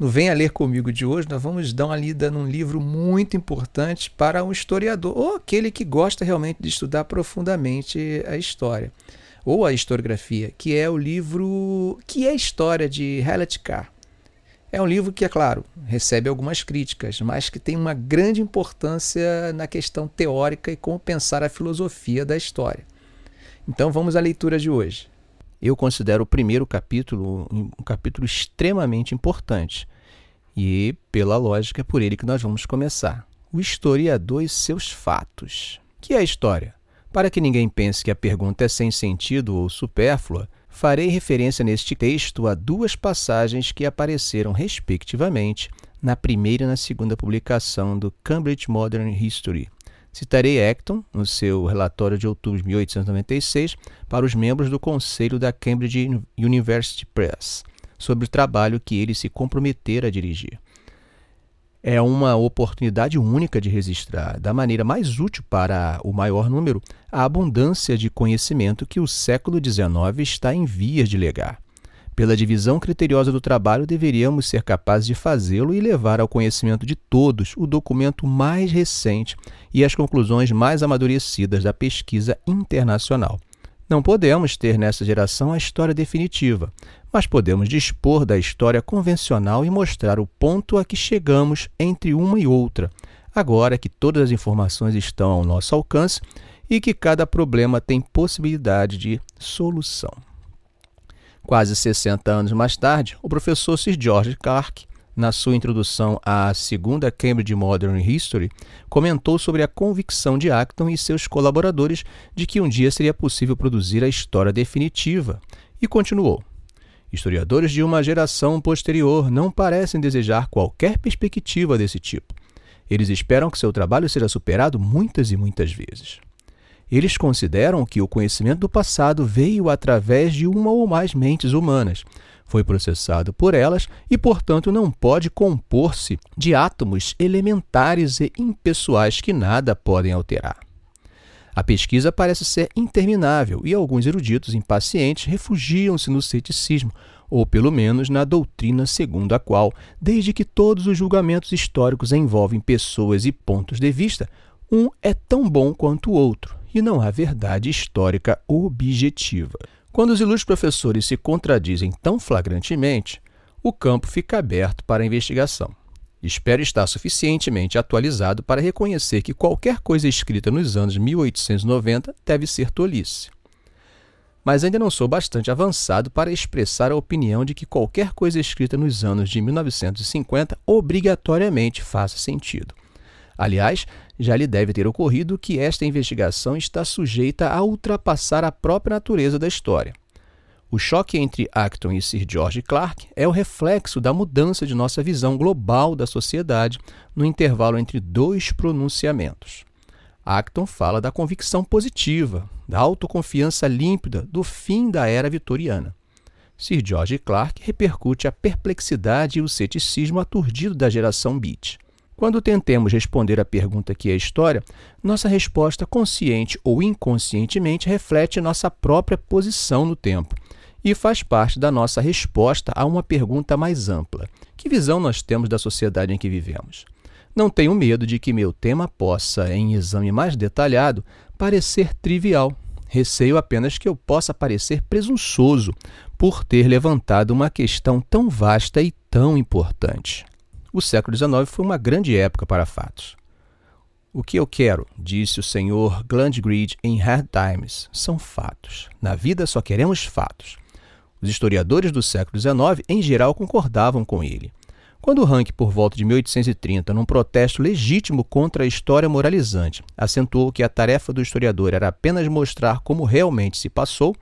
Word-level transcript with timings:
No 0.00 0.08
Venha 0.08 0.32
Ler 0.32 0.50
Comigo 0.50 0.90
de 0.90 1.04
hoje, 1.04 1.28
nós 1.28 1.42
vamos 1.42 1.74
dar 1.74 1.84
uma 1.84 1.94
lida 1.94 2.30
num 2.30 2.46
livro 2.46 2.80
muito 2.80 3.36
importante 3.36 4.10
para 4.10 4.42
um 4.42 4.50
historiador, 4.50 5.12
ou 5.14 5.36
aquele 5.36 5.70
que 5.70 5.84
gosta 5.84 6.24
realmente 6.24 6.56
de 6.58 6.70
estudar 6.70 7.04
profundamente 7.04 8.24
a 8.26 8.34
história, 8.34 8.90
ou 9.44 9.66
a 9.66 9.74
historiografia, 9.74 10.54
que 10.56 10.74
é 10.74 10.88
o 10.88 10.96
livro 10.96 12.00
Que 12.06 12.26
é 12.26 12.30
a 12.30 12.34
História 12.34 12.88
de 12.88 13.22
Hewlett 13.22 13.58
Carr. 13.58 13.92
É 14.72 14.80
um 14.80 14.86
livro 14.86 15.12
que, 15.12 15.22
é 15.22 15.28
claro, 15.28 15.66
recebe 15.84 16.30
algumas 16.30 16.62
críticas, 16.62 17.20
mas 17.20 17.50
que 17.50 17.58
tem 17.58 17.76
uma 17.76 17.92
grande 17.92 18.40
importância 18.40 19.52
na 19.52 19.66
questão 19.66 20.08
teórica 20.08 20.72
e 20.72 20.76
como 20.76 20.98
pensar 20.98 21.42
a 21.42 21.50
filosofia 21.50 22.24
da 22.24 22.38
história. 22.38 22.86
Então 23.68 23.92
vamos 23.92 24.16
à 24.16 24.20
leitura 24.20 24.58
de 24.58 24.70
hoje. 24.70 25.10
Eu 25.60 25.76
considero 25.76 26.22
o 26.22 26.26
primeiro 26.26 26.66
capítulo 26.66 27.46
um 27.50 27.82
capítulo 27.84 28.24
extremamente 28.24 29.14
importante. 29.14 29.86
E, 30.56 30.94
pela 31.12 31.36
lógica, 31.36 31.80
é 31.80 31.84
por 31.84 32.02
ele 32.02 32.16
que 32.16 32.26
nós 32.26 32.42
vamos 32.42 32.66
começar. 32.66 33.26
O 33.52 33.60
historiador 33.60 34.42
e 34.42 34.48
seus 34.48 34.90
fatos. 34.90 35.80
Que 36.00 36.14
é 36.14 36.18
a 36.18 36.22
história? 36.22 36.74
Para 37.12 37.30
que 37.30 37.40
ninguém 37.40 37.68
pense 37.68 38.04
que 38.04 38.10
a 38.10 38.16
pergunta 38.16 38.64
é 38.64 38.68
sem 38.68 38.90
sentido 38.90 39.56
ou 39.56 39.68
supérflua, 39.68 40.48
farei 40.68 41.08
referência 41.08 41.64
neste 41.64 41.94
texto 41.94 42.46
a 42.46 42.54
duas 42.54 42.94
passagens 42.94 43.72
que 43.72 43.84
apareceram, 43.84 44.52
respectivamente, 44.52 45.68
na 46.00 46.16
primeira 46.16 46.64
e 46.64 46.66
na 46.66 46.76
segunda 46.76 47.16
publicação 47.16 47.98
do 47.98 48.12
Cambridge 48.24 48.70
Modern 48.70 49.08
History, 49.10 49.68
Citarei 50.12 50.68
Acton, 50.68 51.04
no 51.14 51.24
seu 51.24 51.66
relatório 51.66 52.18
de 52.18 52.26
outubro 52.26 52.60
de 52.60 52.66
1896, 52.66 53.76
para 54.08 54.26
os 54.26 54.34
membros 54.34 54.68
do 54.68 54.78
conselho 54.78 55.38
da 55.38 55.52
Cambridge 55.52 56.20
University 56.36 57.06
Press, 57.06 57.62
sobre 57.98 58.24
o 58.24 58.28
trabalho 58.28 58.80
que 58.80 58.96
ele 58.96 59.14
se 59.14 59.28
comprometera 59.28 60.08
a 60.08 60.10
dirigir. 60.10 60.58
É 61.82 62.00
uma 62.00 62.36
oportunidade 62.36 63.18
única 63.18 63.60
de 63.60 63.70
registrar, 63.70 64.38
da 64.38 64.52
maneira 64.52 64.84
mais 64.84 65.18
útil 65.18 65.42
para 65.48 65.98
o 66.04 66.12
maior 66.12 66.50
número, 66.50 66.82
a 67.10 67.24
abundância 67.24 67.96
de 67.96 68.10
conhecimento 68.10 68.86
que 68.86 69.00
o 69.00 69.06
século 69.06 69.58
XIX 69.64 70.18
está 70.18 70.54
em 70.54 70.66
vias 70.66 71.08
de 71.08 71.16
legar. 71.16 71.58
Pela 72.14 72.36
divisão 72.36 72.78
criteriosa 72.78 73.32
do 73.32 73.40
trabalho, 73.40 73.86
deveríamos 73.86 74.46
ser 74.46 74.62
capazes 74.62 75.06
de 75.06 75.14
fazê-lo 75.14 75.72
e 75.72 75.80
levar 75.80 76.20
ao 76.20 76.28
conhecimento 76.28 76.84
de 76.84 76.94
todos 76.94 77.54
o 77.56 77.66
documento 77.66 78.26
mais 78.26 78.70
recente 78.70 79.36
e 79.72 79.84
as 79.84 79.94
conclusões 79.94 80.50
mais 80.50 80.82
amadurecidas 80.82 81.64
da 81.64 81.72
pesquisa 81.72 82.36
internacional. 82.46 83.38
Não 83.88 84.02
podemos 84.02 84.56
ter 84.56 84.78
nessa 84.78 85.04
geração 85.04 85.52
a 85.52 85.58
história 85.58 85.92
definitiva, 85.92 86.72
mas 87.12 87.26
podemos 87.26 87.68
dispor 87.68 88.24
da 88.24 88.38
história 88.38 88.80
convencional 88.80 89.64
e 89.64 89.70
mostrar 89.70 90.20
o 90.20 90.26
ponto 90.26 90.78
a 90.78 90.84
que 90.84 90.94
chegamos 90.94 91.68
entre 91.78 92.14
uma 92.14 92.38
e 92.38 92.46
outra, 92.46 92.88
agora 93.34 93.76
que 93.76 93.88
todas 93.88 94.24
as 94.24 94.30
informações 94.30 94.94
estão 94.94 95.30
ao 95.30 95.44
nosso 95.44 95.74
alcance 95.74 96.20
e 96.68 96.80
que 96.80 96.94
cada 96.94 97.26
problema 97.26 97.80
tem 97.80 98.00
possibilidade 98.00 98.96
de 98.96 99.20
solução. 99.38 100.29
Quase 101.50 101.74
60 101.74 102.30
anos 102.30 102.52
mais 102.52 102.76
tarde, 102.76 103.18
o 103.20 103.28
professor 103.28 103.76
Sir 103.76 103.96
George 103.98 104.36
Clark, 104.36 104.86
na 105.16 105.32
sua 105.32 105.56
introdução 105.56 106.16
à 106.24 106.54
segunda 106.54 107.10
Cambridge 107.10 107.52
Modern 107.56 107.98
History, 107.98 108.48
comentou 108.88 109.36
sobre 109.36 109.60
a 109.60 109.66
convicção 109.66 110.38
de 110.38 110.48
Acton 110.48 110.88
e 110.88 110.96
seus 110.96 111.26
colaboradores 111.26 112.04
de 112.36 112.46
que 112.46 112.60
um 112.60 112.68
dia 112.68 112.88
seria 112.92 113.12
possível 113.12 113.56
produzir 113.56 114.04
a 114.04 114.08
história 114.08 114.52
definitiva, 114.52 115.40
e 115.82 115.88
continuou: 115.88 116.40
Historiadores 117.12 117.72
de 117.72 117.82
uma 117.82 118.00
geração 118.00 118.60
posterior 118.60 119.28
não 119.28 119.50
parecem 119.50 120.00
desejar 120.00 120.46
qualquer 120.46 120.98
perspectiva 120.98 121.76
desse 121.76 121.98
tipo. 121.98 122.32
Eles 122.88 123.08
esperam 123.08 123.50
que 123.50 123.58
seu 123.58 123.72
trabalho 123.72 124.08
seja 124.08 124.28
superado 124.28 124.78
muitas 124.78 125.32
e 125.32 125.36
muitas 125.36 125.72
vezes. 125.72 126.20
Eles 126.90 127.16
consideram 127.16 127.86
que 127.86 128.02
o 128.02 128.08
conhecimento 128.08 128.60
do 128.60 128.68
passado 128.68 129.24
veio 129.24 129.68
através 129.68 130.34
de 130.34 130.46
uma 130.46 130.70
ou 130.70 130.86
mais 130.86 131.14
mentes 131.14 131.52
humanas, 131.52 132.04
foi 132.50 132.64
processado 132.64 133.32
por 133.32 133.54
elas 133.54 133.86
e, 134.10 134.18
portanto, 134.18 134.72
não 134.72 134.90
pode 134.90 135.30
compor-se 135.30 136.18
de 136.36 136.52
átomos 136.52 137.14
elementares 137.16 138.18
e 138.18 138.32
impessoais 138.36 139.20
que 139.20 139.32
nada 139.32 139.76
podem 139.76 140.10
alterar. 140.10 140.58
A 141.54 141.62
pesquisa 141.62 142.10
parece 142.10 142.44
ser 142.44 142.68
interminável 142.74 143.60
e 143.64 143.72
alguns 143.72 144.04
eruditos 144.04 144.52
impacientes 144.52 145.26
refugiam-se 145.26 146.10
no 146.10 146.20
ceticismo, 146.20 146.92
ou 147.28 147.46
pelo 147.46 147.70
menos 147.70 148.08
na 148.08 148.24
doutrina 148.24 148.84
segundo 148.84 149.32
a 149.32 149.38
qual, 149.38 149.72
desde 150.00 150.32
que 150.32 150.44
todos 150.44 150.88
os 150.88 150.98
julgamentos 150.98 151.52
históricos 151.52 152.10
envolvem 152.10 152.58
pessoas 152.58 153.24
e 153.24 153.30
pontos 153.30 153.78
de 153.78 153.92
vista, 153.92 154.28
um 154.72 154.88
é 155.00 155.14
tão 155.14 155.48
bom 155.48 155.72
quanto 155.72 156.10
o 156.10 156.14
outro, 156.14 156.56
e 156.74 156.80
não 156.80 157.00
há 157.00 157.10
verdade 157.10 157.68
histórica 157.68 158.40
objetiva. 158.46 159.58
Quando 159.92 160.10
os 160.10 160.20
ilustres 160.20 160.44
professores 160.44 161.04
se 161.04 161.16
contradizem 161.16 161.90
tão 162.02 162.18
flagrantemente, 162.18 163.20
o 163.62 163.72
campo 163.72 164.06
fica 164.06 164.38
aberto 164.38 164.84
para 164.84 165.02
a 165.02 165.06
investigação. 165.06 165.74
Espero 166.22 166.60
estar 166.60 166.86
suficientemente 166.86 167.78
atualizado 167.78 168.42
para 168.42 168.60
reconhecer 168.60 169.22
que 169.22 169.32
qualquer 169.32 169.80
coisa 169.80 170.06
escrita 170.06 170.50
nos 170.50 170.76
anos 170.76 170.96
1890 170.96 172.14
deve 172.24 172.46
ser 172.46 172.70
tolice. 172.70 173.30
Mas 174.44 174.62
ainda 174.64 174.78
não 174.78 174.90
sou 174.90 175.08
bastante 175.08 175.50
avançado 175.50 176.10
para 176.10 176.32
expressar 176.32 176.92
a 176.92 176.96
opinião 176.96 177.44
de 177.44 177.54
que 177.54 177.66
qualquer 177.66 178.12
coisa 178.12 178.38
escrita 178.38 178.76
nos 178.76 179.04
anos 179.04 179.28
de 179.28 179.40
1950 179.40 180.58
obrigatoriamente 180.66 181.82
faça 181.82 182.16
sentido. 182.16 182.74
Aliás, 183.36 183.86
já 184.20 184.36
lhe 184.36 184.46
deve 184.46 184.72
ter 184.72 184.86
ocorrido 184.86 185.38
que 185.38 185.58
esta 185.58 185.86
investigação 185.86 186.56
está 186.56 186.84
sujeita 186.84 187.48
a 187.50 187.62
ultrapassar 187.62 188.44
a 188.44 188.52
própria 188.52 188.94
natureza 188.94 189.38
da 189.38 189.48
história. 189.48 189.94
O 190.70 190.78
choque 190.78 191.18
entre 191.18 191.48
Acton 191.52 191.90
e 191.90 192.00
Sir 192.00 192.24
George 192.30 192.62
Clark 192.62 193.08
é 193.16 193.26
o 193.26 193.32
reflexo 193.32 194.00
da 194.00 194.12
mudança 194.12 194.64
de 194.64 194.74
nossa 194.74 195.02
visão 195.02 195.36
global 195.36 195.96
da 195.96 196.06
sociedade 196.06 196.78
no 197.16 197.24
intervalo 197.24 197.76
entre 197.76 197.98
dois 197.98 198.52
pronunciamentos. 198.52 199.64
Acton 200.24 200.66
fala 200.66 201.00
da 201.00 201.10
convicção 201.10 201.64
positiva, 201.64 202.48
da 202.68 202.78
autoconfiança 202.78 203.66
límpida 203.66 204.28
do 204.30 204.44
fim 204.44 204.90
da 204.90 205.08
era 205.08 205.28
vitoriana. 205.28 205.96
Sir 206.56 206.82
George 206.84 207.18
Clark 207.18 207.62
repercute 207.64 208.28
a 208.28 208.32
perplexidade 208.32 209.38
e 209.38 209.42
o 209.42 209.48
ceticismo 209.48 210.20
aturdido 210.20 210.74
da 210.74 210.90
geração 210.90 211.40
Beat. 211.40 211.78
Quando 212.20 212.42
tentemos 212.42 212.92
responder 212.92 213.40
à 213.40 213.46
pergunta 213.46 213.94
que 213.94 214.10
é 214.10 214.14
história, 214.14 214.62
nossa 215.02 215.26
resposta, 215.26 215.86
consciente 215.86 216.60
ou 216.62 216.82
inconscientemente, 216.82 217.88
reflete 217.88 218.42
nossa 218.42 218.70
própria 218.70 219.16
posição 219.16 219.86
no 219.86 219.96
tempo 219.96 220.34
e 220.84 220.94
faz 220.94 221.22
parte 221.22 221.58
da 221.58 221.70
nossa 221.70 221.98
resposta 221.98 222.72
a 222.76 222.84
uma 222.84 223.02
pergunta 223.02 223.56
mais 223.56 223.88
ampla: 223.88 224.28
que 224.54 224.68
visão 224.68 225.00
nós 225.00 225.22
temos 225.22 225.48
da 225.48 225.58
sociedade 225.58 226.12
em 226.12 226.18
que 226.18 226.28
vivemos? 226.28 226.84
Não 227.34 227.48
tenho 227.48 227.74
medo 227.74 228.06
de 228.06 228.18
que 228.18 228.34
meu 228.34 228.52
tema 228.52 228.86
possa, 228.86 229.50
em 229.54 229.72
exame 229.72 230.12
mais 230.12 230.36
detalhado, 230.36 231.02
parecer 231.38 231.94
trivial. 231.94 232.52
Receio 232.86 233.38
apenas 233.38 233.78
que 233.78 233.88
eu 233.88 233.96
possa 233.96 234.34
parecer 234.34 234.82
presunçoso 234.82 235.72
por 236.18 236.44
ter 236.44 236.68
levantado 236.68 237.30
uma 237.30 237.48
questão 237.48 237.98
tão 237.98 238.28
vasta 238.28 238.82
e 238.82 238.92
tão 239.10 239.38
importante. 239.38 240.26
O 240.72 240.80
século 240.80 241.16
XIX 241.16 241.32
foi 241.46 241.64
uma 241.64 241.76
grande 241.76 242.16
época 242.16 242.46
para 242.46 242.64
fatos. 242.64 243.16
O 244.12 244.22
que 244.22 244.36
eu 244.38 244.46
quero, 244.46 244.86
disse 244.96 245.40
o 245.40 245.42
senhor 245.42 246.04
Glandgrid 246.04 246.76
em 246.82 246.96
Hard 246.96 247.26
Times, 247.26 247.88
são 247.92 248.20
fatos. 248.20 248.88
Na 249.02 249.16
vida 249.16 249.46
só 249.46 249.60
queremos 249.60 250.04
fatos. 250.04 250.58
Os 251.20 251.28
historiadores 251.28 251.90
do 251.90 252.00
século 252.00 252.40
XIX, 252.40 252.84
em 252.88 253.02
geral, 253.02 253.34
concordavam 253.34 254.04
com 254.04 254.22
ele. 254.22 254.52
Quando 255.00 255.24
Rank, 255.24 255.50
por 255.56 255.72
volta 255.72 255.96
de 255.96 256.04
1830, 256.04 256.94
num 256.94 257.04
protesto 257.04 257.62
legítimo 257.62 258.22
contra 258.22 258.62
a 258.62 258.66
história 258.66 259.08
moralizante, 259.08 259.82
acentuou 259.96 260.52
que 260.52 260.62
a 260.62 260.68
tarefa 260.68 261.12
do 261.12 261.20
historiador 261.22 261.74
era 261.74 261.88
apenas 261.88 262.28
mostrar 262.28 262.78
como 262.80 263.04
realmente 263.04 263.58
se 263.58 263.68
passou, 263.68 264.14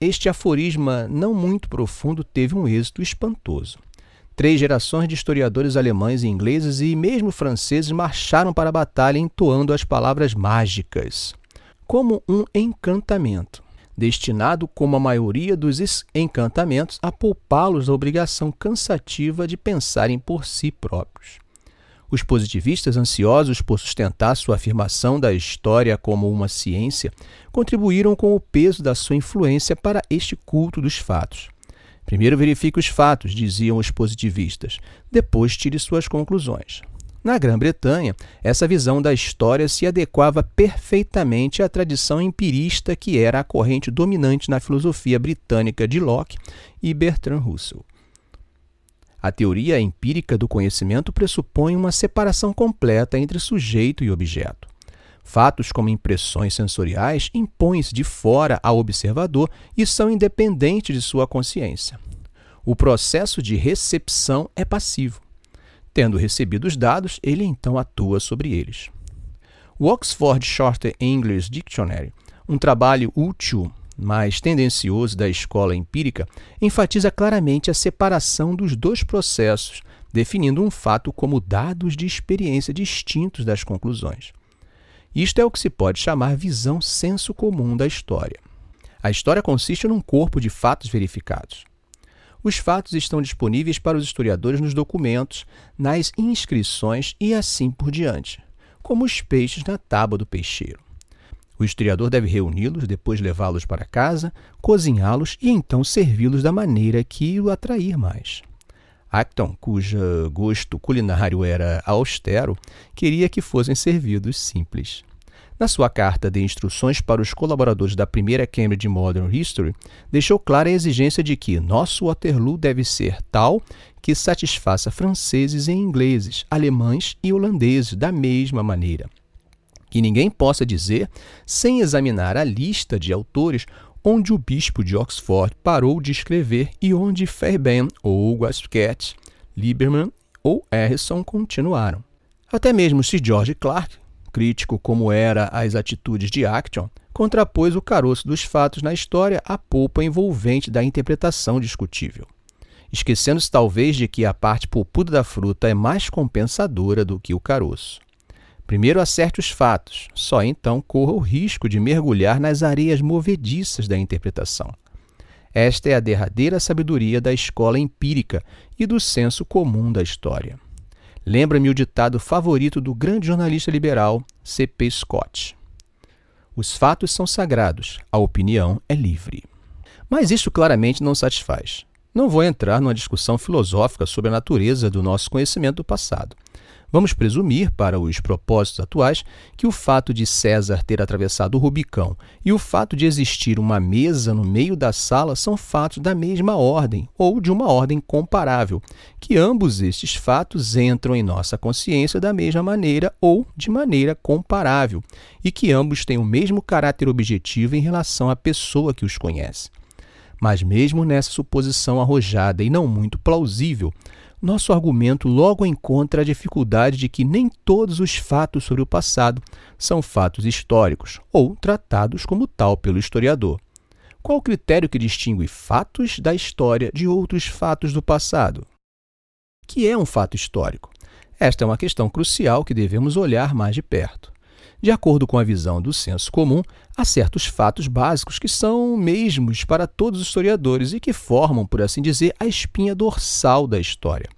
este 0.00 0.28
aforisma 0.28 1.08
não 1.08 1.34
muito 1.34 1.68
profundo 1.68 2.22
teve 2.22 2.54
um 2.54 2.68
êxito 2.68 3.02
espantoso. 3.02 3.78
Três 4.38 4.60
gerações 4.60 5.08
de 5.08 5.16
historiadores 5.16 5.76
alemães 5.76 6.22
e 6.22 6.28
ingleses 6.28 6.80
e 6.80 6.94
mesmo 6.94 7.32
franceses 7.32 7.90
marcharam 7.90 8.54
para 8.54 8.68
a 8.68 8.72
batalha 8.72 9.18
entoando 9.18 9.72
as 9.72 9.82
palavras 9.82 10.32
mágicas, 10.32 11.34
como 11.88 12.22
um 12.28 12.44
encantamento, 12.54 13.64
destinado, 13.96 14.68
como 14.68 14.94
a 14.94 15.00
maioria 15.00 15.56
dos 15.56 16.04
encantamentos, 16.14 17.00
a 17.02 17.10
poupá-los 17.10 17.88
da 17.88 17.92
obrigação 17.92 18.52
cansativa 18.52 19.44
de 19.44 19.56
pensarem 19.56 20.20
por 20.20 20.44
si 20.44 20.70
próprios. 20.70 21.40
Os 22.08 22.22
positivistas, 22.22 22.96
ansiosos 22.96 23.60
por 23.60 23.80
sustentar 23.80 24.36
sua 24.36 24.54
afirmação 24.54 25.18
da 25.18 25.32
história 25.32 25.98
como 25.98 26.30
uma 26.30 26.46
ciência, 26.46 27.12
contribuíram 27.50 28.14
com 28.14 28.36
o 28.36 28.40
peso 28.40 28.84
da 28.84 28.94
sua 28.94 29.16
influência 29.16 29.74
para 29.74 30.00
este 30.08 30.36
culto 30.36 30.80
dos 30.80 30.96
fatos. 30.96 31.48
Primeiro 32.08 32.38
verifique 32.38 32.78
os 32.78 32.86
fatos, 32.86 33.34
diziam 33.34 33.76
os 33.76 33.90
positivistas, 33.90 34.78
depois 35.12 35.54
tire 35.54 35.78
suas 35.78 36.08
conclusões. 36.08 36.80
Na 37.22 37.36
Grã-Bretanha, 37.36 38.16
essa 38.42 38.66
visão 38.66 39.02
da 39.02 39.12
história 39.12 39.68
se 39.68 39.86
adequava 39.86 40.42
perfeitamente 40.42 41.62
à 41.62 41.68
tradição 41.68 42.18
empirista 42.18 42.96
que 42.96 43.18
era 43.18 43.40
a 43.40 43.44
corrente 43.44 43.90
dominante 43.90 44.48
na 44.48 44.58
filosofia 44.58 45.18
britânica 45.18 45.86
de 45.86 46.00
Locke 46.00 46.38
e 46.82 46.94
Bertrand 46.94 47.40
Russell. 47.40 47.84
A 49.20 49.30
teoria 49.30 49.78
empírica 49.78 50.38
do 50.38 50.48
conhecimento 50.48 51.12
pressupõe 51.12 51.76
uma 51.76 51.92
separação 51.92 52.54
completa 52.54 53.18
entre 53.18 53.38
sujeito 53.38 54.02
e 54.02 54.10
objeto. 54.10 54.66
Fatos 55.22 55.70
como 55.70 55.88
impressões 55.88 56.54
sensoriais 56.54 57.30
impõem-se 57.34 57.94
de 57.94 58.02
fora 58.02 58.58
ao 58.62 58.78
observador 58.78 59.50
e 59.76 59.86
são 59.86 60.10
independentes 60.10 60.96
de 60.96 61.02
sua 61.02 61.26
consciência. 61.26 61.98
O 62.64 62.74
processo 62.74 63.42
de 63.42 63.56
recepção 63.56 64.50
é 64.56 64.64
passivo. 64.64 65.20
Tendo 65.92 66.16
recebido 66.16 66.66
os 66.66 66.76
dados, 66.76 67.18
ele 67.22 67.44
então 67.44 67.78
atua 67.78 68.20
sobre 68.20 68.52
eles. 68.52 68.90
O 69.78 69.86
Oxford 69.86 70.44
Shorter 70.44 70.94
English 71.00 71.50
Dictionary, 71.50 72.12
um 72.48 72.58
trabalho 72.58 73.12
útil 73.14 73.72
mais 73.98 74.40
tendencioso 74.40 75.16
da 75.16 75.28
escola 75.28 75.74
empírica, 75.74 76.26
enfatiza 76.62 77.10
claramente 77.10 77.70
a 77.70 77.74
separação 77.74 78.54
dos 78.54 78.76
dois 78.76 79.02
processos, 79.02 79.82
definindo 80.12 80.62
um 80.62 80.70
fato 80.70 81.12
como 81.12 81.40
dados 81.40 81.96
de 81.96 82.06
experiência 82.06 82.72
distintos 82.72 83.44
das 83.44 83.64
conclusões. 83.64 84.32
Isto 85.14 85.40
é 85.40 85.44
o 85.44 85.50
que 85.50 85.58
se 85.58 85.70
pode 85.70 85.98
chamar 85.98 86.36
visão 86.36 86.80
senso 86.80 87.32
comum 87.32 87.76
da 87.76 87.86
história. 87.86 88.38
A 89.02 89.10
história 89.10 89.42
consiste 89.42 89.86
num 89.88 90.00
corpo 90.00 90.40
de 90.40 90.50
fatos 90.50 90.90
verificados. 90.90 91.64
Os 92.42 92.56
fatos 92.56 92.92
estão 92.92 93.20
disponíveis 93.20 93.78
para 93.78 93.98
os 93.98 94.04
historiadores 94.04 94.60
nos 94.60 94.74
documentos, 94.74 95.44
nas 95.76 96.12
inscrições 96.16 97.16
e 97.20 97.34
assim 97.34 97.70
por 97.70 97.90
diante, 97.90 98.42
como 98.82 99.04
os 99.04 99.20
peixes 99.20 99.64
na 99.64 99.76
tábua 99.76 100.18
do 100.18 100.26
peixeiro. 100.26 100.78
O 101.58 101.64
historiador 101.64 102.08
deve 102.08 102.28
reuni-los, 102.28 102.86
depois 102.86 103.20
levá-los 103.20 103.64
para 103.64 103.84
casa, 103.84 104.32
cozinhá-los 104.60 105.36
e 105.42 105.50
então 105.50 105.82
servi-los 105.82 106.42
da 106.42 106.52
maneira 106.52 107.02
que 107.02 107.40
o 107.40 107.50
atrair 107.50 107.98
mais. 107.98 108.42
Acton, 109.10 109.56
cujo 109.60 109.98
gosto 110.30 110.78
culinário 110.78 111.44
era 111.44 111.82
austero, 111.86 112.56
queria 112.94 113.28
que 113.28 113.40
fossem 113.40 113.74
servidos 113.74 114.38
simples. 114.38 115.02
Na 115.58 115.66
sua 115.66 115.90
carta 115.90 116.30
de 116.30 116.40
instruções 116.40 117.00
para 117.00 117.20
os 117.20 117.34
colaboradores 117.34 117.96
da 117.96 118.06
primeira 118.06 118.46
Cambridge 118.46 118.86
Modern 118.86 119.34
History, 119.34 119.74
deixou 120.10 120.38
clara 120.38 120.68
a 120.68 120.72
exigência 120.72 121.22
de 121.22 121.36
que 121.36 121.58
nosso 121.58 122.06
Waterloo 122.06 122.56
deve 122.56 122.84
ser 122.84 123.18
tal 123.32 123.60
que 124.00 124.14
satisfaça 124.14 124.90
franceses 124.90 125.66
e 125.66 125.72
ingleses, 125.72 126.46
alemães 126.48 127.16
e 127.22 127.32
holandeses 127.32 127.94
da 127.94 128.12
mesma 128.12 128.62
maneira 128.62 129.08
que 129.90 130.00
ninguém 130.00 130.30
possa 130.30 130.66
dizer, 130.66 131.08
sem 131.46 131.80
examinar 131.80 132.36
a 132.36 132.44
lista 132.44 132.98
de 132.98 133.12
autores, 133.12 133.66
onde 134.04 134.32
o 134.32 134.38
bispo 134.38 134.84
de 134.84 134.96
Oxford 134.96 135.54
parou 135.62 136.00
de 136.00 136.12
escrever 136.12 136.70
e 136.80 136.94
onde 136.94 137.26
Fairbairn 137.26 137.88
ou 138.02 138.38
Westcott, 138.40 139.16
Lieberman 139.56 140.12
ou 140.42 140.64
Harrison 140.70 141.22
continuaram. 141.24 142.02
Até 142.50 142.72
mesmo 142.72 143.04
Sir 143.04 143.20
George 143.22 143.54
Clark, 143.54 143.96
crítico 144.32 144.78
como 144.78 145.12
era 145.12 145.48
as 145.48 145.74
atitudes 145.74 146.30
de 146.30 146.46
Acton, 146.46 146.88
contrapôs 147.12 147.74
o 147.74 147.82
caroço 147.82 148.26
dos 148.26 148.44
fatos 148.44 148.82
na 148.82 148.92
história 148.94 149.42
à 149.44 149.58
polpa 149.58 150.04
envolvente 150.04 150.70
da 150.70 150.82
interpretação 150.82 151.58
discutível, 151.58 152.26
esquecendo-se 152.92 153.50
talvez 153.50 153.96
de 153.96 154.06
que 154.06 154.24
a 154.24 154.32
parte 154.32 154.68
polpuda 154.68 155.10
da 155.10 155.24
fruta 155.24 155.68
é 155.68 155.74
mais 155.74 156.08
compensadora 156.08 157.04
do 157.04 157.18
que 157.18 157.34
o 157.34 157.40
caroço. 157.40 158.00
Primeiro 158.68 159.00
acerte 159.00 159.40
os 159.40 159.50
fatos, 159.50 160.08
só 160.14 160.42
então 160.42 160.82
corra 160.82 161.12
o 161.12 161.18
risco 161.18 161.70
de 161.70 161.80
mergulhar 161.80 162.38
nas 162.38 162.62
areias 162.62 163.00
movediças 163.00 163.88
da 163.88 163.96
interpretação. 163.96 164.74
Esta 165.54 165.88
é 165.88 165.94
a 165.94 166.00
derradeira 166.00 166.60
sabedoria 166.60 167.18
da 167.18 167.32
escola 167.32 167.78
empírica 167.78 168.44
e 168.78 168.84
do 168.84 169.00
senso 169.00 169.42
comum 169.42 169.90
da 169.90 170.02
história. 170.02 170.60
Lembra-me 171.24 171.70
o 171.70 171.74
ditado 171.74 172.20
favorito 172.20 172.78
do 172.78 172.94
grande 172.94 173.28
jornalista 173.28 173.70
liberal 173.70 174.22
C.P. 174.44 174.90
Scott: 174.90 175.56
Os 176.54 176.76
fatos 176.76 177.10
são 177.10 177.26
sagrados, 177.26 177.98
a 178.12 178.18
opinião 178.18 178.82
é 178.86 178.94
livre. 178.94 179.44
Mas 180.10 180.30
isso 180.30 180.50
claramente 180.50 181.02
não 181.02 181.14
satisfaz. 181.14 181.86
Não 182.14 182.28
vou 182.28 182.42
entrar 182.42 182.82
numa 182.82 182.92
discussão 182.92 183.38
filosófica 183.38 184.04
sobre 184.04 184.28
a 184.28 184.32
natureza 184.32 184.90
do 184.90 185.02
nosso 185.02 185.30
conhecimento 185.30 185.76
do 185.76 185.84
passado. 185.84 186.36
Vamos 186.90 187.12
presumir, 187.12 187.70
para 187.72 188.00
os 188.00 188.18
propósitos 188.18 188.80
atuais, 188.80 189.22
que 189.58 189.66
o 189.66 189.70
fato 189.70 190.14
de 190.14 190.24
César 190.24 190.82
ter 190.82 191.02
atravessado 191.02 191.54
o 191.54 191.58
Rubicão 191.58 192.16
e 192.42 192.50
o 192.50 192.58
fato 192.58 192.96
de 192.96 193.04
existir 193.04 193.58
uma 193.58 193.78
mesa 193.78 194.32
no 194.32 194.42
meio 194.42 194.74
da 194.74 194.90
sala 194.90 195.36
são 195.36 195.54
fatos 195.54 195.98
da 195.98 196.14
mesma 196.14 196.56
ordem 196.56 197.06
ou 197.18 197.42
de 197.42 197.52
uma 197.52 197.70
ordem 197.70 198.00
comparável, 198.00 198.80
que 199.20 199.36
ambos 199.36 199.82
estes 199.82 200.14
fatos 200.14 200.76
entram 200.76 201.14
em 201.14 201.22
nossa 201.22 201.58
consciência 201.58 202.18
da 202.18 202.32
mesma 202.32 202.62
maneira 202.62 203.12
ou 203.20 203.46
de 203.54 203.70
maneira 203.70 204.14
comparável, 204.14 205.02
e 205.44 205.52
que 205.52 205.70
ambos 205.70 206.06
têm 206.06 206.16
o 206.16 206.24
mesmo 206.24 206.62
caráter 206.62 207.06
objetivo 207.06 207.76
em 207.76 207.80
relação 207.80 208.30
à 208.30 208.36
pessoa 208.36 208.94
que 208.94 209.04
os 209.04 209.18
conhece. 209.18 209.68
Mas, 210.40 210.62
mesmo 210.62 211.04
nessa 211.04 211.30
suposição 211.30 212.00
arrojada 212.00 212.62
e 212.62 212.70
não 212.70 212.86
muito 212.86 213.18
plausível, 213.18 213.92
nosso 214.40 214.72
argumento 214.72 215.28
logo 215.28 215.66
encontra 215.66 216.22
a 216.22 216.24
dificuldade 216.24 216.96
de 216.96 217.08
que 217.08 217.24
nem 217.24 217.48
todos 217.64 217.98
os 217.98 218.16
fatos 218.16 218.64
sobre 218.64 218.82
o 218.82 218.86
passado 218.86 219.42
são 219.76 220.00
fatos 220.00 220.46
históricos 220.46 221.20
ou 221.32 221.56
tratados 221.56 222.24
como 222.24 222.46
tal 222.46 222.76
pelo 222.76 222.98
historiador. 222.98 223.60
Qual 224.22 224.38
o 224.38 224.42
critério 224.42 224.88
que 224.88 224.98
distingue 224.98 225.48
fatos 225.48 226.18
da 226.18 226.34
história 226.34 226.90
de 226.92 227.08
outros 227.08 227.46
fatos 227.46 227.92
do 227.92 228.02
passado? 228.02 228.66
Que 229.66 229.88
é 229.88 229.96
um 229.96 230.06
fato 230.06 230.36
histórico? 230.36 230.90
Esta 231.38 231.64
é 231.64 231.66
uma 231.66 231.76
questão 231.76 232.08
crucial 232.08 232.64
que 232.64 232.74
devemos 232.74 233.16
olhar 233.16 233.54
mais 233.54 233.74
de 233.74 233.82
perto. 233.82 234.32
De 234.80 234.90
acordo 234.92 235.26
com 235.26 235.38
a 235.38 235.44
visão 235.44 235.82
do 235.82 235.92
senso 235.92 236.30
comum, 236.30 236.62
há 236.98 237.04
certos 237.04 237.46
fatos 237.46 237.86
básicos 237.86 238.40
que 238.40 238.48
são 238.48 238.96
mesmos 238.96 239.64
para 239.64 239.86
todos 239.86 240.20
os 240.20 240.26
historiadores 240.26 240.92
e 240.92 240.98
que 240.98 241.12
formam, 241.12 241.64
por 241.64 241.80
assim 241.80 242.02
dizer, 242.02 242.34
a 242.40 242.44
espinha 242.44 242.92
dorsal 242.92 243.68
da 243.68 243.78
história. 243.78 244.28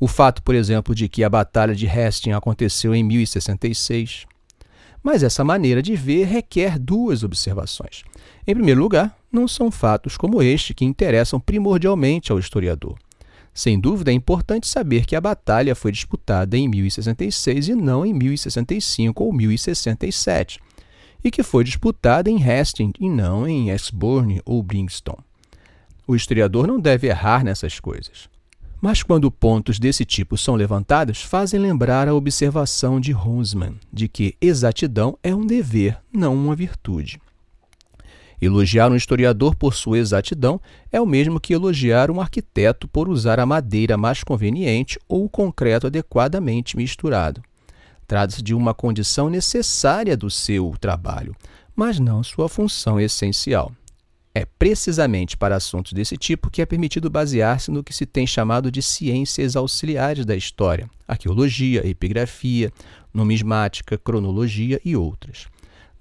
O 0.00 0.08
fato, 0.08 0.42
por 0.42 0.56
exemplo, 0.56 0.92
de 0.92 1.08
que 1.08 1.22
a 1.22 1.28
Batalha 1.28 1.72
de 1.72 1.86
Hastings 1.86 2.36
aconteceu 2.36 2.92
em 2.96 3.04
1066. 3.04 4.26
Mas 5.00 5.22
essa 5.22 5.44
maneira 5.44 5.80
de 5.80 5.94
ver 5.94 6.24
requer 6.24 6.80
duas 6.80 7.22
observações. 7.22 8.02
Em 8.44 8.54
primeiro 8.54 8.80
lugar, 8.80 9.16
não 9.30 9.46
são 9.46 9.70
fatos 9.70 10.16
como 10.16 10.42
este 10.42 10.74
que 10.74 10.84
interessam 10.84 11.38
primordialmente 11.38 12.32
ao 12.32 12.40
historiador. 12.40 12.98
Sem 13.54 13.78
dúvida, 13.78 14.10
é 14.10 14.14
importante 14.14 14.66
saber 14.66 15.06
que 15.06 15.14
a 15.14 15.20
batalha 15.20 15.76
foi 15.76 15.92
disputada 15.92 16.56
em 16.56 16.68
1066 16.68 17.68
e 17.68 17.74
não 17.76 18.04
em 18.04 18.12
1065 18.12 19.22
ou 19.22 19.32
1067, 19.32 20.60
e 21.22 21.30
que 21.30 21.42
foi 21.42 21.64
disputada 21.64 22.30
em 22.30 22.42
Hastings 22.42 22.94
e 22.98 23.08
não 23.08 23.46
em 23.46 23.70
Exburne 23.70 24.40
ou 24.44 24.62
Bringston. 24.62 25.18
O 26.06 26.16
historiador 26.16 26.66
não 26.66 26.80
deve 26.80 27.06
errar 27.06 27.44
nessas 27.44 27.78
coisas. 27.78 28.28
Mas 28.80 29.02
quando 29.02 29.30
pontos 29.30 29.78
desse 29.78 30.06
tipo 30.06 30.38
são 30.38 30.54
levantados, 30.54 31.22
fazem 31.22 31.60
lembrar 31.60 32.08
a 32.08 32.14
observação 32.14 32.98
de 32.98 33.14
Huntsman 33.14 33.74
de 33.92 34.08
que 34.08 34.34
exatidão 34.40 35.18
é 35.22 35.34
um 35.34 35.46
dever, 35.46 35.98
não 36.10 36.34
uma 36.34 36.56
virtude. 36.56 37.20
Elogiar 38.40 38.90
um 38.90 38.96
historiador 38.96 39.54
por 39.54 39.74
sua 39.74 39.98
exatidão 39.98 40.58
é 40.90 40.98
o 40.98 41.04
mesmo 41.04 41.38
que 41.38 41.52
elogiar 41.52 42.10
um 42.10 42.22
arquiteto 42.22 42.88
por 42.88 43.06
usar 43.06 43.38
a 43.38 43.44
madeira 43.44 43.98
mais 43.98 44.24
conveniente 44.24 44.98
ou 45.06 45.26
o 45.26 45.28
concreto 45.28 45.86
adequadamente 45.86 46.74
misturado. 46.74 47.42
Trata-se 48.10 48.42
de 48.42 48.52
uma 48.52 48.74
condição 48.74 49.30
necessária 49.30 50.16
do 50.16 50.28
seu 50.28 50.74
trabalho, 50.80 51.32
mas 51.76 52.00
não 52.00 52.24
sua 52.24 52.48
função 52.48 52.98
essencial. 52.98 53.70
É 54.34 54.44
precisamente 54.44 55.36
para 55.36 55.54
assuntos 55.54 55.92
desse 55.92 56.16
tipo 56.16 56.50
que 56.50 56.60
é 56.60 56.66
permitido 56.66 57.08
basear-se 57.08 57.70
no 57.70 57.84
que 57.84 57.94
se 57.94 58.04
tem 58.04 58.26
chamado 58.26 58.68
de 58.68 58.82
ciências 58.82 59.54
auxiliares 59.54 60.26
da 60.26 60.34
história, 60.34 60.90
arqueologia, 61.06 61.86
epigrafia, 61.86 62.72
numismática, 63.14 63.96
cronologia 63.96 64.80
e 64.84 64.96
outras. 64.96 65.46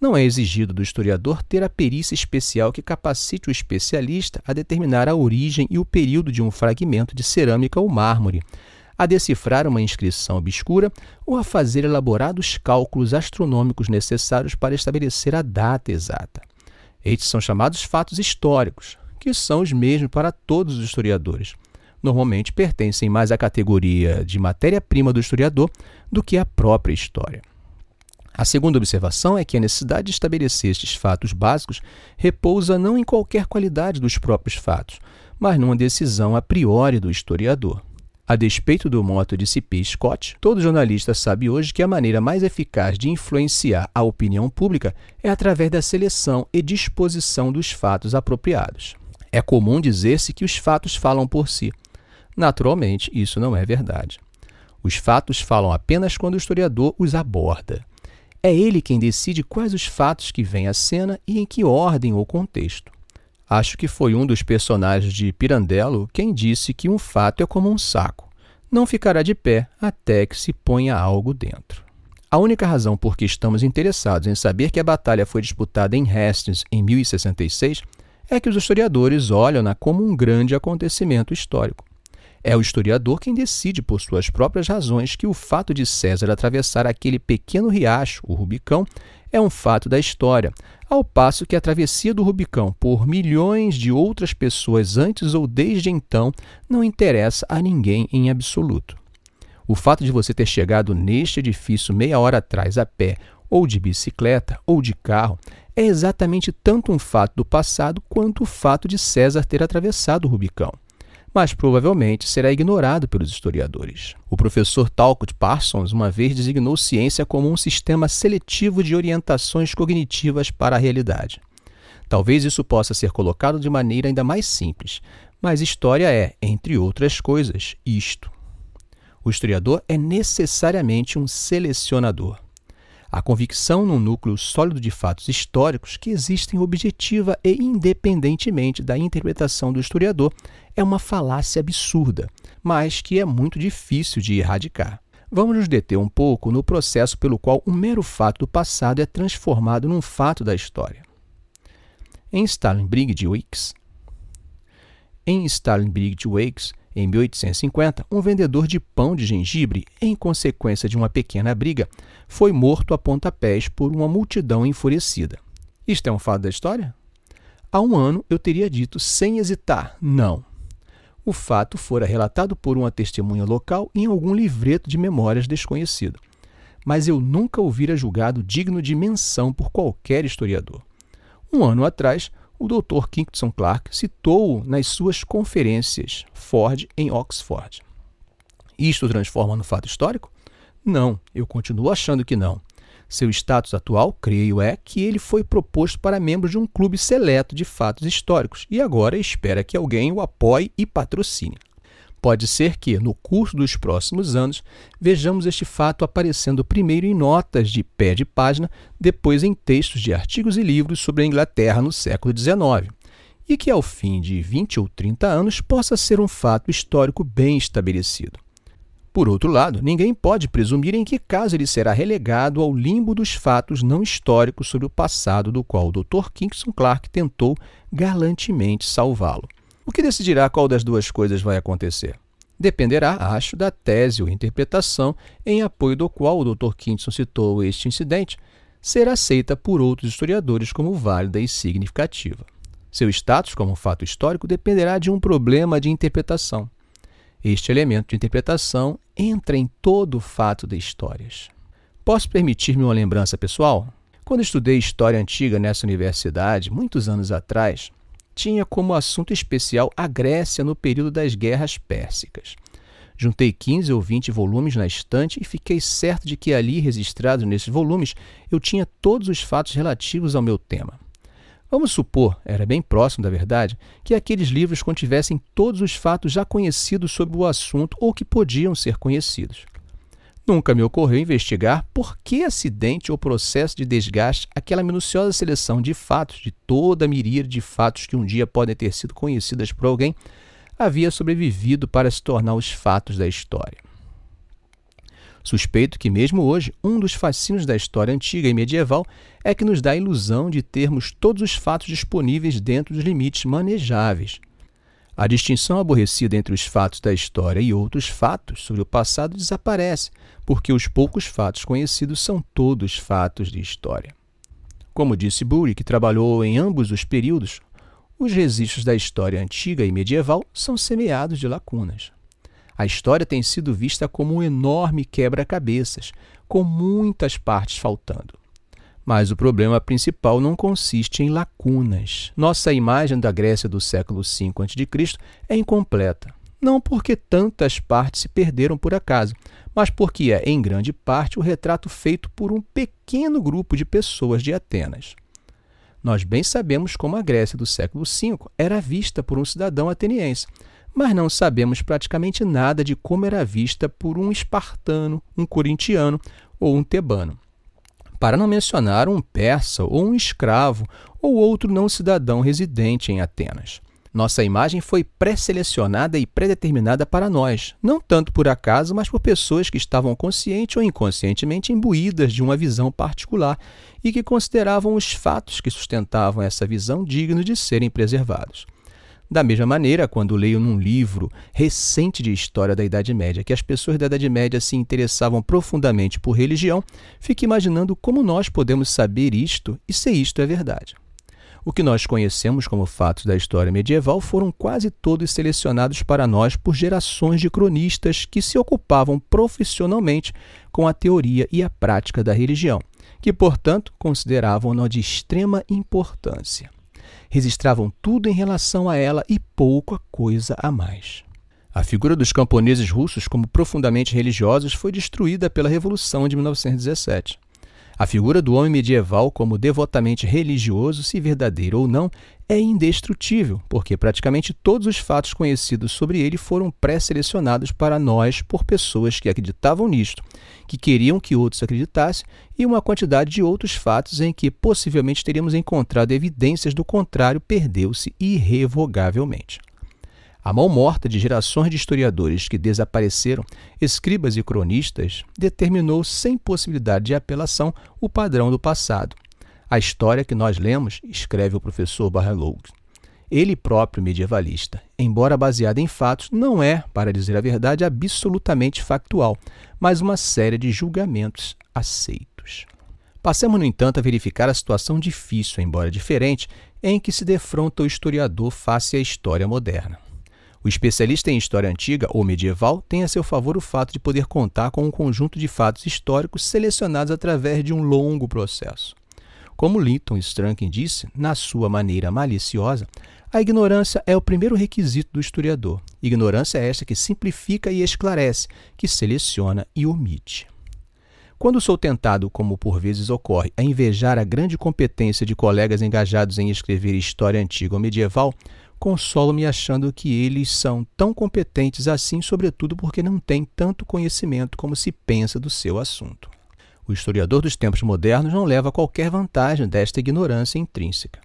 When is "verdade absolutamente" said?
457.41-458.81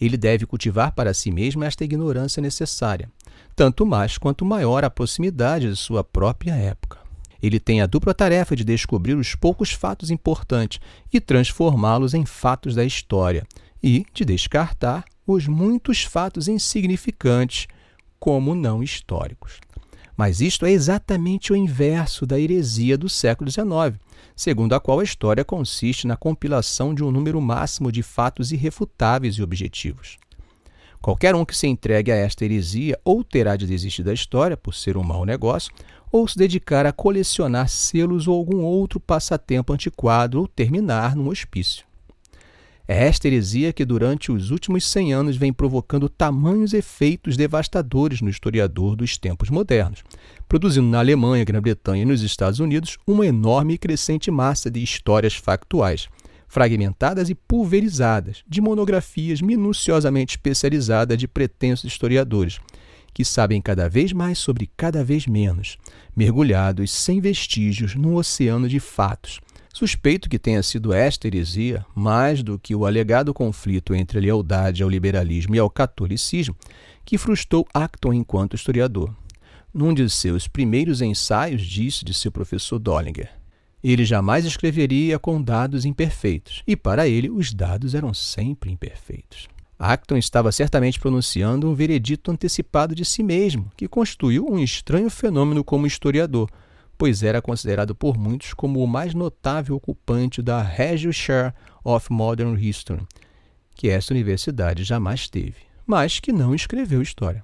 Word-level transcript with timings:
Ele 0.00 0.16
deve 0.16 0.46
cultivar 0.46 0.92
para 0.92 1.12
si 1.12 1.30
mesmo 1.30 1.62
esta 1.62 1.84
ignorância 1.84 2.40
necessária, 2.40 3.10
tanto 3.54 3.84
mais 3.84 4.16
quanto 4.16 4.44
maior 4.44 4.84
a 4.84 4.90
proximidade 4.90 5.68
de 5.68 5.76
sua 5.76 6.02
própria 6.02 6.54
época. 6.54 6.98
Ele 7.40 7.60
tem 7.60 7.80
a 7.80 7.86
dupla 7.86 8.14
tarefa 8.14 8.56
de 8.56 8.64
descobrir 8.64 9.14
os 9.14 9.34
poucos 9.34 9.70
fatos 9.70 10.10
importantes 10.10 10.80
e 11.12 11.20
transformá-los 11.20 12.14
em 12.14 12.24
fatos 12.24 12.74
da 12.74 12.84
história, 12.84 13.46
e 13.82 14.04
de 14.12 14.24
descartar 14.24 15.04
os 15.32 15.46
muitos 15.46 16.04
fatos 16.04 16.48
insignificantes 16.48 17.66
como 18.18 18.54
não 18.54 18.82
históricos. 18.82 19.60
Mas 20.16 20.40
isto 20.40 20.66
é 20.66 20.70
exatamente 20.72 21.52
o 21.52 21.56
inverso 21.56 22.26
da 22.26 22.40
heresia 22.40 22.98
do 22.98 23.08
século 23.08 23.50
XIX, 23.50 24.00
segundo 24.34 24.74
a 24.74 24.80
qual 24.80 25.00
a 25.00 25.04
história 25.04 25.44
consiste 25.44 26.06
na 26.06 26.16
compilação 26.16 26.92
de 26.92 27.04
um 27.04 27.10
número 27.10 27.40
máximo 27.40 27.92
de 27.92 28.02
fatos 28.02 28.50
irrefutáveis 28.50 29.36
e 29.36 29.42
objetivos. 29.42 30.18
Qualquer 31.00 31.34
um 31.34 31.44
que 31.44 31.56
se 31.56 31.68
entregue 31.68 32.10
a 32.10 32.16
esta 32.16 32.44
heresia 32.44 32.98
ou 33.04 33.22
terá 33.22 33.54
de 33.54 33.66
desistir 33.66 34.02
da 34.02 34.12
história 34.12 34.56
por 34.56 34.74
ser 34.74 34.96
um 34.96 35.04
mau 35.04 35.24
negócio, 35.24 35.72
ou 36.10 36.26
se 36.26 36.36
dedicar 36.36 36.86
a 36.86 36.92
colecionar 36.92 37.68
selos 37.68 38.26
ou 38.26 38.34
algum 38.34 38.64
outro 38.64 38.98
passatempo 38.98 39.72
antiquado 39.72 40.40
ou 40.40 40.48
terminar 40.48 41.14
num 41.14 41.28
hospício. 41.28 41.87
É 42.90 43.06
esta 43.06 43.28
heresia 43.28 43.70
que, 43.70 43.84
durante 43.84 44.32
os 44.32 44.50
últimos 44.50 44.86
100 44.86 45.12
anos, 45.12 45.36
vem 45.36 45.52
provocando 45.52 46.08
tamanhos 46.08 46.72
efeitos 46.72 47.36
devastadores 47.36 48.22
no 48.22 48.30
historiador 48.30 48.96
dos 48.96 49.18
tempos 49.18 49.50
modernos, 49.50 50.02
produzindo 50.48 50.88
na 50.88 50.98
Alemanha, 50.98 51.44
Grã-Bretanha 51.44 52.00
e 52.00 52.06
nos 52.06 52.22
Estados 52.22 52.60
Unidos 52.60 52.96
uma 53.06 53.26
enorme 53.26 53.74
e 53.74 53.78
crescente 53.78 54.30
massa 54.30 54.70
de 54.70 54.82
histórias 54.82 55.34
factuais, 55.34 56.08
fragmentadas 56.48 57.28
e 57.28 57.34
pulverizadas, 57.34 58.42
de 58.48 58.62
monografias 58.62 59.42
minuciosamente 59.42 60.36
especializadas 60.36 61.18
de 61.18 61.28
pretensos 61.28 61.84
historiadores, 61.84 62.58
que 63.12 63.22
sabem 63.22 63.60
cada 63.60 63.86
vez 63.86 64.14
mais 64.14 64.38
sobre 64.38 64.66
cada 64.78 65.04
vez 65.04 65.26
menos, 65.26 65.76
mergulhados 66.16 66.90
sem 66.90 67.20
vestígios 67.20 67.94
num 67.94 68.14
oceano 68.14 68.66
de 68.66 68.80
fatos 68.80 69.40
Suspeito 69.78 70.28
que 70.28 70.40
tenha 70.40 70.60
sido 70.60 70.92
esta 70.92 71.28
heresia, 71.28 71.86
mais 71.94 72.42
do 72.42 72.58
que 72.58 72.74
o 72.74 72.84
alegado 72.84 73.32
conflito 73.32 73.94
entre 73.94 74.18
a 74.18 74.20
lealdade 74.20 74.82
ao 74.82 74.88
liberalismo 74.88 75.54
e 75.54 75.58
ao 75.60 75.70
catolicismo, 75.70 76.56
que 77.04 77.16
frustrou 77.16 77.64
Acton 77.72 78.12
enquanto 78.12 78.56
historiador. 78.56 79.14
Num 79.72 79.94
de 79.94 80.10
seus 80.10 80.48
primeiros 80.48 81.00
ensaios, 81.00 81.62
disse 81.62 82.04
de 82.04 82.12
seu 82.12 82.32
professor 82.32 82.80
Dollinger: 82.80 83.30
ele 83.80 84.04
jamais 84.04 84.44
escreveria 84.44 85.16
com 85.16 85.40
dados 85.40 85.84
imperfeitos, 85.84 86.64
e 86.66 86.74
para 86.74 87.06
ele 87.06 87.30
os 87.30 87.54
dados 87.54 87.94
eram 87.94 88.12
sempre 88.12 88.72
imperfeitos. 88.72 89.46
Acton 89.78 90.16
estava 90.16 90.50
certamente 90.50 90.98
pronunciando 90.98 91.70
um 91.70 91.74
veredito 91.76 92.32
antecipado 92.32 92.96
de 92.96 93.04
si 93.04 93.22
mesmo, 93.22 93.70
que 93.76 93.86
constituiu 93.86 94.44
um 94.44 94.58
estranho 94.58 95.08
fenômeno 95.08 95.62
como 95.62 95.86
historiador, 95.86 96.50
pois 96.98 97.22
era 97.22 97.40
considerado 97.40 97.94
por 97.94 98.18
muitos 98.18 98.52
como 98.52 98.82
o 98.82 98.86
mais 98.86 99.14
notável 99.14 99.76
ocupante 99.76 100.42
da 100.42 100.60
Regius 100.60 101.26
of 101.82 102.12
Modern 102.12 102.58
History, 102.60 103.06
que 103.74 103.88
esta 103.88 104.12
universidade 104.12 104.82
jamais 104.82 105.28
teve. 105.28 105.68
mas 105.86 106.20
que 106.20 106.32
não 106.32 106.54
escreveu 106.54 107.00
história. 107.00 107.42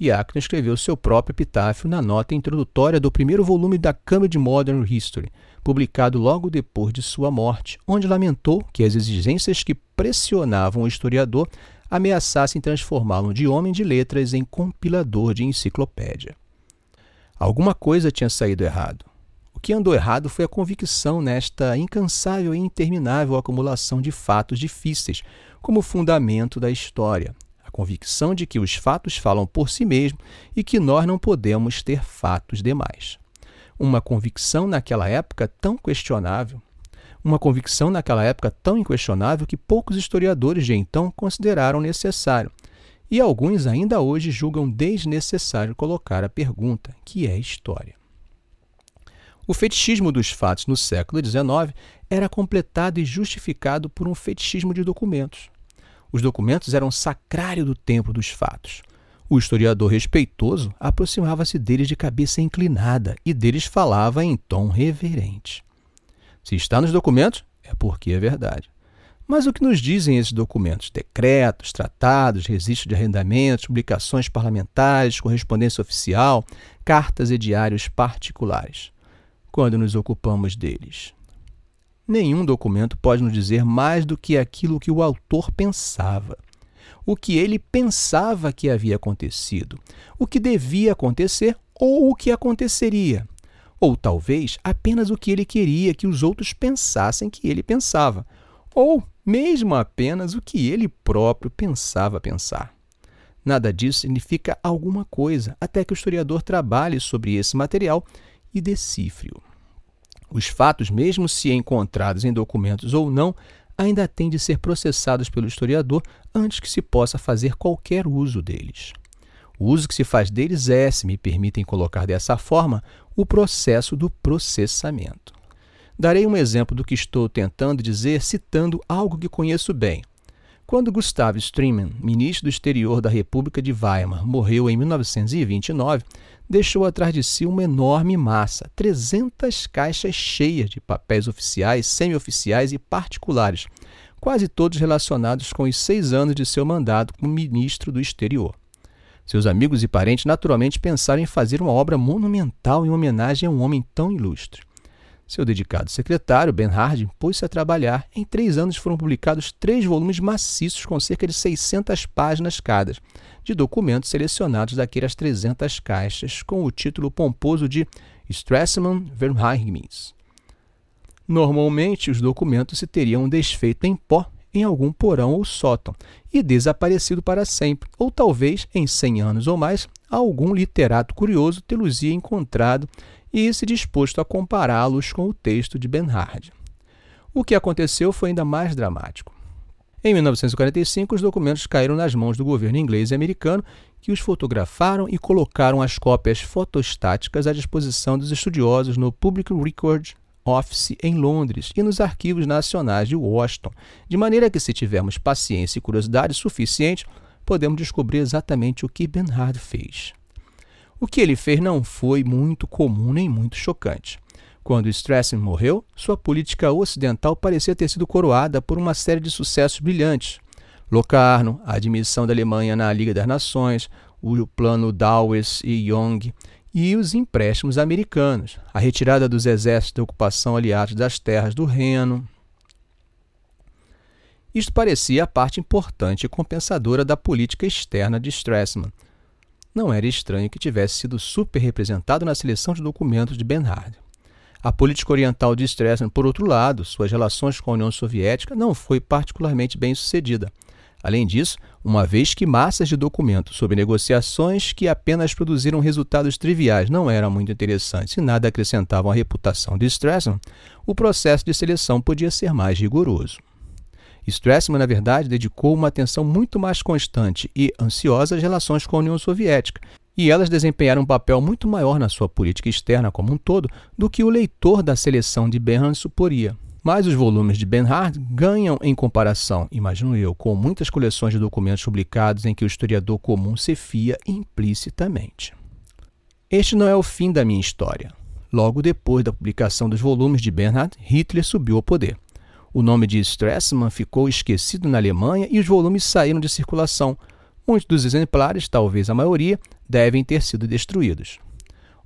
Yakin 0.00 0.38
escreveu 0.38 0.76
seu 0.76 0.96
próprio 0.96 1.34
epitáfio 1.34 1.88
na 1.88 2.02
nota 2.02 2.34
introdutória 2.34 2.98
do 2.98 3.12
primeiro 3.12 3.44
volume 3.44 3.78
da 3.78 3.92
Cambridge 3.92 4.38
Modern 4.38 4.84
History, 4.84 5.30
publicado 5.62 6.18
logo 6.18 6.50
depois 6.50 6.92
de 6.92 7.00
sua 7.00 7.30
morte, 7.30 7.78
onde 7.86 8.08
lamentou 8.08 8.64
que 8.72 8.82
as 8.82 8.96
exigências 8.96 9.62
que 9.62 9.74
pressionavam 9.74 10.82
o 10.82 10.88
historiador 10.88 11.48
ameaçassem 11.88 12.60
transformá-lo 12.60 13.32
de 13.32 13.46
homem 13.46 13.72
de 13.72 13.84
letras 13.84 14.34
em 14.34 14.44
compilador 14.44 15.32
de 15.32 15.44
enciclopédia. 15.44 16.36
Alguma 17.38 17.72
coisa 17.72 18.10
tinha 18.10 18.28
saído 18.28 18.64
errado. 18.64 19.04
O 19.54 19.60
que 19.60 19.72
andou 19.72 19.94
errado 19.94 20.28
foi 20.28 20.44
a 20.44 20.48
convicção 20.48 21.22
nesta 21.22 21.76
incansável 21.76 22.52
e 22.52 22.58
interminável 22.58 23.36
acumulação 23.36 24.00
de 24.00 24.10
fatos 24.10 24.58
difíceis 24.58 25.22
como 25.60 25.82
fundamento 25.82 26.58
da 26.58 26.70
história, 26.70 27.34
a 27.64 27.70
convicção 27.70 28.34
de 28.34 28.44
que 28.44 28.58
os 28.58 28.74
fatos 28.74 29.16
falam 29.16 29.46
por 29.46 29.68
si 29.68 29.84
mesmos 29.84 30.20
e 30.54 30.64
que 30.64 30.80
nós 30.80 31.06
não 31.06 31.18
podemos 31.18 31.80
ter 31.82 32.02
fatos 32.02 32.60
demais. 32.60 33.18
Uma 33.78 34.00
convicção 34.00 34.66
naquela 34.66 35.08
época 35.08 35.46
tão 35.46 35.76
questionável, 35.76 36.60
uma 37.22 37.38
convicção 37.38 37.88
naquela 37.88 38.24
época 38.24 38.50
tão 38.50 38.78
inquestionável 38.78 39.46
que 39.46 39.56
poucos 39.56 39.96
historiadores 39.96 40.66
de 40.66 40.74
então 40.74 41.12
consideraram 41.14 41.80
necessário, 41.80 42.50
e 43.10 43.20
alguns 43.20 43.66
ainda 43.66 44.00
hoje 44.00 44.30
julgam 44.30 44.68
desnecessário 44.68 45.74
colocar 45.74 46.24
a 46.24 46.28
pergunta: 46.28 46.94
que 47.04 47.26
é 47.26 47.38
história? 47.38 47.94
O 49.46 49.54
fetichismo 49.54 50.12
dos 50.12 50.30
fatos 50.30 50.66
no 50.66 50.76
século 50.76 51.24
XIX 51.24 51.74
era 52.10 52.28
completado 52.28 53.00
e 53.00 53.04
justificado 53.04 53.88
por 53.88 54.06
um 54.06 54.14
fetichismo 54.14 54.74
de 54.74 54.84
documentos. 54.84 55.48
Os 56.12 56.20
documentos 56.20 56.74
eram 56.74 56.90
sacrário 56.90 57.64
do 57.64 57.74
tempo 57.74 58.12
dos 58.12 58.28
fatos. 58.28 58.82
O 59.28 59.38
historiador 59.38 59.90
respeitoso 59.90 60.74
aproximava-se 60.78 61.58
deles 61.58 61.88
de 61.88 61.96
cabeça 61.96 62.40
inclinada 62.40 63.16
e 63.24 63.34
deles 63.34 63.64
falava 63.64 64.24
em 64.24 64.36
tom 64.36 64.68
reverente. 64.68 65.62
Se 66.42 66.54
está 66.54 66.80
nos 66.80 66.92
documentos, 66.92 67.44
é 67.62 67.74
porque 67.74 68.12
é 68.12 68.18
verdade. 68.18 68.70
Mas 69.30 69.46
o 69.46 69.52
que 69.52 69.62
nos 69.62 69.78
dizem 69.78 70.16
esses 70.16 70.32
documentos? 70.32 70.90
Decretos, 70.90 71.70
tratados, 71.70 72.46
registros 72.46 72.88
de 72.88 72.94
arrendamentos, 72.94 73.66
publicações 73.66 74.26
parlamentares, 74.26 75.20
correspondência 75.20 75.82
oficial, 75.82 76.42
cartas 76.82 77.30
e 77.30 77.36
diários 77.36 77.88
particulares. 77.88 78.90
Quando 79.52 79.76
nos 79.76 79.94
ocupamos 79.94 80.56
deles, 80.56 81.12
nenhum 82.06 82.42
documento 82.42 82.96
pode 82.96 83.22
nos 83.22 83.34
dizer 83.34 83.66
mais 83.66 84.06
do 84.06 84.16
que 84.16 84.38
aquilo 84.38 84.80
que 84.80 84.90
o 84.90 85.02
autor 85.02 85.52
pensava, 85.52 86.38
o 87.04 87.14
que 87.14 87.36
ele 87.36 87.58
pensava 87.58 88.50
que 88.50 88.70
havia 88.70 88.96
acontecido, 88.96 89.78
o 90.18 90.26
que 90.26 90.40
devia 90.40 90.92
acontecer 90.92 91.54
ou 91.78 92.10
o 92.10 92.14
que 92.14 92.30
aconteceria, 92.30 93.28
ou 93.78 93.94
talvez 93.94 94.56
apenas 94.64 95.10
o 95.10 95.18
que 95.18 95.30
ele 95.30 95.44
queria 95.44 95.92
que 95.92 96.06
os 96.06 96.22
outros 96.22 96.54
pensassem 96.54 97.28
que 97.28 97.46
ele 97.46 97.62
pensava, 97.62 98.26
ou 98.74 99.04
mesmo 99.28 99.74
apenas 99.74 100.34
o 100.34 100.40
que 100.40 100.70
ele 100.70 100.88
próprio 100.88 101.50
pensava 101.50 102.18
pensar. 102.18 102.74
Nada 103.44 103.70
disso 103.70 104.00
significa 104.00 104.58
alguma 104.62 105.04
coisa 105.04 105.54
até 105.60 105.84
que 105.84 105.92
o 105.92 105.94
historiador 105.94 106.40
trabalhe 106.40 106.98
sobre 106.98 107.34
esse 107.34 107.54
material 107.54 108.02
e 108.54 108.60
decifre-o. 108.62 109.42
Os 110.30 110.46
fatos, 110.46 110.88
mesmo 110.88 111.28
se 111.28 111.52
encontrados 111.52 112.24
em 112.24 112.32
documentos 112.32 112.94
ou 112.94 113.10
não, 113.10 113.34
ainda 113.76 114.08
têm 114.08 114.30
de 114.30 114.38
ser 114.38 114.58
processados 114.60 115.28
pelo 115.28 115.46
historiador 115.46 116.02
antes 116.34 116.58
que 116.58 116.70
se 116.70 116.80
possa 116.80 117.18
fazer 117.18 117.54
qualquer 117.54 118.06
uso 118.06 118.40
deles. 118.40 118.94
O 119.58 119.66
uso 119.66 119.86
que 119.86 119.94
se 119.94 120.04
faz 120.04 120.30
deles 120.30 120.70
é, 120.70 120.90
se 120.90 121.06
me 121.06 121.18
permitem 121.18 121.64
colocar 121.64 122.06
dessa 122.06 122.38
forma, 122.38 122.82
o 123.14 123.26
processo 123.26 123.94
do 123.94 124.08
processamento. 124.08 125.37
Darei 126.00 126.24
um 126.28 126.36
exemplo 126.36 126.76
do 126.76 126.84
que 126.84 126.94
estou 126.94 127.28
tentando 127.28 127.82
dizer 127.82 128.22
citando 128.22 128.80
algo 128.88 129.18
que 129.18 129.28
conheço 129.28 129.74
bem. 129.74 130.04
Quando 130.64 130.92
Gustav 130.92 131.36
Streemann, 131.38 131.90
ministro 131.98 132.44
do 132.44 132.50
Exterior 132.50 133.00
da 133.00 133.10
República 133.10 133.60
de 133.60 133.72
Weimar, 133.72 134.24
morreu 134.24 134.70
em 134.70 134.76
1929, 134.76 136.04
deixou 136.48 136.84
atrás 136.84 137.12
de 137.12 137.24
si 137.24 137.44
uma 137.44 137.64
enorme 137.64 138.16
massa, 138.16 138.70
300 138.76 139.66
caixas 139.66 140.14
cheias 140.14 140.70
de 140.70 140.80
papéis 140.80 141.26
oficiais, 141.26 141.86
semi-oficiais 141.86 142.72
e 142.72 142.78
particulares, 142.78 143.66
quase 144.20 144.46
todos 144.46 144.78
relacionados 144.78 145.52
com 145.52 145.64
os 145.64 145.76
seis 145.76 146.12
anos 146.12 146.36
de 146.36 146.46
seu 146.46 146.64
mandato 146.64 147.12
como 147.14 147.32
ministro 147.32 147.90
do 147.90 148.00
exterior. 148.00 148.54
Seus 149.26 149.46
amigos 149.46 149.82
e 149.82 149.88
parentes 149.88 150.26
naturalmente 150.26 150.78
pensaram 150.78 151.20
em 151.20 151.26
fazer 151.26 151.60
uma 151.60 151.72
obra 151.72 151.98
monumental 151.98 152.86
em 152.86 152.90
homenagem 152.90 153.48
a 153.48 153.50
um 153.50 153.60
homem 153.62 153.84
tão 153.94 154.12
ilustre. 154.12 154.67
Seu 155.28 155.44
dedicado 155.44 155.90
secretário, 155.90 156.54
Ben 156.54 156.68
Harding, 156.68 157.10
pôs-se 157.18 157.44
a 157.44 157.48
trabalhar. 157.50 158.06
Em 158.16 158.24
três 158.24 158.56
anos 158.56 158.76
foram 158.76 158.96
publicados 158.96 159.52
três 159.52 159.84
volumes 159.84 160.18
maciços 160.18 160.86
com 160.86 160.98
cerca 160.98 161.26
de 161.26 161.34
600 161.34 162.06
páginas 162.06 162.60
cada, 162.60 162.94
de 163.44 163.54
documentos 163.54 164.08
selecionados 164.08 164.74
daquelas 164.74 165.14
300 165.14 165.80
caixas, 165.80 166.42
com 166.42 166.64
o 166.64 166.70
título 166.70 167.10
pomposo 167.10 167.68
de 167.68 167.86
Strassmann 168.30 169.04
Verheimnis. 169.14 170.14
Normalmente, 171.28 172.10
os 172.10 172.22
documentos 172.22 172.78
se 172.78 172.86
teriam 172.86 173.28
desfeito 173.28 173.86
em 173.86 173.94
pó 173.94 174.30
em 174.54 174.62
algum 174.62 174.90
porão 174.90 175.34
ou 175.34 175.44
sótão 175.44 175.94
e 176.32 176.42
desaparecido 176.42 177.22
para 177.22 177.44
sempre, 177.44 177.88
ou 177.98 178.10
talvez, 178.10 178.66
em 178.74 178.86
100 178.86 179.20
anos 179.20 179.46
ou 179.46 179.58
mais, 179.58 179.86
algum 180.08 180.54
literato 180.54 181.14
curioso 181.14 181.60
tê-los-ia 181.60 182.14
encontrado 182.14 182.88
e 183.32 183.52
se 183.52 183.66
disposto 183.66 184.20
a 184.20 184.24
compará-los 184.24 185.12
com 185.12 185.28
o 185.28 185.34
texto 185.34 185.78
de 185.78 185.88
Bernhard. 185.88 186.52
O 187.32 187.44
que 187.44 187.54
aconteceu 187.54 188.12
foi 188.12 188.30
ainda 188.30 188.44
mais 188.44 188.74
dramático. 188.74 189.34
Em 190.02 190.14
1945, 190.14 191.14
os 191.16 191.20
documentos 191.20 191.66
caíram 191.66 191.96
nas 191.96 192.14
mãos 192.14 192.36
do 192.36 192.44
governo 192.44 192.78
inglês 192.78 193.10
e 193.10 193.14
americano, 193.14 193.64
que 194.00 194.12
os 194.12 194.20
fotografaram 194.20 195.08
e 195.08 195.18
colocaram 195.18 195.82
as 195.82 195.98
cópias 195.98 196.40
fotostáticas 196.40 197.46
à 197.46 197.52
disposição 197.52 198.16
dos 198.16 198.30
estudiosos 198.30 198.96
no 198.96 199.10
Public 199.10 199.52
Record 199.52 200.10
Office 200.44 200.96
em 201.02 201.14
Londres 201.14 201.72
e 201.76 201.82
nos 201.82 202.00
arquivos 202.00 202.46
nacionais 202.46 203.08
de 203.08 203.16
Washington, 203.16 203.70
de 204.08 204.16
maneira 204.16 204.48
que, 204.48 204.60
se 204.60 204.72
tivermos 204.72 205.18
paciência 205.18 205.78
e 205.78 205.82
curiosidade 205.82 206.32
suficiente, 206.32 207.04
podemos 207.44 207.76
descobrir 207.76 208.18
exatamente 208.18 208.86
o 208.86 208.88
que 208.88 209.06
Bernhard 209.06 209.58
fez. 209.58 210.12
O 211.00 211.06
que 211.06 211.20
ele 211.20 211.36
fez 211.36 211.60
não 211.60 211.84
foi 211.84 212.24
muito 212.24 212.66
comum 212.66 213.12
nem 213.12 213.28
muito 213.28 213.56
chocante. 213.56 214.18
Quando 214.64 214.88
Strassman 214.88 215.40
morreu, 215.40 215.84
sua 215.94 216.16
política 216.16 216.72
ocidental 216.72 217.36
parecia 217.36 217.76
ter 217.76 217.88
sido 217.88 218.06
coroada 218.06 218.60
por 218.60 218.76
uma 218.76 218.94
série 218.94 219.20
de 219.20 219.30
sucessos 219.30 219.78
brilhantes. 219.78 220.40
Locarno, 220.90 221.60
a 221.64 221.76
admissão 221.76 222.26
da 222.26 222.32
Alemanha 222.32 222.74
na 222.74 222.92
Liga 222.92 223.14
das 223.14 223.26
Nações, 223.28 223.88
o 224.20 224.44
plano 224.46 224.90
Dawes 224.90 225.60
e 225.64 225.88
Young 225.88 226.34
e 226.74 226.96
os 226.96 227.14
empréstimos 227.14 227.78
americanos, 227.78 228.58
a 228.74 228.80
retirada 228.80 229.28
dos 229.28 229.46
exércitos 229.46 229.94
de 229.94 230.00
ocupação 230.00 230.56
aliados 230.56 230.96
das 230.96 231.18
terras 231.18 231.54
do 231.54 231.64
Reno. 231.64 232.26
Isto 234.52 234.72
parecia 234.72 235.22
a 235.22 235.26
parte 235.28 235.60
importante 235.60 236.24
e 236.24 236.28
compensadora 236.28 237.04
da 237.04 237.16
política 237.16 237.66
externa 237.66 238.18
de 238.18 238.30
Strassman 238.30 238.92
não 239.78 239.92
era 239.92 240.06
estranho 240.06 240.50
que 240.50 240.58
tivesse 240.58 240.96
sido 240.96 241.20
superrepresentado 241.20 242.24
na 242.24 242.34
seleção 242.34 242.74
de 242.74 242.82
documentos 242.82 243.38
de 243.38 243.44
Bernhard. 243.44 243.96
A 244.60 244.72
política 244.72 245.12
oriental 245.12 245.54
de 245.54 245.62
Stresemann, 245.62 246.10
por 246.10 246.26
outro 246.26 246.44
lado, 246.44 246.84
suas 246.84 247.12
relações 247.12 247.60
com 247.60 247.70
a 247.70 247.74
União 247.74 247.92
Soviética 247.92 248.56
não 248.56 248.74
foi 248.74 249.00
particularmente 249.00 249.78
bem 249.78 249.94
sucedida. 249.94 250.52
Além 251.00 251.24
disso, 251.24 251.56
uma 251.84 252.04
vez 252.04 252.34
que 252.34 252.44
massas 252.44 252.88
de 252.88 252.96
documentos 252.96 253.56
sobre 253.56 253.76
negociações 253.76 254.72
que 254.72 254.88
apenas 254.88 255.32
produziram 255.32 255.78
resultados 255.78 256.36
triviais 256.36 256.90
não 256.90 257.08
eram 257.08 257.30
muito 257.30 257.52
interessantes 257.52 258.16
e 258.16 258.20
nada 258.20 258.48
acrescentavam 258.48 259.12
à 259.12 259.14
reputação 259.14 259.78
de 259.78 259.86
Stresemann, 259.86 260.40
o 260.84 260.92
processo 260.92 261.44
de 261.44 261.54
seleção 261.54 262.00
podia 262.00 262.32
ser 262.32 262.52
mais 262.52 262.80
rigoroso. 262.80 263.38
Strassman, 264.28 264.78
na 264.78 264.86
verdade, 264.86 265.28
dedicou 265.28 265.74
uma 265.74 265.88
atenção 265.88 266.24
muito 266.24 266.58
mais 266.58 266.82
constante 266.82 267.50
e 267.54 267.72
ansiosa 267.80 268.36
às 268.36 268.42
relações 268.42 268.86
com 268.86 268.96
a 268.96 268.98
União 269.00 269.18
Soviética, 269.18 269.80
e 270.16 270.30
elas 270.30 270.48
desempenharam 270.48 271.02
um 271.02 271.06
papel 271.06 271.40
muito 271.40 271.68
maior 271.68 271.98
na 271.98 272.08
sua 272.08 272.28
política 272.28 272.68
externa 272.68 273.10
como 273.10 273.32
um 273.32 273.38
todo 273.38 273.68
do 273.96 274.10
que 274.10 274.24
o 274.24 274.28
leitor 274.28 274.82
da 274.82 274.96
seleção 274.96 275.48
de 275.48 275.58
Bernhard 275.58 275.96
suporia. 275.96 276.56
Mas 276.82 277.06
os 277.06 277.14
volumes 277.14 277.58
de 277.58 277.66
Bernhard 277.66 278.18
ganham 278.30 278.78
em 278.82 278.94
comparação, 278.94 279.68
imagino 279.70 280.16
eu, 280.16 280.34
com 280.34 280.54
muitas 280.54 280.90
coleções 280.90 281.32
de 281.32 281.38
documentos 281.38 281.84
publicados 281.84 282.44
em 282.44 282.54
que 282.54 282.64
o 282.64 282.66
historiador 282.66 283.18
comum 283.18 283.56
se 283.56 283.74
fia 283.74 284.16
implicitamente. 284.26 285.52
Este 286.50 286.74
não 286.74 286.88
é 286.88 286.96
o 286.96 287.02
fim 287.02 287.30
da 287.30 287.44
minha 287.44 287.60
história. 287.60 288.12
Logo 288.52 288.80
depois 288.80 289.22
da 289.22 289.32
publicação 289.32 289.88
dos 289.88 290.00
volumes 290.00 290.40
de 290.40 290.50
Bernhard, 290.50 290.94
Hitler 290.98 291.44
subiu 291.44 291.76
ao 291.76 291.82
poder. 291.82 292.16
O 292.72 292.82
nome 292.82 293.06
de 293.06 293.18
Stresemann 293.20 293.90
ficou 293.90 294.28
esquecido 294.28 294.88
na 294.88 294.98
Alemanha 294.98 295.48
e 295.50 295.58
os 295.58 295.66
volumes 295.66 296.04
saíram 296.04 296.38
de 296.38 296.48
circulação. 296.48 297.16
Muitos 297.66 297.86
dos 297.86 298.04
exemplares, 298.04 298.68
talvez 298.68 299.08
a 299.08 299.14
maioria, 299.14 299.58
devem 299.88 300.22
ter 300.22 300.42
sido 300.42 300.66
destruídos. 300.68 301.38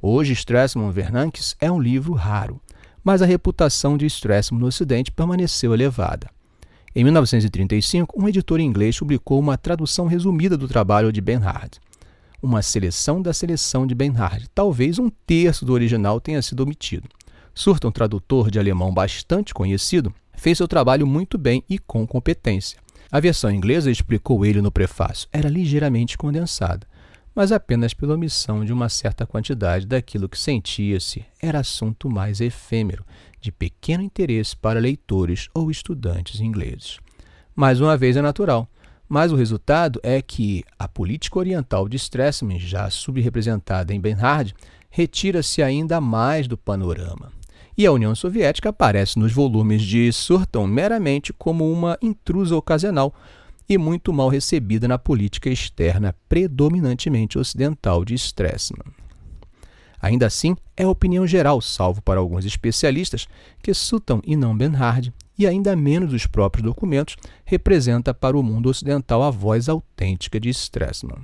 Hoje, 0.01 0.33
Stresemann 0.33 0.90
Vernanques 0.90 1.57
é 1.61 1.70
um 1.70 1.81
livro 1.81 2.12
raro, 2.12 2.61
mas 3.03 3.22
a 3.22 3.27
reputação 3.27 3.96
de 3.96 4.07
Stresemann 4.07 4.61
no 4.61 4.66
Ocidente 4.68 5.11
permaneceu 5.11 5.75
elevada. 5.75 6.29
Em 6.94 7.03
1935, 7.05 8.20
um 8.20 8.29
editor 8.29 8.61
inglês 8.61 8.98
publicou 8.98 9.40
uma 9.40 9.57
tradução 9.57 10.07
resumida 10.07 10.57
do 10.57 10.68
trabalho 10.68 11.11
de 11.11 11.20
Bernhard. 11.20 11.81
Uma 12.42 12.61
seleção 12.61 13.22
da 13.22 13.33
seleção 13.33 13.87
de 13.87 13.94
Bernhard. 13.94 14.46
Talvez 14.55 14.98
um 14.98 15.09
terço 15.27 15.64
do 15.64 15.72
original 15.72 16.20
tenha 16.20 16.42
sido 16.42 16.61
omitido. 16.61 17.09
Surta, 17.55 17.88
um 17.88 17.92
tradutor 17.92 18.51
de 18.51 18.59
alemão 18.59 18.92
bastante 18.92 19.55
conhecido, 19.55 20.12
fez 20.35 20.59
seu 20.59 20.68
trabalho 20.68 21.07
muito 21.07 21.37
bem 21.38 21.64
e 21.68 21.79
com 21.79 22.07
competência. 22.07 22.79
A 23.11 23.21
versão 23.21 23.51
inglesa, 23.51 23.90
explicou 23.90 24.45
ele 24.45 24.62
no 24.62 24.73
prefácio, 24.73 25.29
era 25.33 25.49
ligeiramente 25.49 26.16
condensada, 26.16 26.87
mas 27.35 27.53
apenas 27.53 27.95
pela 27.95 28.14
omissão 28.14 28.64
de 28.64 28.73
uma 28.73 28.88
certa 28.88 29.27
quantidade 29.27 29.87
daquilo 29.87 30.29
que 30.29 30.38
sentia-se 30.38 31.25
era 31.40 31.61
assunto 31.61 32.09
mais 32.11 32.40
efêmero, 32.40 33.05
de 33.40 33.51
pequeno 33.51 34.03
interesse 34.03 34.57
para 34.57 34.81
leitores 34.81 35.49
ou 35.55 35.71
estudantes 35.71 36.40
ingleses. 36.40 36.99
Mais 37.55 37.81
uma 37.81 37.97
vez 37.97 38.16
é 38.16 38.23
natural, 38.23 38.68
mas 39.09 39.31
o 39.31 39.37
resultado 39.37 40.01
é 40.03 40.23
que 40.23 40.64
a 40.79 40.88
política 40.88 41.38
oriental 41.38 41.87
de 41.87 41.97
Stresemann, 41.97 42.59
já 42.59 42.88
subrepresentada 42.88 43.92
em 43.92 44.01
Bernhard, 44.01 44.55
retira-se 44.88 45.62
ainda 45.62 46.01
mais 46.01 46.49
do 46.49 46.57
panorama. 46.57 47.31
E 47.76 47.87
a 47.87 47.92
União 47.92 48.14
Soviética 48.14 48.68
aparece 48.68 49.18
nos 49.18 49.32
volumes 49.32 49.82
de 49.82 50.12
Surton 50.12 50.66
meramente 50.66 51.32
como 51.32 51.70
uma 51.70 51.98
intrusa 52.02 52.54
ocasional 52.56 53.14
e 53.68 53.78
muito 53.78 54.12
mal 54.12 54.28
recebida 54.28 54.87
na 54.87 54.98
política 54.98 55.48
externa 55.48 56.14
predominantemente 56.28 57.38
ocidental 57.38 58.04
de 58.04 58.14
Stresemann. 58.14 58.92
Ainda 60.00 60.26
assim, 60.26 60.56
é 60.76 60.85
opinião 60.85 61.26
geral, 61.26 61.61
salvo 61.61 62.02
para 62.02 62.18
alguns 62.18 62.44
especialistas, 62.44 63.28
que 63.62 63.72
Sutton 63.72 64.20
e 64.24 64.35
não 64.35 64.56
Bernhard, 64.56 65.14
e 65.38 65.46
ainda 65.46 65.76
menos 65.76 66.12
os 66.12 66.26
próprios 66.26 66.64
documentos, 66.64 67.16
representa 67.44 68.12
para 68.12 68.37
o 68.37 68.42
mundo 68.42 68.68
ocidental 68.68 69.22
a 69.22 69.30
voz 69.30 69.68
autêntica 69.68 70.40
de 70.40 70.50
Stresemann. 70.50 71.22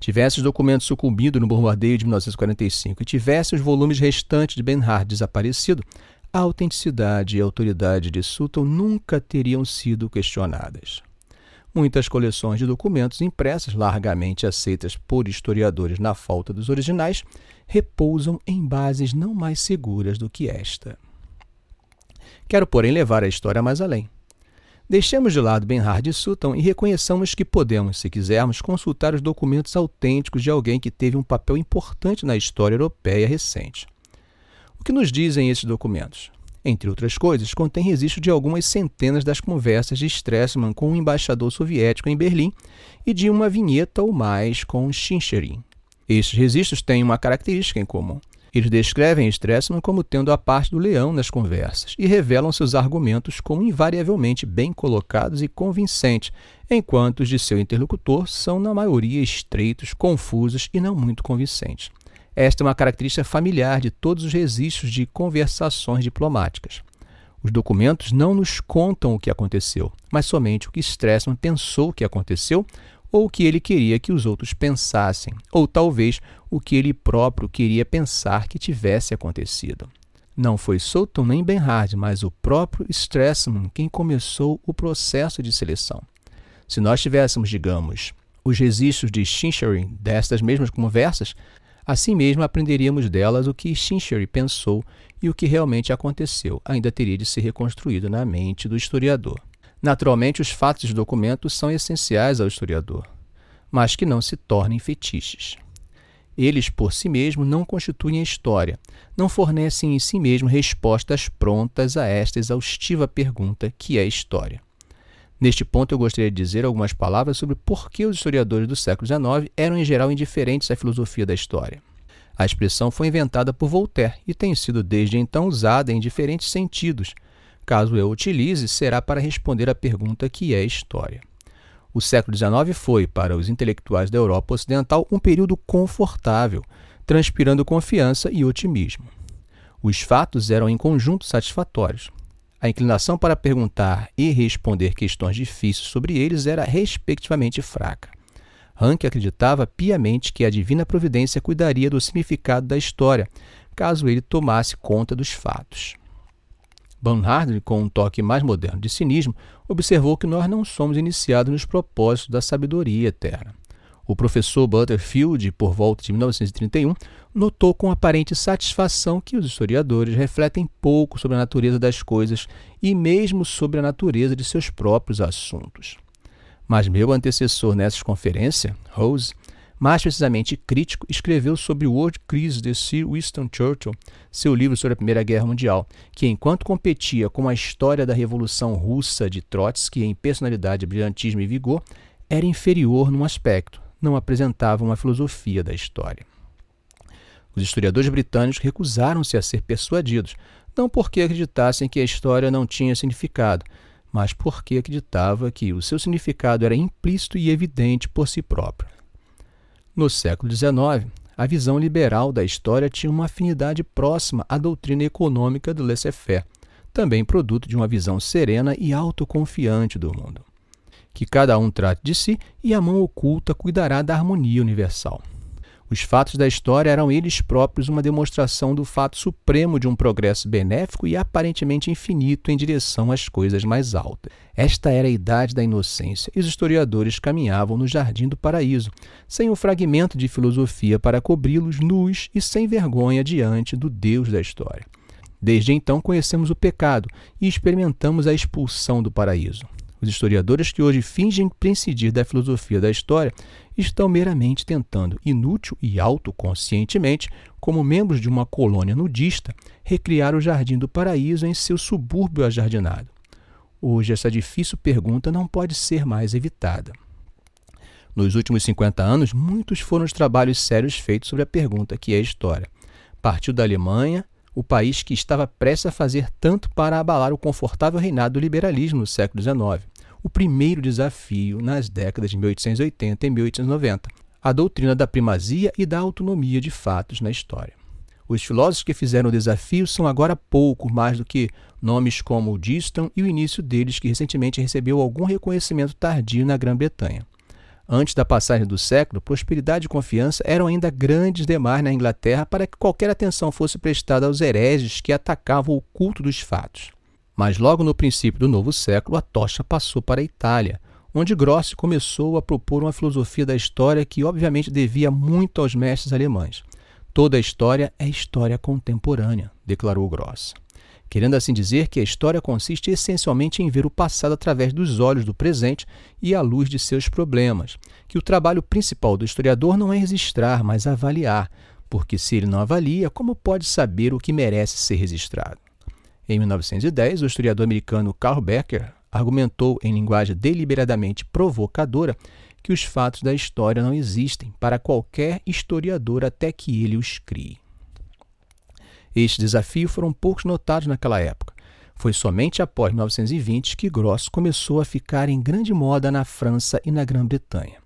Tivesse 0.00 0.38
os 0.38 0.42
documentos 0.44 0.86
sucumbido 0.86 1.40
no 1.40 1.46
bombardeio 1.46 1.98
de 1.98 2.04
1945 2.04 3.02
e 3.02 3.06
tivesse 3.06 3.54
os 3.54 3.60
volumes 3.60 3.98
restantes 3.98 4.54
de 4.54 4.62
Bernhard 4.62 5.06
desaparecido, 5.06 5.82
a 6.32 6.38
autenticidade 6.38 7.36
e 7.36 7.40
a 7.40 7.44
autoridade 7.44 8.10
de 8.10 8.22
Sutton 8.22 8.64
nunca 8.64 9.20
teriam 9.20 9.64
sido 9.64 10.08
questionadas. 10.10 11.02
Muitas 11.74 12.08
coleções 12.08 12.58
de 12.58 12.66
documentos 12.66 13.20
impressas, 13.20 13.74
largamente 13.74 14.46
aceitas 14.46 14.96
por 14.96 15.28
historiadores 15.28 15.98
na 15.98 16.14
falta 16.14 16.52
dos 16.52 16.68
originais, 16.68 17.22
repousam 17.66 18.40
em 18.46 18.66
bases 18.66 19.12
não 19.12 19.34
mais 19.34 19.60
seguras 19.60 20.18
do 20.18 20.30
que 20.30 20.48
esta. 20.48 20.98
Quero, 22.48 22.66
porém, 22.66 22.92
levar 22.92 23.22
a 23.22 23.28
história 23.28 23.62
mais 23.62 23.80
além. 23.80 24.08
Deixemos 24.90 25.34
de 25.34 25.40
lado 25.40 25.66
Benhard 25.66 26.08
e 26.08 26.12
Sutton 26.14 26.54
e 26.54 26.62
reconheçamos 26.62 27.34
que 27.34 27.44
podemos, 27.44 27.98
se 27.98 28.08
quisermos, 28.08 28.62
consultar 28.62 29.14
os 29.14 29.20
documentos 29.20 29.76
autênticos 29.76 30.42
de 30.42 30.48
alguém 30.48 30.80
que 30.80 30.90
teve 30.90 31.14
um 31.14 31.22
papel 31.22 31.58
importante 31.58 32.24
na 32.24 32.34
história 32.38 32.74
europeia 32.74 33.28
recente. 33.28 33.86
O 34.80 34.84
que 34.84 34.90
nos 34.90 35.12
dizem 35.12 35.50
esses 35.50 35.64
documentos? 35.64 36.30
Entre 36.64 36.88
outras 36.88 37.18
coisas, 37.18 37.52
contém 37.52 37.84
registro 37.84 38.18
de 38.18 38.30
algumas 38.30 38.64
centenas 38.64 39.24
das 39.24 39.40
conversas 39.40 39.98
de 39.98 40.06
Stresemann 40.06 40.72
com 40.72 40.90
o 40.90 40.96
embaixador 40.96 41.52
soviético 41.52 42.08
em 42.08 42.16
Berlim 42.16 42.50
e 43.06 43.12
de 43.12 43.28
uma 43.28 43.50
vinheta 43.50 44.00
ou 44.00 44.10
mais 44.10 44.64
com 44.64 44.90
Schincherin. 44.90 45.62
Estes 46.08 46.38
registros 46.38 46.80
têm 46.80 47.02
uma 47.02 47.18
característica 47.18 47.78
em 47.78 47.84
comum. 47.84 48.18
Eles 48.54 48.70
descrevem 48.70 49.28
Stresemann 49.28 49.80
como 49.80 50.02
tendo 50.02 50.32
a 50.32 50.38
parte 50.38 50.70
do 50.70 50.78
leão 50.78 51.12
nas 51.12 51.30
conversas 51.30 51.94
e 51.98 52.06
revelam 52.06 52.50
seus 52.50 52.74
argumentos 52.74 53.40
como 53.40 53.62
invariavelmente 53.62 54.46
bem 54.46 54.72
colocados 54.72 55.42
e 55.42 55.48
convincentes, 55.48 56.32
enquanto 56.70 57.20
os 57.20 57.28
de 57.28 57.38
seu 57.38 57.58
interlocutor 57.58 58.28
são, 58.28 58.58
na 58.58 58.72
maioria, 58.72 59.22
estreitos, 59.22 59.92
confusos 59.92 60.68
e 60.72 60.80
não 60.80 60.94
muito 60.94 61.22
convincentes. 61.22 61.90
Esta 62.34 62.62
é 62.62 62.66
uma 62.66 62.74
característica 62.74 63.24
familiar 63.24 63.80
de 63.80 63.90
todos 63.90 64.24
os 64.24 64.32
registros 64.32 64.92
de 64.92 65.06
conversações 65.06 66.04
diplomáticas. 66.04 66.82
Os 67.42 67.52
documentos 67.52 68.12
não 68.12 68.34
nos 68.34 68.60
contam 68.60 69.14
o 69.14 69.18
que 69.18 69.30
aconteceu, 69.30 69.92
mas 70.12 70.26
somente 70.26 70.68
o 70.68 70.72
que 70.72 70.80
Stresemann 70.80 71.36
pensou 71.36 71.92
que 71.92 72.04
aconteceu 72.04 72.66
ou 73.10 73.26
o 73.26 73.30
que 73.30 73.44
ele 73.44 73.60
queria 73.60 73.98
que 73.98 74.12
os 74.12 74.26
outros 74.26 74.52
pensassem, 74.52 75.32
ou 75.52 75.66
talvez 75.66 76.20
o 76.50 76.60
que 76.60 76.76
ele 76.76 76.92
próprio 76.92 77.48
queria 77.48 77.84
pensar 77.84 78.48
que 78.48 78.58
tivesse 78.58 79.14
acontecido. 79.14 79.88
Não 80.36 80.56
foi 80.56 80.78
Sutton 80.78 81.24
nem 81.24 81.42
Benhard, 81.42 81.96
mas 81.96 82.22
o 82.22 82.30
próprio 82.30 82.86
Stresemann 82.88 83.70
quem 83.74 83.88
começou 83.88 84.60
o 84.66 84.72
processo 84.72 85.42
de 85.42 85.52
seleção. 85.52 86.02
Se 86.68 86.80
nós 86.80 87.00
tivéssemos, 87.00 87.48
digamos, 87.50 88.12
os 88.44 88.58
registros 88.58 89.10
de 89.10 89.24
Schincherin 89.24 89.96
destas 90.00 90.40
mesmas 90.40 90.70
conversas, 90.70 91.34
Assim 91.88 92.14
mesmo, 92.14 92.42
aprenderíamos 92.42 93.08
delas 93.08 93.46
o 93.46 93.54
que 93.54 93.74
Shinchery 93.74 94.26
pensou 94.26 94.84
e 95.22 95.30
o 95.30 95.32
que 95.32 95.46
realmente 95.46 95.90
aconteceu, 95.90 96.60
ainda 96.62 96.92
teria 96.92 97.16
de 97.16 97.24
ser 97.24 97.40
reconstruído 97.40 98.10
na 98.10 98.26
mente 98.26 98.68
do 98.68 98.76
historiador. 98.76 99.40
Naturalmente, 99.82 100.42
os 100.42 100.50
fatos 100.50 100.84
dos 100.84 100.94
documentos 100.94 101.52
são 101.52 101.70
essenciais 101.70 102.40
ao 102.40 102.48
historiador, 102.48 103.06
mas 103.70 103.94
que 103.94 104.06
não 104.06 104.20
se 104.20 104.36
tornem 104.36 104.78
fetiches. 104.78 105.56
Eles, 106.36 106.68
por 106.68 106.92
si 106.92 107.08
mesmos, 107.08 107.46
não 107.46 107.64
constituem 107.64 108.20
a 108.20 108.22
história, 108.22 108.78
não 109.16 109.28
fornecem 109.28 109.94
em 109.94 109.98
si 109.98 110.20
mesmos 110.20 110.52
respostas 110.52 111.28
prontas 111.28 111.96
a 111.96 112.06
esta 112.06 112.38
exaustiva 112.38 113.08
pergunta 113.08 113.72
que 113.76 113.98
é 113.98 114.06
história. 114.06 114.60
Neste 115.40 115.64
ponto, 115.64 115.92
eu 115.92 115.98
gostaria 115.98 116.30
de 116.30 116.36
dizer 116.36 116.64
algumas 116.64 116.92
palavras 116.92 117.38
sobre 117.38 117.54
por 117.54 117.90
que 117.90 118.06
os 118.06 118.16
historiadores 118.16 118.66
do 118.66 118.74
século 118.74 119.06
XIX 119.06 119.52
eram 119.56 119.76
em 119.76 119.84
geral 119.84 120.10
indiferentes 120.10 120.70
à 120.70 120.76
filosofia 120.76 121.24
da 121.24 121.34
história. 121.34 121.80
A 122.36 122.44
expressão 122.44 122.90
foi 122.90 123.08
inventada 123.08 123.52
por 123.52 123.68
Voltaire 123.68 124.14
e 124.26 124.32
tem 124.32 124.54
sido 124.54 124.80
desde 124.82 125.18
então 125.18 125.46
usada 125.46 125.92
em 125.92 125.98
diferentes 125.98 126.50
sentidos. 126.50 127.14
Caso 127.68 127.94
eu 127.96 128.08
utilize, 128.10 128.66
será 128.66 129.02
para 129.02 129.20
responder 129.20 129.68
à 129.68 129.74
pergunta 129.74 130.26
que 130.26 130.54
é 130.54 130.64
história. 130.64 131.20
O 131.92 132.00
século 132.00 132.34
XIX 132.34 132.74
foi, 132.74 133.06
para 133.06 133.36
os 133.36 133.50
intelectuais 133.50 134.08
da 134.10 134.16
Europa 134.16 134.54
Ocidental, 134.54 135.06
um 135.12 135.18
período 135.18 135.54
confortável, 135.54 136.64
transpirando 137.04 137.66
confiança 137.66 138.30
e 138.32 138.42
otimismo. 138.42 139.04
Os 139.82 140.00
fatos 140.00 140.50
eram 140.50 140.66
em 140.66 140.78
conjunto 140.78 141.26
satisfatórios. 141.26 142.08
A 142.58 142.70
inclinação 142.70 143.18
para 143.18 143.36
perguntar 143.36 144.08
e 144.16 144.30
responder 144.30 144.94
questões 144.94 145.36
difíceis 145.36 145.88
sobre 145.88 146.16
eles 146.16 146.46
era 146.46 146.64
respectivamente 146.64 147.60
fraca. 147.60 148.08
Ranke 148.74 149.06
acreditava 149.06 149.66
piamente 149.66 150.32
que 150.32 150.46
a 150.46 150.50
divina 150.50 150.86
providência 150.86 151.38
cuidaria 151.38 151.90
do 151.90 152.00
significado 152.00 152.66
da 152.66 152.78
história, 152.78 153.28
caso 153.76 154.08
ele 154.08 154.22
tomasse 154.22 154.74
conta 154.74 155.14
dos 155.14 155.32
fatos. 155.32 155.98
Bernhard, 157.00 157.60
com 157.60 157.82
um 157.82 157.88
toque 157.88 158.22
mais 158.22 158.42
moderno 158.42 158.80
de 158.80 158.88
cinismo, 158.88 159.34
observou 159.68 160.16
que 160.16 160.26
nós 160.26 160.48
não 160.48 160.64
somos 160.64 160.96
iniciados 160.96 161.52
nos 161.52 161.64
propósitos 161.64 162.30
da 162.30 162.40
sabedoria 162.40 163.08
eterna. 163.08 163.54
O 164.06 164.16
professor 164.16 164.66
Butterfield, 164.66 165.52
por 165.52 165.74
volta 165.74 166.02
de 166.02 166.12
1931, 166.12 166.94
notou 167.34 167.74
com 167.74 167.90
aparente 167.90 168.34
satisfação 168.34 169.20
que 169.20 169.36
os 169.36 169.44
historiadores 169.44 170.16
refletem 170.16 170.68
pouco 170.80 171.20
sobre 171.20 171.36
a 171.36 171.40
natureza 171.40 171.78
das 171.78 172.02
coisas 172.02 172.48
e 172.82 172.94
mesmo 172.94 173.44
sobre 173.44 173.78
a 173.78 173.82
natureza 173.82 174.34
de 174.34 174.44
seus 174.44 174.70
próprios 174.70 175.20
assuntos. 175.20 175.98
Mas 176.66 176.88
meu 176.88 177.12
antecessor 177.12 177.74
nessa 177.74 178.02
conferência, 178.02 178.74
Rose, 178.90 179.34
mais 179.78 180.02
precisamente 180.02 180.56
crítico, 180.56 181.06
escreveu 181.08 181.56
sobre 181.56 181.86
o 181.86 181.92
World 181.92 182.18
Crisis 182.26 182.60
de 182.60 182.74
Sir 182.74 183.06
Winston 183.06 183.48
Churchill, 183.50 183.94
seu 184.30 184.54
livro 184.54 184.76
sobre 184.76 184.94
a 184.94 184.96
Primeira 184.96 185.22
Guerra 185.22 185.46
Mundial, 185.46 185.86
que, 186.12 186.26
enquanto 186.26 186.64
competia 186.64 187.30
com 187.30 187.48
a 187.48 187.54
história 187.54 188.04
da 188.04 188.14
Revolução 188.14 188.74
Russa 188.74 189.30
de 189.30 189.40
Trotsky 189.40 190.04
em 190.04 190.14
personalidade, 190.14 190.86
brilhantismo 190.86 191.40
e 191.40 191.46
vigor, 191.46 191.82
era 192.28 192.44
inferior 192.44 193.10
num 193.10 193.24
aspecto, 193.24 193.80
não 194.00 194.16
apresentavam 194.16 194.88
uma 194.88 194.96
filosofia 194.96 195.62
da 195.62 195.72
história. 195.72 196.26
Os 197.54 197.62
historiadores 197.62 198.08
britânicos 198.08 198.58
recusaram-se 198.58 199.36
a 199.36 199.42
ser 199.42 199.62
persuadidos, 199.62 200.36
não 200.76 200.88
porque 200.88 201.22
acreditassem 201.22 201.88
que 201.88 201.98
a 201.98 202.04
história 202.04 202.50
não 202.50 202.66
tinha 202.66 202.94
significado, 202.94 203.64
mas 204.12 204.32
porque 204.32 204.78
acreditava 204.78 205.50
que 205.50 205.72
o 205.72 205.82
seu 205.82 205.98
significado 205.98 206.64
era 206.64 206.74
implícito 206.74 207.36
e 207.36 207.50
evidente 207.50 208.08
por 208.08 208.28
si 208.28 208.42
próprio. 208.42 208.97
No 209.98 210.08
século 210.08 210.54
XIX, 210.54 211.10
a 211.36 211.44
visão 211.44 211.76
liberal 211.76 212.30
da 212.30 212.44
história 212.44 212.88
tinha 212.88 213.10
uma 213.10 213.24
afinidade 213.24 213.82
próxima 213.82 214.46
à 214.48 214.56
doutrina 214.56 215.02
econômica 215.02 215.74
do 215.74 215.82
laissez-faire, 215.82 216.44
também 216.92 217.24
produto 217.24 217.68
de 217.68 217.74
uma 217.74 217.88
visão 217.88 218.20
serena 218.20 218.76
e 218.78 218.92
autoconfiante 218.92 219.98
do 219.98 220.16
mundo. 220.16 220.40
Que 221.12 221.26
cada 221.26 221.58
um 221.58 221.68
trate 221.68 222.00
de 222.04 222.14
si 222.14 222.38
e 222.62 222.72
a 222.72 222.80
mão 222.80 223.02
oculta 223.02 223.56
cuidará 223.56 224.00
da 224.00 224.14
harmonia 224.14 224.62
universal. 224.62 225.20
Os 225.90 226.02
fatos 226.02 226.34
da 226.34 226.46
história 226.46 226.90
eram 226.90 227.10
eles 227.10 227.40
próprios 227.40 227.88
uma 227.88 228.02
demonstração 228.02 228.74
do 228.74 228.84
fato 228.84 229.16
supremo 229.16 229.80
de 229.80 229.88
um 229.88 229.96
progresso 229.96 230.46
benéfico 230.46 231.06
e 231.06 231.16
aparentemente 231.16 231.90
infinito 231.90 232.50
em 232.50 232.56
direção 232.58 233.10
às 233.10 233.26
coisas 233.26 233.64
mais 233.64 233.94
altas. 233.94 234.30
Esta 234.54 234.90
era 234.90 235.08
a 235.08 235.10
idade 235.10 235.54
da 235.54 235.62
inocência, 235.62 236.30
e 236.36 236.40
os 236.40 236.46
historiadores 236.46 237.18
caminhavam 237.18 237.78
no 237.78 237.86
jardim 237.86 238.28
do 238.28 238.36
paraíso, 238.36 238.90
sem 239.26 239.48
um 239.48 239.56
fragmento 239.56 240.18
de 240.18 240.28
filosofia 240.28 240.98
para 240.98 241.22
cobri-los 241.22 241.80
nus 241.80 242.28
e 242.34 242.42
sem 242.42 242.66
vergonha 242.66 243.24
diante 243.24 243.74
do 243.74 243.88
Deus 243.88 244.30
da 244.30 244.40
história. 244.40 244.84
Desde 245.40 245.72
então 245.72 246.02
conhecemos 246.02 246.50
o 246.50 246.56
pecado 246.56 247.08
e 247.40 247.48
experimentamos 247.48 248.26
a 248.26 248.34
expulsão 248.34 249.02
do 249.02 249.10
paraíso. 249.10 249.64
Os 250.00 250.08
historiadores 250.08 250.70
que 250.70 250.80
hoje 250.80 251.02
fingem 251.02 251.48
prescindir 251.48 252.12
da 252.12 252.24
filosofia 252.24 252.80
da 252.80 252.90
história 252.90 253.32
estão 253.76 254.08
meramente 254.08 254.64
tentando, 254.64 255.18
inútil 255.24 255.76
e 255.82 255.98
autoconscientemente, 255.98 257.28
como 257.60 257.82
membros 257.82 258.20
de 258.20 258.28
uma 258.28 258.46
colônia 258.46 258.94
nudista, 258.94 259.54
recriar 259.82 260.34
o 260.34 260.40
Jardim 260.40 260.78
do 260.78 260.88
Paraíso 260.88 261.46
em 261.46 261.54
seu 261.54 261.76
subúrbio 261.76 262.44
ajardinado. 262.44 263.08
Hoje, 263.80 264.12
essa 264.12 264.30
difícil 264.30 264.78
pergunta 264.78 265.30
não 265.30 265.46
pode 265.46 265.74
ser 265.74 266.04
mais 266.04 266.34
evitada. 266.34 266.92
Nos 268.14 268.34
últimos 268.34 268.64
50 268.64 269.02
anos, 269.02 269.32
muitos 269.32 269.80
foram 269.80 270.04
os 270.04 270.12
trabalhos 270.12 270.58
sérios 270.58 270.98
feitos 270.98 271.28
sobre 271.28 271.42
a 271.42 271.46
pergunta 271.46 271.96
que 271.96 272.14
é 272.14 272.18
a 272.18 272.20
história. 272.20 272.68
Partiu 273.22 273.52
da 273.52 273.62
Alemanha, 273.62 274.24
o 274.58 274.64
país 274.64 275.04
que 275.04 275.14
estava 275.14 275.46
prestes 275.46 275.86
a 275.86 275.92
fazer 275.92 276.28
tanto 276.40 276.68
para 276.70 276.98
abalar 276.98 277.32
o 277.32 277.38
confortável 277.38 278.00
reinado 278.00 278.32
do 278.32 278.40
liberalismo 278.40 278.98
no 278.98 279.06
século 279.06 279.40
XIX. 279.40 279.88
O 280.20 280.28
primeiro 280.28 280.82
desafio 280.82 281.62
nas 281.62 281.88
décadas 281.88 282.32
de 282.32 282.36
1880 282.36 283.24
e 283.24 283.30
1890, 283.30 284.10
a 284.42 284.52
doutrina 284.52 284.96
da 284.96 285.06
primazia 285.06 285.72
e 285.78 285.86
da 285.86 286.00
autonomia 286.00 286.60
de 286.60 286.72
fatos 286.72 287.20
na 287.20 287.30
história. 287.30 287.72
Os 288.28 288.42
filósofos 288.42 288.82
que 288.82 288.92
fizeram 288.92 289.28
o 289.28 289.32
desafio 289.32 289.86
são 289.86 290.08
agora 290.08 290.34
pouco 290.34 290.92
mais 290.92 291.18
do 291.18 291.24
que 291.24 291.48
nomes 291.80 292.20
como 292.20 292.58
Diston 292.58 293.12
e 293.14 293.22
o 293.22 293.28
início 293.28 293.62
deles, 293.62 294.00
que 294.00 294.08
recentemente 294.08 294.60
recebeu 294.60 295.00
algum 295.00 295.22
reconhecimento 295.22 295.94
tardio 295.94 296.44
na 296.44 296.56
Grã-Bretanha. 296.56 297.24
Antes 297.90 298.12
da 298.12 298.22
passagem 298.22 298.66
do 298.66 298.76
século, 298.76 299.18
prosperidade 299.18 299.86
e 299.86 299.88
confiança 299.88 300.42
eram 300.44 300.66
ainda 300.66 300.90
grandes 300.90 301.46
demais 301.46 301.82
na 301.82 301.90
Inglaterra 301.90 302.44
para 302.44 302.66
que 302.66 302.76
qualquer 302.76 303.08
atenção 303.08 303.50
fosse 303.50 303.78
prestada 303.78 304.26
aos 304.26 304.42
hereges 304.42 305.00
que 305.00 305.10
atacavam 305.10 305.74
o 305.74 305.80
culto 305.80 306.22
dos 306.22 306.38
fatos. 306.38 306.90
Mas 307.34 307.56
logo 307.56 307.82
no 307.82 307.94
princípio 307.94 308.40
do 308.40 308.46
novo 308.46 308.74
século, 308.74 309.16
a 309.16 309.22
tocha 309.22 309.64
passou 309.64 310.02
para 310.02 310.20
a 310.20 310.24
Itália, 310.24 310.78
onde 311.14 311.34
Grossi 311.34 311.74
começou 311.74 312.36
a 312.36 312.42
propor 312.42 312.82
uma 312.82 312.92
filosofia 312.92 313.46
da 313.46 313.56
história 313.56 314.04
que 314.04 314.22
obviamente 314.22 314.70
devia 314.70 315.10
muito 315.10 315.62
aos 315.62 315.74
mestres 315.74 316.12
alemães. 316.12 316.62
Toda 317.14 317.38
a 317.38 317.40
história 317.40 317.90
é 317.98 318.06
história 318.06 318.58
contemporânea, 318.58 319.50
declarou 319.64 320.06
Grossi 320.10 320.52
querendo 321.08 321.34
assim 321.34 321.52
dizer 321.52 321.88
que 321.88 322.00
a 322.00 322.02
história 322.02 322.40
consiste 322.40 322.90
essencialmente 322.90 323.62
em 323.62 323.70
ver 323.70 323.86
o 323.86 323.90
passado 323.90 324.32
através 324.32 324.72
dos 324.72 325.00
olhos 325.00 325.24
do 325.24 325.34
presente 325.34 325.86
e 326.20 326.34
à 326.34 326.40
luz 326.40 326.68
de 326.68 326.78
seus 326.78 327.08
problemas, 327.08 327.76
que 328.06 328.18
o 328.18 328.22
trabalho 328.22 328.62
principal 328.62 329.16
do 329.16 329.24
historiador 329.24 329.76
não 329.76 329.92
é 329.92 329.98
registrar, 329.98 330.62
mas 330.62 330.86
avaliar, 330.86 331.50
porque 331.88 332.18
se 332.18 332.36
ele 332.36 332.46
não 332.46 332.60
avalia, 332.60 333.08
como 333.08 333.34
pode 333.34 333.66
saber 333.66 334.12
o 334.12 334.18
que 334.18 334.32
merece 334.32 334.76
ser 334.76 334.96
registrado? 334.96 335.58
Em 336.28 336.38
1910, 336.38 337.22
o 337.22 337.26
historiador 337.26 337.64
americano 337.64 338.12
Carl 338.12 338.40
Becker 338.40 338.92
argumentou 339.10 339.78
em 339.82 339.94
linguagem 339.94 340.36
deliberadamente 340.36 341.24
provocadora 341.24 342.14
que 342.62 342.72
os 342.72 342.84
fatos 342.84 343.22
da 343.22 343.32
história 343.32 343.82
não 343.82 343.94
existem 343.94 344.52
para 344.60 344.78
qualquer 344.78 345.40
historiador 345.46 346.24
até 346.24 346.52
que 346.52 346.84
ele 346.84 346.96
os 346.96 347.18
crie. 347.18 347.58
Este 349.20 349.40
desafio 349.40 349.88
foram 349.88 350.12
poucos 350.12 350.44
notados 350.44 350.86
naquela 350.86 351.18
época. 351.18 351.52
Foi 351.96 352.12
somente 352.12 352.62
após 352.62 352.92
1920 352.92 353.76
que 353.76 353.90
Gross 353.90 354.28
começou 354.28 354.80
a 354.80 354.84
ficar 354.84 355.28
em 355.28 355.42
grande 355.42 355.74
moda 355.74 356.12
na 356.12 356.24
França 356.24 356.80
e 356.84 356.92
na 356.92 357.04
Grã-Bretanha. 357.04 357.78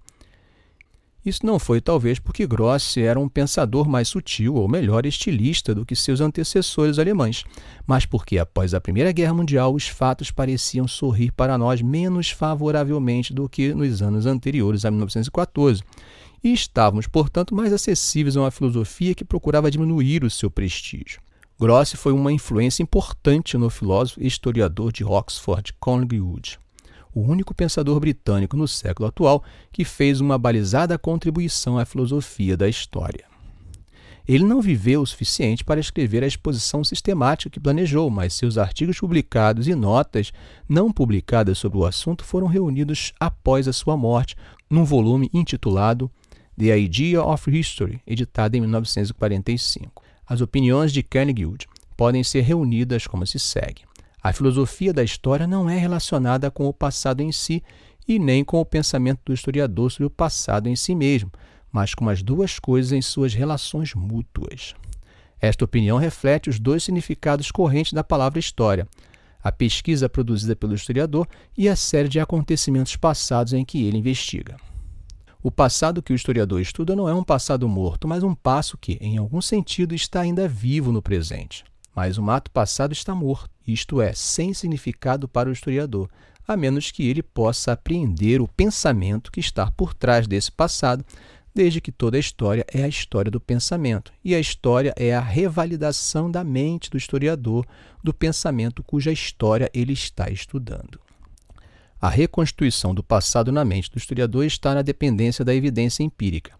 Isso 1.25 1.47
não 1.47 1.59
foi 1.59 1.81
talvez 1.81 2.19
porque 2.19 2.47
Gross 2.47 2.99
era 2.99 3.19
um 3.19 3.31
pensador 3.31 3.89
mais 3.89 4.09
sutil 4.09 4.57
ou 4.57 4.69
melhor 4.69 5.07
estilista 5.07 5.75
do 5.75 5.87
que 5.87 5.97
seus 5.97 6.21
antecessores 6.21 6.99
alemães, 6.99 7.45
mas 7.87 8.05
porque 8.05 8.37
após 8.37 8.75
a 8.75 8.81
Primeira 8.81 9.11
Guerra 9.11 9.33
Mundial 9.33 9.73
os 9.73 9.89
fatos 9.89 10.31
pareciam 10.31 10.87
sorrir 10.87 11.33
para 11.33 11.57
nós 11.57 11.81
menos 11.81 12.29
favoravelmente 12.29 13.33
do 13.33 13.49
que 13.49 13.73
nos 13.73 14.03
anos 14.03 14.27
anteriores 14.27 14.85
a 14.85 14.91
1914 14.91 15.83
e 16.43 16.53
estávamos, 16.53 17.07
portanto, 17.07 17.55
mais 17.55 17.73
acessíveis 17.73 18.37
a 18.37 18.41
uma 18.41 18.51
filosofia 18.51 19.15
que 19.15 19.25
procurava 19.25 19.71
diminuir 19.71 20.25
o 20.25 20.31
seu 20.31 20.51
prestígio. 20.51 21.21
Grosse 21.59 21.97
foi 21.97 22.13
uma 22.13 22.33
influência 22.33 22.83
importante 22.83 23.57
no 23.57 23.71
filósofo 23.71 24.21
e 24.21 24.27
historiador 24.27 24.91
de 24.91 25.05
Oxford, 25.05 25.73
Collingwood, 25.79 26.59
o 27.15 27.21
único 27.21 27.55
pensador 27.55 28.01
britânico 28.01 28.57
no 28.57 28.67
século 28.67 29.09
atual 29.09 29.45
que 29.71 29.85
fez 29.85 30.21
uma 30.21 30.37
balizada 30.39 30.99
contribuição 30.99 31.79
à 31.79 31.85
filosofia 31.85 32.57
da 32.57 32.69
história. 32.69 33.31
Ele 34.27 34.45
não 34.45 34.63
viveu 34.63 35.03
o 35.03 35.07
suficiente 35.07 35.65
para 35.65 35.81
escrever 35.81 36.23
a 36.23 36.27
exposição 36.27 36.85
sistemática 36.85 37.51
que 37.51 37.61
planejou, 37.61 38.09
mas 38.09 38.35
seus 38.35 38.57
artigos 38.57 38.99
publicados 38.99 39.67
e 39.67 39.75
notas 39.75 40.33
não 40.69 40.93
publicadas 40.93 41.59
sobre 41.59 41.79
o 41.79 41.85
assunto 41.85 42.25
foram 42.25 42.47
reunidos 42.47 43.13
após 43.19 43.67
a 43.67 43.73
sua 43.73 43.97
morte 43.97 44.37
num 44.71 44.85
volume 44.85 45.29
intitulado 45.35 46.11
The 46.59 46.79
Idea 46.79 47.23
of 47.23 47.51
History, 47.51 48.01
editado 48.07 48.57
em 48.57 48.61
1945. 48.61 50.03
As 50.27 50.41
opiniões 50.41 50.93
de 50.93 51.03
Carnegie 51.03 51.67
podem 51.97 52.23
ser 52.23 52.43
reunidas 52.43 53.07
como 53.07 53.27
se 53.27 53.39
segue. 53.39 53.83
A 54.23 54.33
filosofia 54.33 54.93
da 54.93 55.03
história 55.03 55.47
não 55.47 55.69
é 55.69 55.77
relacionada 55.77 56.51
com 56.51 56.69
o 56.69 56.73
passado 56.73 57.23
em 57.23 57.33
si 57.33 57.63
e 58.07 58.19
nem 58.19 58.45
com 58.45 58.61
o 58.61 58.65
pensamento 58.65 59.21
do 59.25 59.33
historiador 59.33 59.91
sobre 59.91 60.07
o 60.07 60.11
passado 60.11 60.69
em 60.69 60.77
si 60.77 60.95
mesmo, 60.95 61.31
mas 61.73 61.95
com 61.95 62.09
as 62.09 62.23
duas 62.23 62.59
coisas 62.59 62.93
em 62.93 63.01
suas 63.01 63.35
relações 63.35 63.95
mútuas. 63.95 64.75
Esta 65.41 65.65
opinião 65.65 65.99
reflete 65.99 66.51
os 66.51 66.61
dois 66.61 66.85
significados 66.85 67.51
correntes 67.51 67.93
da 67.93 68.05
palavra 68.05 68.39
história: 68.39 68.87
a 69.43 69.51
pesquisa 69.51 70.09
produzida 70.09 70.55
pelo 70.55 70.75
historiador 70.75 71.27
e 71.57 71.69
a 71.69 71.75
série 71.75 72.09
de 72.09 72.21
acontecimentos 72.21 72.95
passados 72.95 73.53
em 73.53 73.65
que 73.65 73.85
ele 73.85 73.99
investiga. 73.99 74.57
O 75.45 75.51
passado 75.51 76.01
que 76.01 76.13
o 76.13 76.15
historiador 76.15 76.61
estuda 76.61 76.95
não 76.95 77.09
é 77.09 77.15
um 77.15 77.25
passado 77.25 77.69
morto, 77.69 78.07
mas 78.07 78.23
um 78.23 78.33
passo 78.33 78.79
que, 78.79 78.97
em 79.01 79.17
algum 79.17 79.41
sentido, 79.43 79.93
está 79.93 80.21
ainda 80.21 80.47
vivo 80.47 80.93
no 80.93 81.03
presente. 81.03 81.65
Mas 81.93 82.17
o 82.17 82.31
ato 82.31 82.49
passado 82.49 82.93
está 82.93 83.13
morto, 83.13 83.51
isto 83.67 84.01
é, 84.01 84.13
sem 84.13 84.55
significado 84.55 85.27
para 85.27 85.49
o 85.49 85.53
historiador, 85.53 86.09
a 86.47 86.57
menos 86.57 86.93
que 86.93 87.09
ele 87.09 87.25
possa 87.25 87.73
apreender 87.73 88.41
o 88.41 88.47
pensamento 88.47 89.33
que 89.33 89.41
está 89.41 89.69
por 89.69 89.93
trás 89.93 90.29
desse 90.29 90.53
passado, 90.53 91.05
desde 91.53 91.81
que 91.81 91.91
toda 91.91 92.17
a 92.17 92.21
história 92.21 92.65
é 92.73 92.85
a 92.85 92.89
história 92.89 93.31
do 93.31 93.41
pensamento, 93.41 94.13
e 94.25 94.37
a 94.37 94.41
história 94.41 94.95
é 94.97 95.13
a 95.13 95.21
revalidação 95.21 96.31
da 96.31 96.45
mente 96.45 96.89
do 96.89 96.97
historiador 96.97 97.67
do 98.03 98.15
pensamento 98.15 98.81
cuja 98.85 99.11
história 99.11 99.69
ele 99.75 99.93
está 99.93 100.31
estudando. 100.31 101.01
A 102.03 102.09
reconstituição 102.09 102.93
do 102.93 103.01
passado 103.01 103.53
na 103.53 103.65
mente 103.65 103.89
do 103.89 103.97
historiador 103.97 104.45
está 104.45 104.75
na 104.75 104.83
dependência 104.83 105.45
da 105.45 105.55
evidência 105.55 106.03
empírica. 106.03 106.53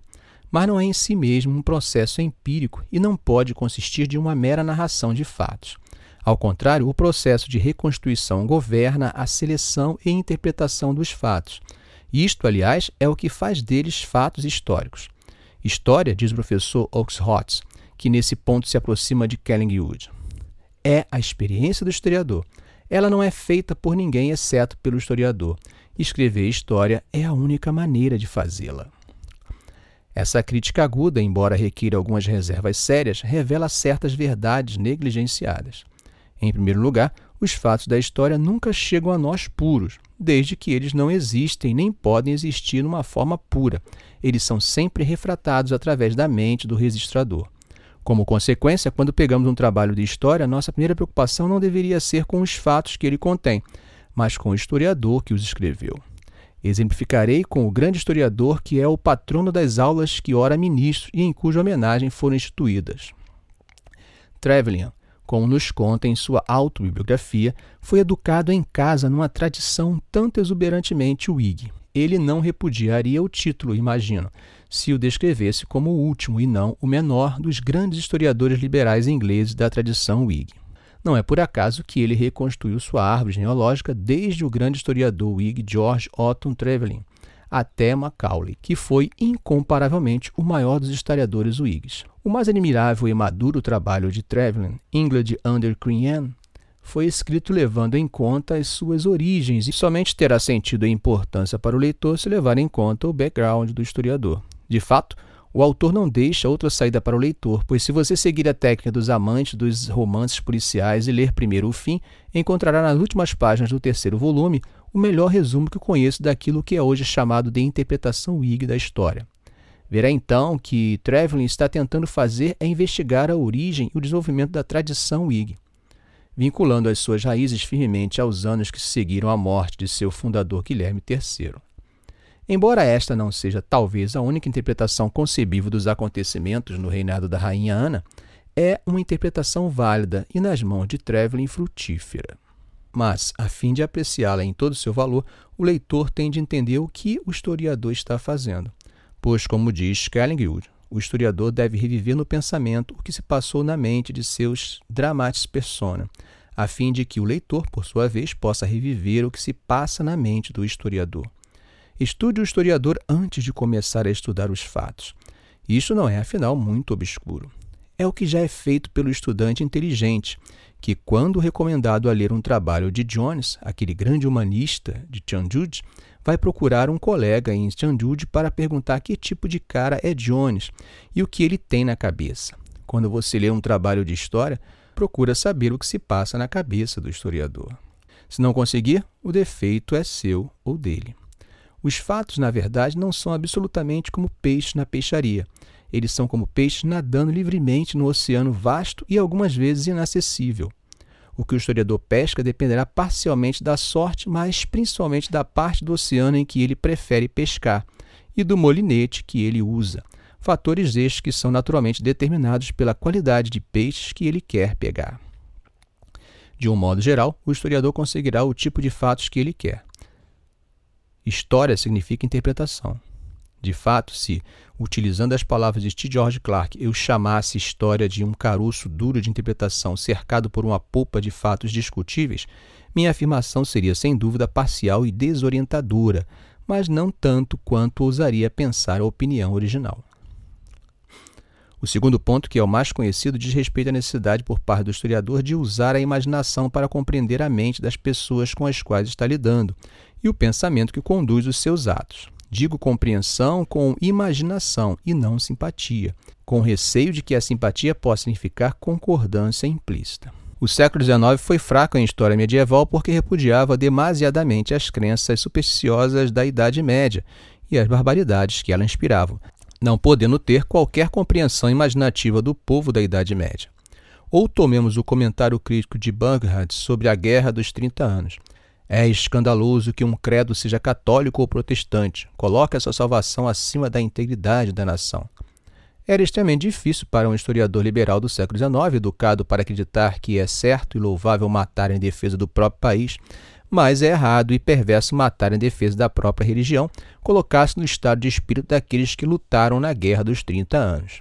Mas 0.49 0.69
não 0.69 0.79
é 0.79 0.85
em 0.85 0.93
si 0.93 1.17
mesmo 1.17 1.53
um 1.53 1.63
processo 1.63 2.23
empírico 2.23 2.85
e 2.93 3.01
não 3.01 3.17
pode 3.17 3.53
consistir 3.53 4.07
de 4.07 4.17
uma 4.17 4.37
mera 4.37 4.63
narração 4.63 5.13
de 5.13 5.25
fatos. 5.25 5.77
Ao 6.25 6.37
contrário, 6.37 6.89
o 6.89 6.95
processo 6.95 7.51
de 7.51 7.59
reconstituição 7.59 8.47
governa 8.47 9.11
a 9.17 9.27
seleção 9.27 9.99
e 10.07 10.13
interpretação 10.13 10.95
dos 10.95 11.11
fatos. 11.11 11.61
Isto, 12.13 12.47
aliás, 12.47 12.93
é 13.01 13.09
o 13.09 13.17
que 13.17 13.29
faz 13.29 13.61
deles 13.61 14.01
fatos 14.01 14.45
históricos. 14.45 15.09
História, 15.65 16.15
diz 16.15 16.31
o 16.31 16.37
professor 16.37 16.89
Oxhotz, 16.93 17.63
que 17.99 18.09
nesse 18.09 18.37
ponto 18.37 18.69
se 18.69 18.77
aproxima 18.77 19.27
de 19.27 19.37
Kellingwood, 19.37 20.09
é 20.85 21.05
a 21.11 21.19
experiência 21.19 21.85
do 21.85 21.91
historiador 21.91 22.47
ela 22.93 23.09
não 23.09 23.23
é 23.23 23.31
feita 23.31 23.75
por 23.75 23.97
ninguém 23.97 24.29
exceto 24.29 24.77
pelo 24.77 24.99
historiador. 24.99 25.59
Escrever 25.99 26.47
história 26.47 27.03
é 27.11 27.25
a 27.25 27.33
única 27.33 27.73
maneira 27.73 28.19
de 28.19 28.27
fazê-la. 28.27 28.87
Essa 30.15 30.43
crítica 30.43 30.85
aguda, 30.85 31.19
embora 31.19 31.57
requira 31.57 31.97
algumas 31.97 32.27
reservas 32.27 32.77
sérias, 32.77 33.23
revela 33.23 33.67
certas 33.71 34.13
verdades 34.13 34.77
negligenciadas. 34.77 35.85
Em 36.39 36.53
primeiro 36.53 36.83
lugar, 36.83 37.15
os 37.41 37.55
fatos 37.55 37.87
da 37.87 37.99
história 37.99 38.37
nunca 38.37 38.75
chegam 38.75 39.11
a 39.11 39.17
nós 39.17 39.49
puros, 39.49 39.99
desde 40.21 40.55
que 40.55 40.71
eles 40.71 40.93
não 40.93 41.11
existem 41.11 41.73
nem 41.73 41.91
podem 41.91 42.35
existir 42.35 42.83
numa 42.83 43.03
forma 43.03 43.39
pura. 43.39 43.83
Eles 44.23 44.43
são 44.43 44.61
sempre 44.61 45.03
refratados 45.03 45.73
através 45.73 46.15
da 46.15 46.29
mente 46.29 46.67
do 46.67 46.75
registrador. 46.75 47.49
Como 48.05 48.25
consequência, 48.25 48.91
quando 48.91 49.13
pegamos 49.13 49.49
um 49.49 49.55
trabalho 49.55 49.95
de 49.95 50.03
história, 50.03 50.47
nossa 50.47 50.73
primeira 50.73 50.95
preocupação 50.95 51.47
não 51.47 51.61
deveria 51.61 52.01
ser 52.01 52.25
com 52.25 52.41
os 52.41 52.55
fatos 52.55 52.97
que 52.97 53.07
ele 53.07 53.17
contém, 53.17 53.63
mas 54.15 54.37
com 54.37 54.51
o 54.51 54.55
historiador 54.55 55.23
que 55.23 55.33
os 55.33 55.43
escreveu. 55.43 55.95
Exemplificarei 56.65 57.43
com 57.45 57.67
o 57.67 57.71
grande 57.71 57.99
historiador 57.99 58.63
que 58.63 58.81
é 58.81 58.87
o 58.87 58.99
patrono 58.99 59.51
das 59.51 59.79
aulas 59.79 60.21
que 60.21 60.35
ora 60.35 60.57
ministro 60.57 61.11
e 61.13 61.23
em 61.23 61.33
cuja 61.33 61.61
homenagem 61.61 62.11
foram 62.11 62.37
instituídas. 62.37 63.11
Trevelyan, 64.41 64.93
como 65.25 65.47
nos 65.47 65.71
conta 65.71 66.09
em 66.09 66.17
sua 66.17 66.43
autobiografia, 66.47 67.55
foi 67.81 68.01
educado 68.01 68.53
em 68.53 68.65
casa 68.73 69.09
numa 69.09 69.29
tradição 69.29 70.01
tanto 70.11 70.41
exuberantemente 70.41 71.31
Whig. 71.31 71.73
Ele 71.95 72.19
não 72.19 72.41
repudiaria 72.41 73.23
o 73.23 73.29
título, 73.29 73.75
imagino, 73.75 74.31
se 74.73 74.91
o 74.91 74.99
descrevesse 74.99 75.67
como 75.67 75.91
o 75.91 75.99
último 75.99 76.41
e 76.41 76.47
não 76.47 76.75
o 76.81 76.87
menor 76.87 77.39
dos 77.39 77.61
grandes 77.61 77.99
historiadores 77.99 78.59
liberais 78.59 79.07
ingleses 79.07 79.55
da 79.55 79.69
tradição 79.69 80.25
Whig. 80.25 80.49
Não 81.05 81.15
é 81.15 81.23
por 81.23 81.39
acaso 81.39 81.85
que 81.87 82.01
ele 82.01 82.15
reconstruiu 82.15 82.81
sua 82.81 83.05
árvore 83.05 83.35
genealógica 83.35 83.93
desde 83.93 84.47
o 84.47 84.51
grande 84.51 84.79
historiador 84.79 85.35
Whig 85.35 85.63
George 85.69 86.09
Otton 86.17 86.55
Trevelyan 86.55 87.03
até 87.51 87.95
Macaulay, 87.95 88.57
que 88.63 88.75
foi 88.75 89.11
incomparavelmente 89.21 90.33
o 90.35 90.43
maior 90.43 90.81
dos 90.81 90.89
historiadores 90.89 91.61
Whigs. 91.61 92.05
O 92.25 92.31
mais 92.31 92.49
admirável 92.49 93.07
e 93.07 93.13
maduro 93.13 93.61
trabalho 93.61 94.11
de 94.11 94.23
Trevelyan, 94.23 94.77
England 94.91 95.37
under 95.45 95.77
Queen 95.77 96.09
Anne, 96.09 96.35
foi 96.81 97.05
escrito 97.05 97.53
levando 97.53 97.95
em 97.95 98.09
conta 98.09 98.57
as 98.57 98.69
suas 98.69 99.05
origens 99.05 99.69
e 99.69 99.73
somente 99.73 100.17
terá 100.17 100.39
sentido 100.39 100.87
e 100.87 100.89
importância 100.91 101.59
para 101.59 101.77
o 101.77 101.79
leitor 101.79 102.19
se 102.19 102.31
levar 102.31 102.57
em 102.57 102.67
conta 102.67 103.07
o 103.07 103.13
background 103.13 103.71
do 103.73 103.83
historiador. 103.83 104.43
De 104.69 104.81
fato, 104.81 105.17
o 105.55 105.63
autor 105.63 105.93
não 105.93 106.09
deixa 106.09 106.49
outra 106.49 106.71
saída 106.71 106.99
para 106.99 107.15
o 107.15 107.19
leitor, 107.19 107.63
pois 107.67 107.83
se 107.83 107.93
você 107.93 108.17
seguir 108.17 108.49
a 108.49 108.55
técnica 108.55 108.91
dos 108.91 109.11
amantes 109.11 109.55
dos 109.55 109.87
romances 109.89 110.41
policiais 110.41 111.07
e 111.07 111.13
ler 111.13 111.33
primeiro 111.33 111.69
o 111.69 111.73
fim, 111.73 112.01
encontrará 112.35 112.81
nas 112.81 112.99
últimas 112.99 113.35
páginas 113.35 113.71
do 113.71 113.79
terceiro 113.79 114.17
volume 114.17 114.63
o 114.95 114.99
melhor 114.99 115.27
resumo 115.27 115.71
que 115.71 115.79
conheço 115.79 116.23
daquilo 116.23 116.63
que 116.63 116.75
é 116.75 116.83
hoje 116.83 117.05
chamado 117.05 117.51
de 117.51 117.61
interpretação 117.61 118.39
Whig 118.39 118.67
da 118.67 118.77
história. 118.77 119.27
Verá 119.91 120.11
então 120.11 120.59
que 120.59 120.99
Trevelyan 121.05 121.45
está 121.45 121.69
tentando 121.69 122.07
fazer 122.07 122.57
é 122.59 122.67
investigar 122.67 123.31
a 123.31 123.37
origem 123.37 123.91
e 123.95 123.99
o 123.99 124.01
desenvolvimento 124.01 124.53
da 124.53 124.65
tradição 124.65 125.27
Whig, 125.27 125.55
vinculando 126.35 126.89
as 126.89 126.99
suas 126.99 127.25
raízes 127.25 127.63
firmemente 127.63 128.23
aos 128.23 128.47
anos 128.47 128.71
que 128.71 128.81
seguiram 128.81 129.29
a 129.29 129.37
morte 129.37 129.77
de 129.77 129.87
seu 129.87 130.11
fundador 130.11 130.63
Guilherme 130.63 131.03
III. 131.07 131.57
Embora 132.55 132.85
esta 132.85 133.17
não 133.17 133.33
seja 133.33 133.63
talvez 133.63 134.15
a 134.15 134.21
única 134.21 134.47
interpretação 134.47 135.09
concebível 135.09 135.71
dos 135.71 135.87
acontecimentos 135.87 136.79
no 136.79 136.91
reinado 136.91 137.27
da 137.27 137.39
rainha 137.39 137.75
Ana, 137.75 138.05
é 138.55 138.79
uma 138.85 139.01
interpretação 139.01 139.71
válida 139.71 140.27
e 140.35 140.39
nas 140.39 140.63
mãos 140.63 140.87
de 140.87 140.99
Trevelyan 140.99 141.47
frutífera. 141.47 142.37
Mas, 142.93 143.33
a 143.39 143.49
fim 143.49 143.73
de 143.73 143.83
apreciá-la 143.83 144.45
em 144.45 144.53
todo 144.53 144.73
o 144.73 144.77
seu 144.77 144.93
valor, 144.93 145.25
o 145.57 145.65
leitor 145.65 146.11
tem 146.11 146.31
de 146.31 146.41
entender 146.41 146.79
o 146.79 146.87
que 146.87 147.19
o 147.25 147.31
historiador 147.31 147.91
está 147.91 148.19
fazendo. 148.19 148.71
Pois, 149.19 149.47
como 149.47 149.73
diz 149.73 150.07
Kellingwood, 150.09 150.69
o 150.91 150.99
historiador 150.99 151.51
deve 151.53 151.79
reviver 151.79 152.15
no 152.15 152.27
pensamento 152.27 152.95
o 152.99 153.03
que 153.03 153.15
se 153.15 153.23
passou 153.23 153.65
na 153.65 153.79
mente 153.79 154.13
de 154.13 154.23
seus 154.23 154.79
dramatis 154.91 155.47
persona, 155.47 156.07
a 156.55 156.69
fim 156.69 156.93
de 156.93 157.07
que 157.07 157.19
o 157.19 157.25
leitor, 157.25 157.67
por 157.71 157.87
sua 157.87 158.11
vez, 158.11 158.35
possa 158.35 158.67
reviver 158.67 159.25
o 159.25 159.31
que 159.31 159.41
se 159.41 159.55
passa 159.55 160.05
na 160.05 160.19
mente 160.19 160.53
do 160.53 160.63
historiador. 160.63 161.27
Estude 162.03 162.41
o 162.41 162.43
historiador 162.43 162.99
antes 163.09 163.45
de 163.45 163.53
começar 163.53 164.09
a 164.09 164.11
estudar 164.11 164.51
os 164.51 164.61
fatos. 164.61 165.15
Isso 165.69 165.95
não 165.95 166.09
é, 166.09 166.19
afinal, 166.19 166.57
muito 166.57 166.93
obscuro. 166.93 167.49
É 167.97 168.05
o 168.05 168.13
que 168.13 168.27
já 168.27 168.41
é 168.41 168.49
feito 168.49 168.91
pelo 168.91 169.09
estudante 169.09 169.63
inteligente, 169.63 170.37
que, 170.81 170.97
quando 170.97 171.39
recomendado 171.39 172.11
a 172.11 172.13
ler 172.13 172.33
um 172.33 172.43
trabalho 172.43 172.91
de 172.91 173.05
Jones, 173.05 173.57
aquele 173.63 173.95
grande 173.95 174.27
humanista 174.27 175.01
de 175.09 175.23
Chanjude, 175.25 175.85
vai 176.25 176.37
procurar 176.37 176.91
um 176.91 176.99
colega 176.99 177.55
em 177.55 177.71
Chanjude 177.71 178.27
para 178.27 178.51
perguntar 178.51 178.99
que 178.99 179.15
tipo 179.17 179.47
de 179.47 179.61
cara 179.61 180.01
é 180.03 180.13
Jones 180.13 180.73
e 181.15 181.23
o 181.23 181.29
que 181.29 181.45
ele 181.45 181.57
tem 181.57 181.85
na 181.85 181.95
cabeça. 181.95 182.57
Quando 182.85 183.09
você 183.09 183.39
lê 183.39 183.49
um 183.49 183.61
trabalho 183.61 184.05
de 184.05 184.13
história, 184.13 184.61
procura 184.93 185.37
saber 185.37 185.73
o 185.73 185.79
que 185.79 185.87
se 185.87 186.01
passa 186.01 186.37
na 186.37 186.49
cabeça 186.49 187.01
do 187.01 187.09
historiador. 187.09 187.79
Se 188.29 188.43
não 188.43 188.53
conseguir, 188.53 189.05
o 189.23 189.31
defeito 189.31 189.95
é 189.95 190.03
seu 190.03 190.51
ou 190.65 190.77
dele. 190.77 191.15
Os 191.83 191.97
fatos, 191.97 192.39
na 192.39 192.51
verdade, 192.51 192.97
não 192.97 193.11
são 193.11 193.33
absolutamente 193.33 194.11
como 194.13 194.31
peixes 194.41 194.75
na 194.75 194.87
peixaria. 194.87 195.47
Eles 195.93 196.13
são 196.13 196.29
como 196.29 196.47
peixes 196.47 196.85
nadando 196.85 197.33
livremente 197.33 197.97
no 197.97 198.07
oceano 198.07 198.53
vasto 198.53 199.05
e 199.09 199.19
algumas 199.19 199.55
vezes 199.55 199.89
inacessível. 199.89 200.71
O 201.37 201.45
que 201.45 201.55
o 201.55 201.57
historiador 201.57 201.99
pesca 201.99 202.43
dependerá 202.43 202.87
parcialmente 202.87 203.65
da 203.65 203.77
sorte, 203.77 204.29
mas 204.29 204.65
principalmente 204.65 205.31
da 205.31 205.45
parte 205.45 205.85
do 205.85 205.93
oceano 205.93 206.37
em 206.37 206.45
que 206.45 206.63
ele 206.63 206.77
prefere 206.77 207.29
pescar 207.29 207.85
e 208.37 208.45
do 208.45 208.57
molinete 208.57 209.25
que 209.25 209.43
ele 209.43 209.61
usa. 209.61 210.03
Fatores 210.41 210.97
estes 210.97 211.21
que 211.21 211.33
são 211.33 211.51
naturalmente 211.51 212.03
determinados 212.03 212.71
pela 212.71 212.95
qualidade 212.95 213.51
de 213.51 213.61
peixes 213.61 214.13
que 214.13 214.27
ele 214.27 214.41
quer 214.41 214.77
pegar. 214.77 215.21
De 216.59 216.69
um 216.69 216.77
modo 216.77 217.01
geral, 217.01 217.39
o 217.45 217.53
historiador 217.53 217.93
conseguirá 217.93 218.45
o 218.45 218.55
tipo 218.55 218.81
de 218.81 218.91
fatos 218.91 219.29
que 219.29 219.41
ele 219.41 219.53
quer. 219.53 219.85
História 221.25 221.77
significa 221.77 222.27
interpretação. 222.27 223.01
De 223.61 223.73
fato, 223.73 224.13
se, 224.13 224.43
utilizando 224.79 225.35
as 225.35 225.45
palavras 225.45 225.85
de 225.85 225.95
T. 225.95 226.09
George 226.11 226.41
Clark, 226.41 226.83
eu 226.83 226.93
chamasse 226.93 227.57
história 227.57 228.09
de 228.09 228.25
um 228.25 228.33
caroço 228.33 228.89
duro 228.89 229.21
de 229.21 229.31
interpretação 229.31 229.97
cercado 229.97 230.51
por 230.51 230.65
uma 230.65 230.81
polpa 230.81 231.21
de 231.21 231.31
fatos 231.31 231.71
discutíveis, 231.71 232.47
minha 232.95 233.11
afirmação 233.11 233.65
seria 233.65 233.95
sem 233.95 234.17
dúvida 234.17 234.49
parcial 234.49 235.07
e 235.07 235.13
desorientadora, 235.13 236.27
mas 236.67 236.89
não 236.89 237.11
tanto 237.11 237.57
quanto 237.59 238.03
ousaria 238.03 238.51
pensar 238.51 239.01
a 239.01 239.05
opinião 239.05 239.53
original. 239.53 240.05
O 241.83 241.87
segundo 241.87 242.21
ponto, 242.21 242.49
que 242.49 242.61
é 242.61 242.63
o 242.63 242.69
mais 242.69 242.93
conhecido, 242.93 243.37
diz 243.37 243.53
respeito 243.53 243.89
à 243.89 243.93
necessidade 243.93 244.45
por 244.45 244.61
parte 244.61 244.85
do 244.85 244.93
historiador 244.93 245.43
de 245.43 245.57
usar 245.57 245.97
a 245.97 246.01
imaginação 246.01 246.71
para 246.71 246.89
compreender 246.89 247.43
a 247.43 247.49
mente 247.49 247.83
das 247.83 247.97
pessoas 247.97 248.55
com 248.55 248.65
as 248.65 248.81
quais 248.83 249.09
está 249.09 249.27
lidando 249.27 249.75
e 250.23 250.29
o 250.29 250.35
pensamento 250.35 250.93
que 250.93 251.03
conduz 251.03 251.45
os 251.45 251.57
seus 251.57 251.89
atos. 251.89 252.29
Digo 252.49 252.79
compreensão 252.79 253.65
com 253.65 253.97
imaginação 254.01 254.97
e 255.05 255.13
não 255.13 255.41
simpatia, 255.41 256.15
com 256.45 256.61
receio 256.61 257.13
de 257.13 257.21
que 257.21 257.35
a 257.35 257.41
simpatia 257.41 257.97
possa 257.97 258.25
significar 258.25 258.75
concordância 258.75 259.67
implícita. 259.67 260.33
O 260.61 260.69
século 260.69 261.05
XIX 261.05 261.21
foi 261.39 261.59
fraco 261.59 261.99
em 261.99 262.05
história 262.05 262.37
medieval 262.37 262.87
porque 262.87 263.11
repudiava 263.11 263.77
demasiadamente 263.77 264.73
as 264.73 264.89
crenças 264.89 265.41
supersticiosas 265.41 266.31
da 266.31 266.47
Idade 266.47 266.81
Média 266.81 267.25
e 267.69 267.77
as 267.77 267.89
barbaridades 267.89 268.63
que 268.63 268.73
ela 268.73 268.85
inspiravam, 268.85 269.41
não 269.83 269.99
podendo 269.99 270.39
ter 270.39 270.65
qualquer 270.65 271.09
compreensão 271.09 271.69
imaginativa 271.69 272.41
do 272.41 272.55
povo 272.55 272.93
da 272.93 273.03
Idade 273.03 273.35
Média. 273.35 273.69
Ou 274.31 274.49
tomemos 274.49 274.97
o 274.97 275.05
comentário 275.05 275.59
crítico 275.59 275.99
de 275.99 276.13
Burghardt 276.13 276.73
sobre 276.73 277.09
a 277.09 277.15
Guerra 277.15 277.51
dos 277.51 277.73
Trinta 277.73 278.05
Anos. 278.05 278.39
É 278.89 279.07
escandaloso 279.07 279.93
que 279.93 280.05
um 280.05 280.17
credo 280.17 280.55
seja 280.55 280.79
católico 280.79 281.43
ou 281.43 281.49
protestante, 281.49 282.29
coloque 282.37 282.77
a 282.77 282.81
sua 282.81 282.93
salvação 282.93 283.49
acima 283.49 283.91
da 283.91 284.01
integridade 284.01 284.73
da 284.73 284.85
nação. 284.85 285.29
Era 286.07 286.23
extremamente 286.23 286.63
difícil 286.63 287.07
para 287.11 287.29
um 287.29 287.35
historiador 287.35 287.83
liberal 287.83 288.21
do 288.21 288.29
século 288.29 288.59
XIX, 288.59 288.97
educado 288.97 289.45
para 289.45 289.63
acreditar 289.63 290.19
que 290.19 290.39
é 290.39 290.47
certo 290.47 290.97
e 290.97 291.01
louvável 291.01 291.49
matar 291.49 291.91
em 291.91 291.99
defesa 291.99 292.37
do 292.37 292.49
próprio 292.49 292.81
país, 292.81 293.19
mas 293.73 294.03
é 294.03 294.09
errado 294.09 294.53
e 294.53 294.59
perverso 294.59 295.15
matar 295.15 295.55
em 295.55 295.59
defesa 295.59 295.97
da 295.97 296.11
própria 296.11 296.45
religião, 296.45 296.91
colocar-se 297.23 297.79
no 297.79 297.85
estado 297.85 298.21
de 298.21 298.29
espírito 298.29 298.69
daqueles 298.69 299.15
que 299.15 299.25
lutaram 299.25 299.81
na 299.81 299.95
Guerra 299.95 300.23
dos 300.23 300.43
30 300.43 300.77
anos. 300.77 301.21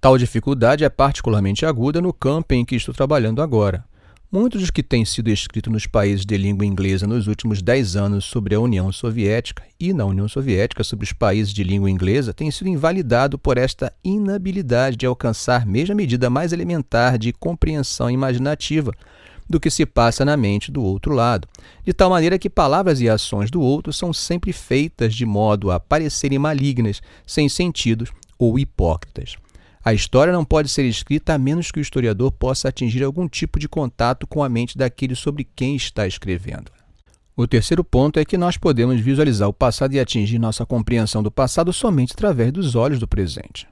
Tal 0.00 0.18
dificuldade 0.18 0.82
é 0.82 0.88
particularmente 0.88 1.64
aguda 1.64 2.00
no 2.00 2.12
campo 2.12 2.52
em 2.52 2.64
que 2.64 2.74
estou 2.74 2.92
trabalhando 2.92 3.40
agora. 3.40 3.84
Muitos 4.30 4.60
dos 4.60 4.70
que 4.70 4.82
têm 4.82 5.04
sido 5.04 5.30
escritos 5.30 5.72
nos 5.72 5.86
países 5.86 6.26
de 6.26 6.36
língua 6.36 6.66
inglesa 6.66 7.06
nos 7.06 7.28
últimos 7.28 7.62
dez 7.62 7.94
anos 7.94 8.24
sobre 8.24 8.56
a 8.56 8.60
União 8.60 8.90
Soviética 8.90 9.62
e 9.78 9.92
na 9.92 10.04
União 10.04 10.26
Soviética 10.26 10.82
sobre 10.82 11.04
os 11.04 11.12
países 11.12 11.54
de 11.54 11.62
língua 11.62 11.88
inglesa 11.88 12.34
têm 12.34 12.50
sido 12.50 12.68
invalidados 12.68 13.38
por 13.40 13.56
esta 13.56 13.92
inabilidade 14.02 14.96
de 14.96 15.06
alcançar 15.06 15.64
mesmo 15.64 15.92
a 15.92 15.96
medida 15.96 16.28
mais 16.28 16.52
elementar 16.52 17.16
de 17.16 17.32
compreensão 17.32 18.10
imaginativa 18.10 18.92
do 19.48 19.58
que 19.58 19.70
se 19.70 19.86
passa 19.86 20.24
na 20.24 20.36
mente 20.36 20.70
do 20.70 20.82
outro 20.82 21.14
lado, 21.14 21.48
de 21.84 21.92
tal 21.92 22.10
maneira 22.10 22.38
que 22.38 22.50
palavras 22.50 23.00
e 23.00 23.08
ações 23.08 23.50
do 23.50 23.60
outro 23.60 23.92
são 23.92 24.12
sempre 24.12 24.52
feitas 24.52 25.14
de 25.14 25.24
modo 25.24 25.70
a 25.70 25.80
parecerem 25.80 26.38
malignas, 26.38 27.00
sem 27.26 27.48
sentidos 27.48 28.10
ou 28.38 28.58
hipócritas. 28.58 29.36
A 29.84 29.94
história 29.94 30.32
não 30.32 30.44
pode 30.44 30.68
ser 30.68 30.84
escrita 30.84 31.34
a 31.34 31.38
menos 31.38 31.70
que 31.70 31.78
o 31.78 31.80
historiador 31.80 32.30
possa 32.32 32.68
atingir 32.68 33.02
algum 33.02 33.28
tipo 33.28 33.58
de 33.58 33.68
contato 33.68 34.26
com 34.26 34.44
a 34.44 34.48
mente 34.48 34.76
daquele 34.76 35.14
sobre 35.14 35.44
quem 35.56 35.76
está 35.76 36.06
escrevendo. 36.06 36.70
O 37.34 37.46
terceiro 37.46 37.84
ponto 37.84 38.18
é 38.18 38.24
que 38.24 38.36
nós 38.36 38.56
podemos 38.56 39.00
visualizar 39.00 39.48
o 39.48 39.52
passado 39.52 39.94
e 39.94 40.00
atingir 40.00 40.38
nossa 40.38 40.66
compreensão 40.66 41.22
do 41.22 41.30
passado 41.30 41.72
somente 41.72 42.12
através 42.12 42.52
dos 42.52 42.74
olhos 42.74 42.98
do 42.98 43.06
presente. 43.06 43.66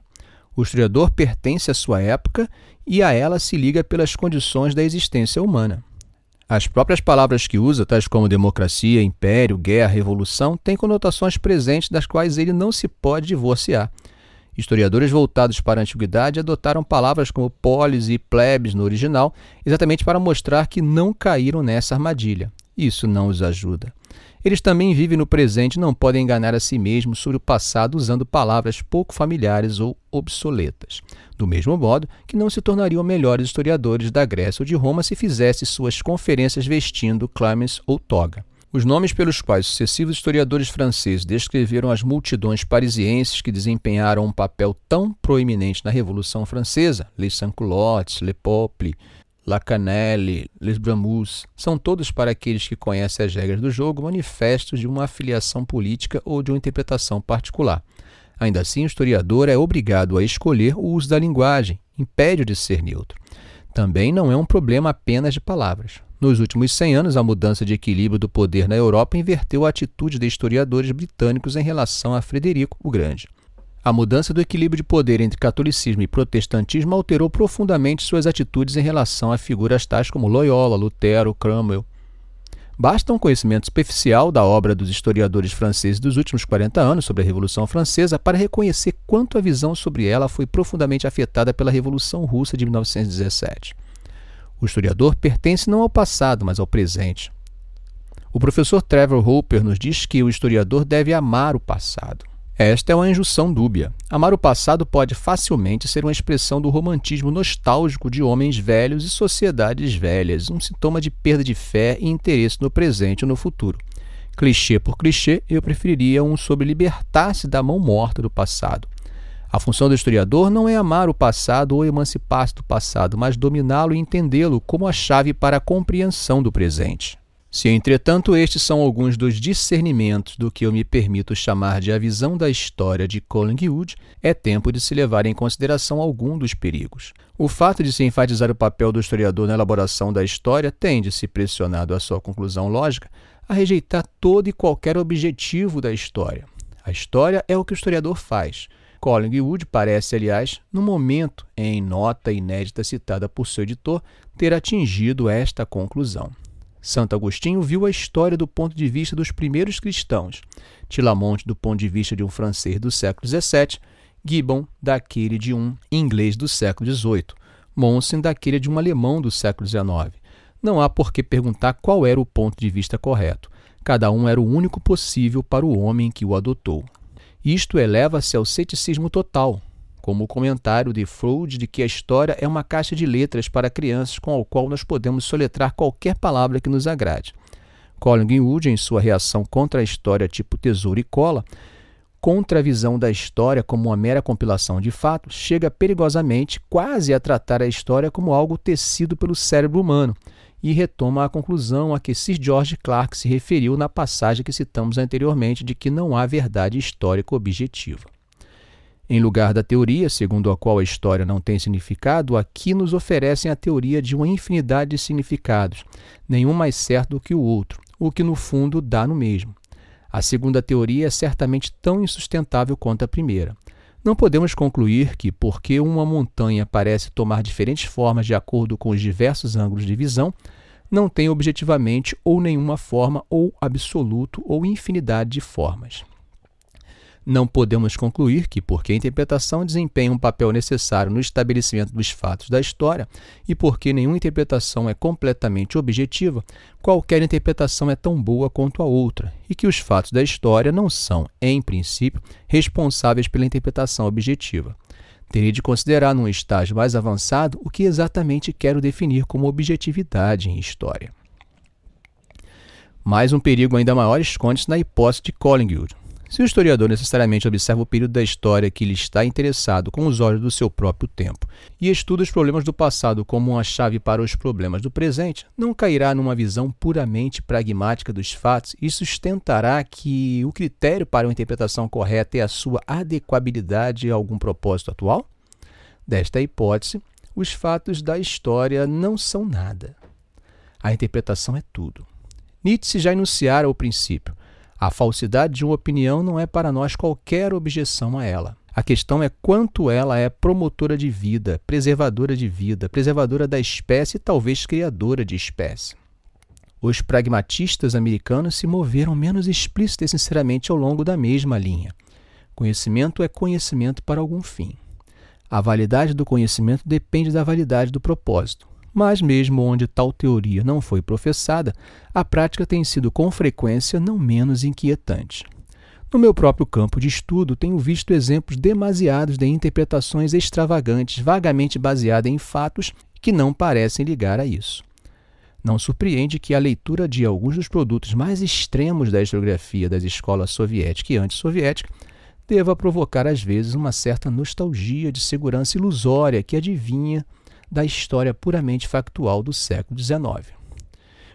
O 0.57 0.63
historiador 0.63 1.11
pertence 1.11 1.69
à 1.69 1.73
sua 1.75 2.01
época 2.01 2.49
e 2.85 3.03
a 3.03 3.13
ela 3.13 3.37
se 3.37 3.55
liga 3.55 3.83
pelas 3.83 4.15
condições 4.15 4.73
da 4.73 4.81
existência 4.81 5.39
humana. 5.39 5.83
As 6.49 6.65
próprias 6.65 6.99
palavras 6.99 7.45
que 7.45 7.59
usa, 7.59 7.85
tais 7.85 8.07
como 8.07 8.27
democracia, 8.27 9.03
império, 9.03 9.55
guerra, 9.55 9.93
revolução, 9.93 10.57
têm 10.57 10.75
conotações 10.75 11.37
presentes 11.37 11.89
das 11.89 12.07
quais 12.07 12.39
ele 12.39 12.51
não 12.51 12.71
se 12.71 12.87
pode 12.87 13.27
divorciar. 13.27 13.91
Historiadores 14.57 15.11
voltados 15.11 15.61
para 15.61 15.79
a 15.79 15.83
antiguidade 15.83 16.39
adotaram 16.39 16.83
palavras 16.83 17.29
como 17.29 17.51
polis 17.51 18.09
e 18.09 18.17
plebes 18.17 18.73
no 18.73 18.83
original, 18.83 19.35
exatamente 19.63 20.03
para 20.03 20.19
mostrar 20.19 20.65
que 20.65 20.81
não 20.81 21.13
caíram 21.13 21.61
nessa 21.61 21.93
armadilha. 21.93 22.51
Isso 22.77 23.07
não 23.07 23.27
os 23.27 23.41
ajuda. 23.41 23.91
Eles 24.45 24.61
também 24.61 24.93
vivem 24.93 25.17
no 25.17 25.25
presente 25.25 25.75
e 25.75 25.79
não 25.79 25.93
podem 25.93 26.23
enganar 26.23 26.53
a 26.53 26.59
si 26.59 26.77
mesmos 26.77 27.19
sobre 27.19 27.37
o 27.37 27.39
passado 27.39 27.95
usando 27.95 28.25
palavras 28.25 28.81
pouco 28.81 29.13
familiares 29.13 29.79
ou 29.79 29.97
obsoletas. 30.11 31.01
Do 31.37 31.47
mesmo 31.47 31.75
modo 31.75 32.07
que 32.27 32.37
não 32.37 32.49
se 32.49 32.61
tornariam 32.61 33.03
melhores 33.03 33.47
historiadores 33.47 34.11
da 34.11 34.23
Grécia 34.25 34.61
ou 34.61 34.65
de 34.65 34.75
Roma 34.75 35.01
se 35.01 35.15
fizesse 35.15 35.65
suas 35.65 36.01
conferências 36.01 36.67
vestindo 36.67 37.27
clamens 37.27 37.81
ou 37.85 37.97
toga. 37.97 38.45
Os 38.71 38.85
nomes 38.85 39.11
pelos 39.11 39.41
quais 39.41 39.65
sucessivos 39.65 40.17
historiadores 40.17 40.69
franceses 40.69 41.25
descreveram 41.25 41.89
as 41.89 42.03
multidões 42.03 42.63
parisienses 42.63 43.41
que 43.41 43.51
desempenharam 43.51 44.25
um 44.25 44.31
papel 44.31 44.75
tão 44.87 45.13
proeminente 45.21 45.83
na 45.83 45.89
Revolução 45.89 46.45
Francesa, 46.45 47.07
les 47.17 47.35
Sansculottes, 47.35 48.21
Le 48.21 48.33
Peuple, 48.33 48.93
Lacanelle, 49.47 50.51
Les 50.59 50.77
Bramus, 50.77 51.45
são 51.55 51.77
todos 51.77 52.11
para 52.11 52.31
aqueles 52.31 52.67
que 52.67 52.75
conhecem 52.75 53.25
as 53.25 53.33
regras 53.33 53.61
do 53.61 53.71
jogo 53.71 54.03
manifestos 54.03 54.77
de 54.77 54.85
uma 54.85 55.05
afiliação 55.05 55.63
política 55.63 56.21
ou 56.25 56.43
de 56.43 56.51
uma 56.51 56.57
interpretação 56.57 57.21
particular. 57.21 57.81
Ainda 58.37 58.59
assim, 58.59 58.83
o 58.83 58.85
historiador 58.85 59.47
é 59.47 59.57
obrigado 59.57 60.17
a 60.17 60.23
escolher 60.23 60.77
o 60.77 60.83
uso 60.83 61.07
da 61.07 61.17
linguagem, 61.17 61.79
impede-o 61.97 62.45
de 62.45 62.57
ser 62.57 62.83
neutro. 62.83 63.17
Também 63.73 64.11
não 64.11 64.29
é 64.29 64.35
um 64.35 64.45
problema 64.45 64.89
apenas 64.89 65.33
de 65.33 65.39
palavras. 65.39 66.01
Nos 66.19 66.41
últimos 66.41 66.73
100 66.73 66.95
anos, 66.95 67.15
a 67.15 67.23
mudança 67.23 67.63
de 67.63 67.73
equilíbrio 67.73 68.19
do 68.19 68.27
poder 68.27 68.67
na 68.67 68.75
Europa 68.75 69.17
inverteu 69.17 69.65
a 69.65 69.69
atitude 69.69 70.19
de 70.19 70.27
historiadores 70.27 70.91
britânicos 70.91 71.55
em 71.55 71.63
relação 71.63 72.13
a 72.13 72.21
Frederico 72.21 72.77
o 72.83 72.91
Grande. 72.91 73.29
A 73.87 73.93
mudança 73.93 74.33
do 74.33 74.41
equilíbrio 74.41 74.75
de 74.75 74.83
poder 74.83 75.21
entre 75.21 75.39
catolicismo 75.39 76.01
e 76.01 76.07
protestantismo 76.07 76.93
alterou 76.93 77.29
profundamente 77.29 78.03
suas 78.03 78.27
atitudes 78.27 78.75
em 78.75 78.81
relação 78.81 79.31
a 79.31 79.37
figuras 79.37 79.85
tais 79.85 80.11
como 80.11 80.27
Loyola, 80.27 80.75
Lutero, 80.75 81.33
Cromwell. 81.33 81.85
Basta 82.77 83.13
um 83.13 83.17
conhecimento 83.17 83.67
superficial 83.67 84.29
da 84.29 84.43
obra 84.43 84.75
dos 84.75 84.89
historiadores 84.89 85.53
franceses 85.53 86.01
dos 86.01 86.17
últimos 86.17 86.43
40 86.43 86.81
anos 86.81 87.05
sobre 87.05 87.23
a 87.23 87.25
Revolução 87.25 87.65
Francesa 87.65 88.19
para 88.19 88.37
reconhecer 88.37 88.93
quanto 89.07 89.37
a 89.37 89.41
visão 89.41 89.73
sobre 89.73 90.05
ela 90.05 90.27
foi 90.27 90.45
profundamente 90.45 91.07
afetada 91.07 91.53
pela 91.53 91.71
Revolução 91.71 92.25
Russa 92.25 92.57
de 92.57 92.65
1917. 92.65 93.73
O 94.59 94.65
historiador 94.65 95.15
pertence 95.15 95.69
não 95.69 95.79
ao 95.79 95.89
passado, 95.89 96.43
mas 96.45 96.59
ao 96.59 96.67
presente. 96.67 97.31
O 98.33 98.39
professor 98.41 98.81
Trevor 98.81 99.25
Hooper 99.25 99.63
nos 99.63 99.79
diz 99.79 100.05
que 100.05 100.21
o 100.21 100.27
historiador 100.27 100.83
deve 100.83 101.13
amar 101.13 101.55
o 101.55 101.59
passado. 101.61 102.25
Esta 102.59 102.91
é 102.91 102.95
uma 102.95 103.07
injunção 103.07 103.53
dúbia. 103.53 103.93
Amar 104.09 104.33
o 104.33 104.37
passado 104.37 104.83
pode 104.83 105.13
facilmente 105.13 105.87
ser 105.87 106.03
uma 106.03 106.11
expressão 106.11 106.59
do 106.59 106.69
romantismo 106.69 107.29
nostálgico 107.29 108.09
de 108.09 108.23
homens 108.23 108.57
velhos 108.57 109.05
e 109.05 109.11
sociedades 109.11 109.93
velhas, 109.93 110.49
um 110.49 110.59
sintoma 110.59 110.99
de 110.99 111.11
perda 111.11 111.43
de 111.43 111.53
fé 111.53 111.99
e 112.01 112.09
interesse 112.09 112.57
no 112.59 112.71
presente 112.71 113.23
ou 113.23 113.29
no 113.29 113.35
futuro. 113.35 113.77
Clichê 114.35 114.79
por 114.79 114.97
clichê, 114.97 115.43
eu 115.47 115.61
preferiria 115.61 116.23
um 116.23 116.35
sobre 116.35 116.65
libertar-se 116.65 117.47
da 117.47 117.61
mão 117.61 117.77
morta 117.77 118.23
do 118.23 118.29
passado. 118.29 118.87
A 119.51 119.59
função 119.59 119.87
do 119.87 119.93
historiador 119.93 120.49
não 120.49 120.67
é 120.67 120.75
amar 120.75 121.09
o 121.09 121.13
passado 121.13 121.75
ou 121.75 121.85
emancipar-se 121.85 122.55
do 122.55 122.63
passado, 122.63 123.15
mas 123.19 123.37
dominá-lo 123.37 123.93
e 123.93 123.99
entendê-lo 123.99 124.59
como 124.59 124.87
a 124.87 124.91
chave 124.91 125.31
para 125.31 125.57
a 125.57 125.61
compreensão 125.61 126.41
do 126.41 126.51
presente. 126.51 127.19
Se, 127.49 127.69
entretanto, 127.69 128.35
estes 128.35 128.61
são 128.61 128.81
alguns 128.81 129.15
dos 129.15 129.39
discernimentos 129.39 130.35
do 130.35 130.51
que 130.51 130.65
eu 130.65 130.71
me 130.71 130.83
permito 130.83 131.33
chamar 131.33 131.79
de 131.79 131.93
a 131.93 131.97
visão 131.97 132.37
da 132.37 132.49
história 132.49 133.07
de 133.07 133.21
Collingwood, 133.21 133.95
é 134.21 134.33
tempo 134.33 134.71
de 134.71 134.81
se 134.81 134.93
levar 134.93 135.25
em 135.25 135.33
consideração 135.33 136.01
algum 136.01 136.37
dos 136.37 136.53
perigos. 136.53 137.13
O 137.37 137.47
fato 137.47 137.81
de 137.81 137.93
se 137.93 138.03
enfatizar 138.03 138.51
o 138.51 138.55
papel 138.55 138.91
do 138.91 138.99
historiador 138.99 139.47
na 139.47 139.53
elaboração 139.53 140.11
da 140.11 140.23
história 140.23 140.71
tende, 140.71 141.09
se 141.11 141.25
pressionado 141.25 141.95
à 141.95 141.99
sua 141.99 142.19
conclusão 142.19 142.67
lógica, 142.67 143.09
a 143.47 143.53
rejeitar 143.53 144.05
todo 144.19 144.49
e 144.49 144.53
qualquer 144.53 144.97
objetivo 144.97 145.79
da 145.79 145.93
história. 145.93 146.45
A 146.83 146.91
história 146.91 147.43
é 147.47 147.57
o 147.57 147.63
que 147.63 147.73
o 147.73 147.75
historiador 147.75 148.17
faz. 148.17 148.67
Collingwood 148.99 149.65
parece, 149.67 150.17
aliás, 150.17 150.59
no 150.71 150.81
momento, 150.81 151.45
em 151.55 151.81
nota 151.81 152.31
inédita 152.31 152.83
citada 152.83 153.29
por 153.29 153.47
seu 153.47 153.63
editor, 153.63 154.01
ter 154.37 154.53
atingido 154.53 155.29
esta 155.29 155.65
conclusão. 155.65 156.31
Santo 156.81 157.15
Agostinho 157.15 157.61
viu 157.61 157.85
a 157.85 157.89
história 157.89 158.37
do 158.37 158.47
ponto 158.47 158.75
de 158.75 158.87
vista 158.87 159.15
dos 159.15 159.31
primeiros 159.31 159.79
cristãos, 159.79 160.41
Tilamonte 160.87 161.45
do 161.45 161.55
ponto 161.55 161.79
de 161.79 161.89
vista 161.89 162.15
de 162.15 162.23
um 162.23 162.29
francês 162.29 162.79
do 162.79 162.91
século 162.91 163.27
XVII, 163.27 163.79
Gibbon 164.23 164.65
daquele 164.81 165.37
de 165.37 165.53
um 165.53 165.75
inglês 165.91 166.35
do 166.35 166.47
século 166.47 166.91
XVIII, 166.91 167.25
Monsen 167.75 168.21
daquele 168.21 168.59
de 168.59 168.69
um 168.69 168.77
alemão 168.77 169.21
do 169.21 169.31
século 169.31 169.67
XIX. 169.67 170.13
Não 170.61 170.81
há 170.81 170.89
por 170.89 171.11
que 171.11 171.21
perguntar 171.21 171.73
qual 171.73 172.05
era 172.05 172.19
o 172.19 172.25
ponto 172.25 172.59
de 172.59 172.69
vista 172.69 172.97
correto. 172.97 173.49
Cada 173.83 174.11
um 174.11 174.27
era 174.27 174.41
o 174.41 174.45
único 174.45 174.79
possível 174.79 175.43
para 175.43 175.65
o 175.65 175.79
homem 175.79 176.11
que 176.11 176.25
o 176.25 176.35
adotou. 176.35 176.83
Isto 177.45 177.79
eleva-se 177.79 178.35
ao 178.35 178.43
ceticismo 178.43 179.09
total, 179.09 179.61
como 180.07 180.23
o 180.23 180.27
comentário 180.27 180.93
de 180.93 181.05
Freud 181.05 181.57
de 181.57 181.67
que 181.67 181.83
a 181.83 181.85
história 181.85 182.37
é 182.39 182.47
uma 182.47 182.63
caixa 182.63 182.95
de 182.95 183.05
letras 183.05 183.49
para 183.49 183.69
crianças 183.69 184.17
com 184.17 184.39
a 184.39 184.45
qual 184.45 184.69
nós 184.69 184.81
podemos 184.81 185.25
soletrar 185.25 185.73
qualquer 185.75 186.17
palavra 186.17 186.61
que 186.61 186.69
nos 186.69 186.87
agrade. 186.87 187.33
Collingwood, 187.99 188.69
em 188.69 188.77
sua 188.77 189.01
reação 189.01 189.43
contra 189.43 189.81
a 189.81 189.83
história 189.83 190.25
tipo 190.25 190.57
tesouro 190.57 190.97
e 190.97 191.03
cola, 191.03 191.43
contra 192.21 192.59
a 192.59 192.61
visão 192.61 192.97
da 192.97 193.11
história 193.11 193.61
como 193.61 193.89
uma 193.89 193.97
mera 193.97 194.21
compilação 194.21 194.79
de 194.79 194.91
fatos, 194.91 195.35
chega 195.35 195.69
perigosamente 195.69 196.57
quase 196.69 197.13
a 197.13 197.19
tratar 197.19 197.61
a 197.61 197.67
história 197.67 198.09
como 198.09 198.33
algo 198.33 198.57
tecido 198.57 199.17
pelo 199.17 199.35
cérebro 199.35 199.81
humano 199.81 200.15
e 200.63 200.71
retoma 200.71 201.25
a 201.25 201.29
conclusão 201.29 201.93
a 201.93 201.99
que 201.99 202.15
Sir 202.15 202.37
George 202.41 202.77
Clark 202.77 203.17
se 203.17 203.27
referiu 203.27 203.75
na 203.75 203.89
passagem 203.89 204.41
que 204.41 204.53
citamos 204.53 204.97
anteriormente 204.97 205.65
de 205.65 205.75
que 205.75 205.91
não 205.91 206.15
há 206.15 206.25
verdade 206.25 206.77
histórica 206.77 207.35
objetiva. 207.35 208.16
Em 209.09 209.21
lugar 209.21 209.53
da 209.53 209.63
teoria, 209.63 210.09
segundo 210.09 210.51
a 210.51 210.57
qual 210.57 210.79
a 210.79 210.83
história 210.83 211.25
não 211.25 211.39
tem 211.39 211.57
significado, 211.57 212.35
aqui 212.35 212.73
nos 212.73 212.93
oferecem 212.93 213.49
a 213.49 213.55
teoria 213.55 214.01
de 214.01 214.13
uma 214.13 214.27
infinidade 214.27 214.91
de 214.91 214.97
significados, 214.97 215.85
nenhum 216.27 216.51
mais 216.51 216.75
certo 216.75 217.11
do 217.11 217.19
que 217.19 217.33
o 217.33 217.39
outro, 217.39 217.79
o 217.97 218.11
que 218.11 218.21
no 218.21 218.35
fundo 218.35 218.81
dá 218.81 219.07
no 219.07 219.15
mesmo. 219.15 219.55
A 220.11 220.21
segunda 220.21 220.61
teoria 220.61 221.07
é 221.07 221.09
certamente 221.09 221.73
tão 221.81 222.03
insustentável 222.03 222.75
quanto 222.75 223.03
a 223.03 223.07
primeira. 223.07 223.55
Não 224.03 224.13
podemos 224.13 224.53
concluir 224.53 225.15
que, 225.15 225.31
porque 225.31 225.79
uma 225.79 226.05
montanha 226.05 226.65
parece 226.65 227.09
tomar 227.09 227.41
diferentes 227.41 227.85
formas 227.85 228.25
de 228.25 228.35
acordo 228.35 228.77
com 228.77 228.89
os 228.89 228.99
diversos 228.99 229.55
ângulos 229.55 229.85
de 229.85 229.95
visão, 229.95 230.33
não 230.91 231.07
tem 231.07 231.29
objetivamente 231.29 232.15
ou 232.25 232.41
nenhuma 232.41 232.75
forma 232.75 233.23
ou 233.29 233.53
absoluto 233.61 234.41
ou 234.45 234.65
infinidade 234.65 235.29
de 235.29 235.41
formas. 235.41 236.03
Não 237.29 237.45
podemos 237.45 237.97
concluir 237.97 238.47
que, 238.47 238.61
porque 238.61 238.93
a 238.93 238.95
interpretação 238.95 239.65
desempenha 239.65 240.13
um 240.13 240.17
papel 240.17 240.49
necessário 240.53 241.11
no 241.11 241.19
estabelecimento 241.19 241.93
dos 241.93 242.09
fatos 242.09 242.49
da 242.49 242.57
história 242.57 243.05
e 243.45 243.53
porque 243.53 243.91
nenhuma 243.91 244.15
interpretação 244.15 244.89
é 244.89 244.93
completamente 244.93 245.77
objetiva, 245.77 246.41
qualquer 246.81 247.21
interpretação 247.21 247.91
é 247.91 247.97
tão 247.97 248.15
boa 248.23 248.49
quanto 248.49 248.81
a 248.81 248.85
outra, 248.85 249.33
e 249.49 249.53
que 249.53 249.67
os 249.67 249.77
fatos 249.77 250.13
da 250.13 250.23
história 250.23 250.71
não 250.71 250.89
são, 250.89 251.27
em 251.41 251.61
princípio, 251.61 252.21
responsáveis 252.47 253.27
pela 253.27 253.45
interpretação 253.45 254.05
objetiva. 254.05 254.73
Terei 255.29 255.51
de 255.51 255.61
considerar, 255.61 256.15
num 256.15 256.29
estágio 256.29 256.77
mais 256.77 256.95
avançado, 256.95 257.59
o 257.61 257.69
que 257.69 257.83
exatamente 257.83 258.53
quero 258.53 258.79
definir 258.79 259.25
como 259.25 259.49
objetividade 259.49 260.49
em 260.49 260.57
história. 260.57 261.13
Mais 263.03 263.33
um 263.33 263.39
perigo 263.41 263.75
ainda 263.75 263.93
maior 263.93 264.21
esconde-se 264.21 264.69
na 264.69 264.77
hipótese 264.77 265.23
de 265.23 265.33
Collingwood, 265.33 265.93
se 266.29 266.41
o 266.41 266.45
historiador 266.45 266.89
necessariamente 266.89 267.47
observa 267.47 267.81
o 267.81 267.85
período 267.85 268.11
da 268.11 268.23
história 268.23 268.69
que 268.69 268.85
lhe 268.85 268.93
está 268.93 269.23
interessado 269.23 269.91
com 269.91 270.05
os 270.05 270.19
olhos 270.19 270.41
do 270.41 270.51
seu 270.51 270.69
próprio 270.69 271.07
tempo 271.07 271.47
e 271.79 271.89
estuda 271.89 272.23
os 272.23 272.31
problemas 272.31 272.63
do 272.63 272.73
passado 272.73 273.23
como 273.23 273.51
uma 273.51 273.63
chave 273.63 273.99
para 273.99 274.21
os 274.21 274.35
problemas 274.35 274.81
do 274.81 274.91
presente, 274.91 275.45
não 275.57 275.73
cairá 275.73 276.13
numa 276.13 276.35
visão 276.35 276.71
puramente 276.71 277.41
pragmática 277.41 278.11
dos 278.11 278.33
fatos 278.33 278.75
e 278.81 278.91
sustentará 278.91 279.83
que 279.83 280.43
o 280.45 280.51
critério 280.51 281.05
para 281.05 281.27
uma 281.27 281.31
interpretação 281.31 281.87
correta 281.87 282.37
é 282.37 282.41
a 282.41 282.47
sua 282.47 282.81
adequabilidade 282.85 284.11
a 284.11 284.15
algum 284.15 284.37
propósito 284.37 284.91
atual? 284.91 285.29
Desta 286.05 286.41
hipótese, 286.41 287.01
os 287.35 287.51
fatos 287.51 288.01
da 288.01 288.17
história 288.17 288.87
não 288.87 289.17
são 289.17 289.45
nada. 289.45 289.95
A 290.81 290.93
interpretação 290.93 291.55
é 291.55 291.61
tudo. 291.71 292.05
Nietzsche 292.63 292.99
já 292.99 293.11
enunciara 293.11 293.69
o 293.69 293.75
princípio. 293.75 294.35
A 294.79 294.91
falsidade 294.91 295.55
de 295.55 295.65
uma 295.65 295.73
opinião 295.73 296.21
não 296.21 296.39
é 296.39 296.45
para 296.45 296.71
nós 296.71 296.95
qualquer 296.95 297.53
objeção 297.53 298.17
a 298.17 298.23
ela. 298.23 298.55
A 298.75 298.83
questão 298.83 299.23
é 299.23 299.29
quanto 299.41 299.89
ela 299.89 300.19
é 300.19 300.29
promotora 300.29 300.95
de 300.95 301.09
vida, 301.09 301.59
preservadora 301.65 302.37
de 302.37 302.47
vida, 302.47 302.87
preservadora 302.87 303.47
da 303.47 303.59
espécie 303.59 304.17
e 304.17 304.19
talvez 304.19 304.67
criadora 304.67 305.25
de 305.25 305.35
espécie. 305.35 305.95
Os 306.79 307.01
pragmatistas 307.01 307.95
americanos 307.95 308.55
se 308.55 308.67
moveram 308.67 309.15
menos 309.15 309.47
explícita 309.47 310.05
e 310.05 310.07
sinceramente 310.07 310.71
ao 310.71 310.77
longo 310.77 311.03
da 311.03 311.17
mesma 311.17 311.57
linha. 311.57 311.91
Conhecimento 312.53 313.23
é 313.23 313.27
conhecimento 313.27 314.03
para 314.03 314.21
algum 314.21 314.43
fim. 314.43 314.75
A 315.49 315.59
validade 315.59 316.13
do 316.13 316.23
conhecimento 316.23 316.83
depende 316.85 317.31
da 317.31 317.43
validade 317.43 317.91
do 317.91 317.99
propósito. 317.99 318.67
Mas, 318.97 319.21
mesmo 319.21 319.61
onde 319.61 319.85
tal 319.85 320.11
teoria 320.11 320.63
não 320.63 320.81
foi 320.81 321.03
professada, 321.03 321.71
a 322.11 322.25
prática 322.25 322.65
tem 322.65 322.83
sido 322.83 323.11
com 323.11 323.29
frequência 323.29 323.99
não 323.99 324.17
menos 324.17 324.63
inquietante. 324.63 325.45
No 326.11 326.17
meu 326.17 326.33
próprio 326.33 326.65
campo 326.65 326.99
de 326.99 327.07
estudo, 327.07 327.55
tenho 327.55 327.77
visto 327.77 328.11
exemplos 328.11 328.57
demasiados 328.57 329.37
de 329.37 329.45
interpretações 329.45 330.33
extravagantes, 330.33 331.23
vagamente 331.23 331.77
baseadas 331.77 332.31
em 332.31 332.39
fatos 332.39 332.91
que 333.21 333.31
não 333.31 333.53
parecem 333.53 334.03
ligar 334.03 334.39
a 334.39 334.47
isso. 334.47 334.83
Não 335.63 335.77
surpreende 335.77 336.39
que 336.39 336.55
a 336.55 336.59
leitura 336.59 337.07
de 337.07 337.23
alguns 337.23 337.55
dos 337.55 337.67
produtos 337.67 338.15
mais 338.15 338.41
extremos 338.41 339.11
da 339.11 339.21
historiografia 339.21 339.87
das 339.87 340.03
escolas 340.03 340.49
soviética 340.49 341.13
e 341.13 341.17
antissoviética 341.17 341.93
deva 342.47 342.75
provocar 342.75 343.27
às 343.27 343.43
vezes 343.43 343.75
uma 343.75 343.91
certa 343.91 344.31
nostalgia 344.31 345.11
de 345.11 345.19
segurança 345.19 345.77
ilusória 345.77 346.41
que 346.41 346.57
adivinha 346.57 347.23
da 347.71 347.83
história 347.83 348.33
puramente 348.33 348.87
factual 348.87 349.43
do 349.43 349.53
século 349.53 349.99
XIX. 349.99 350.57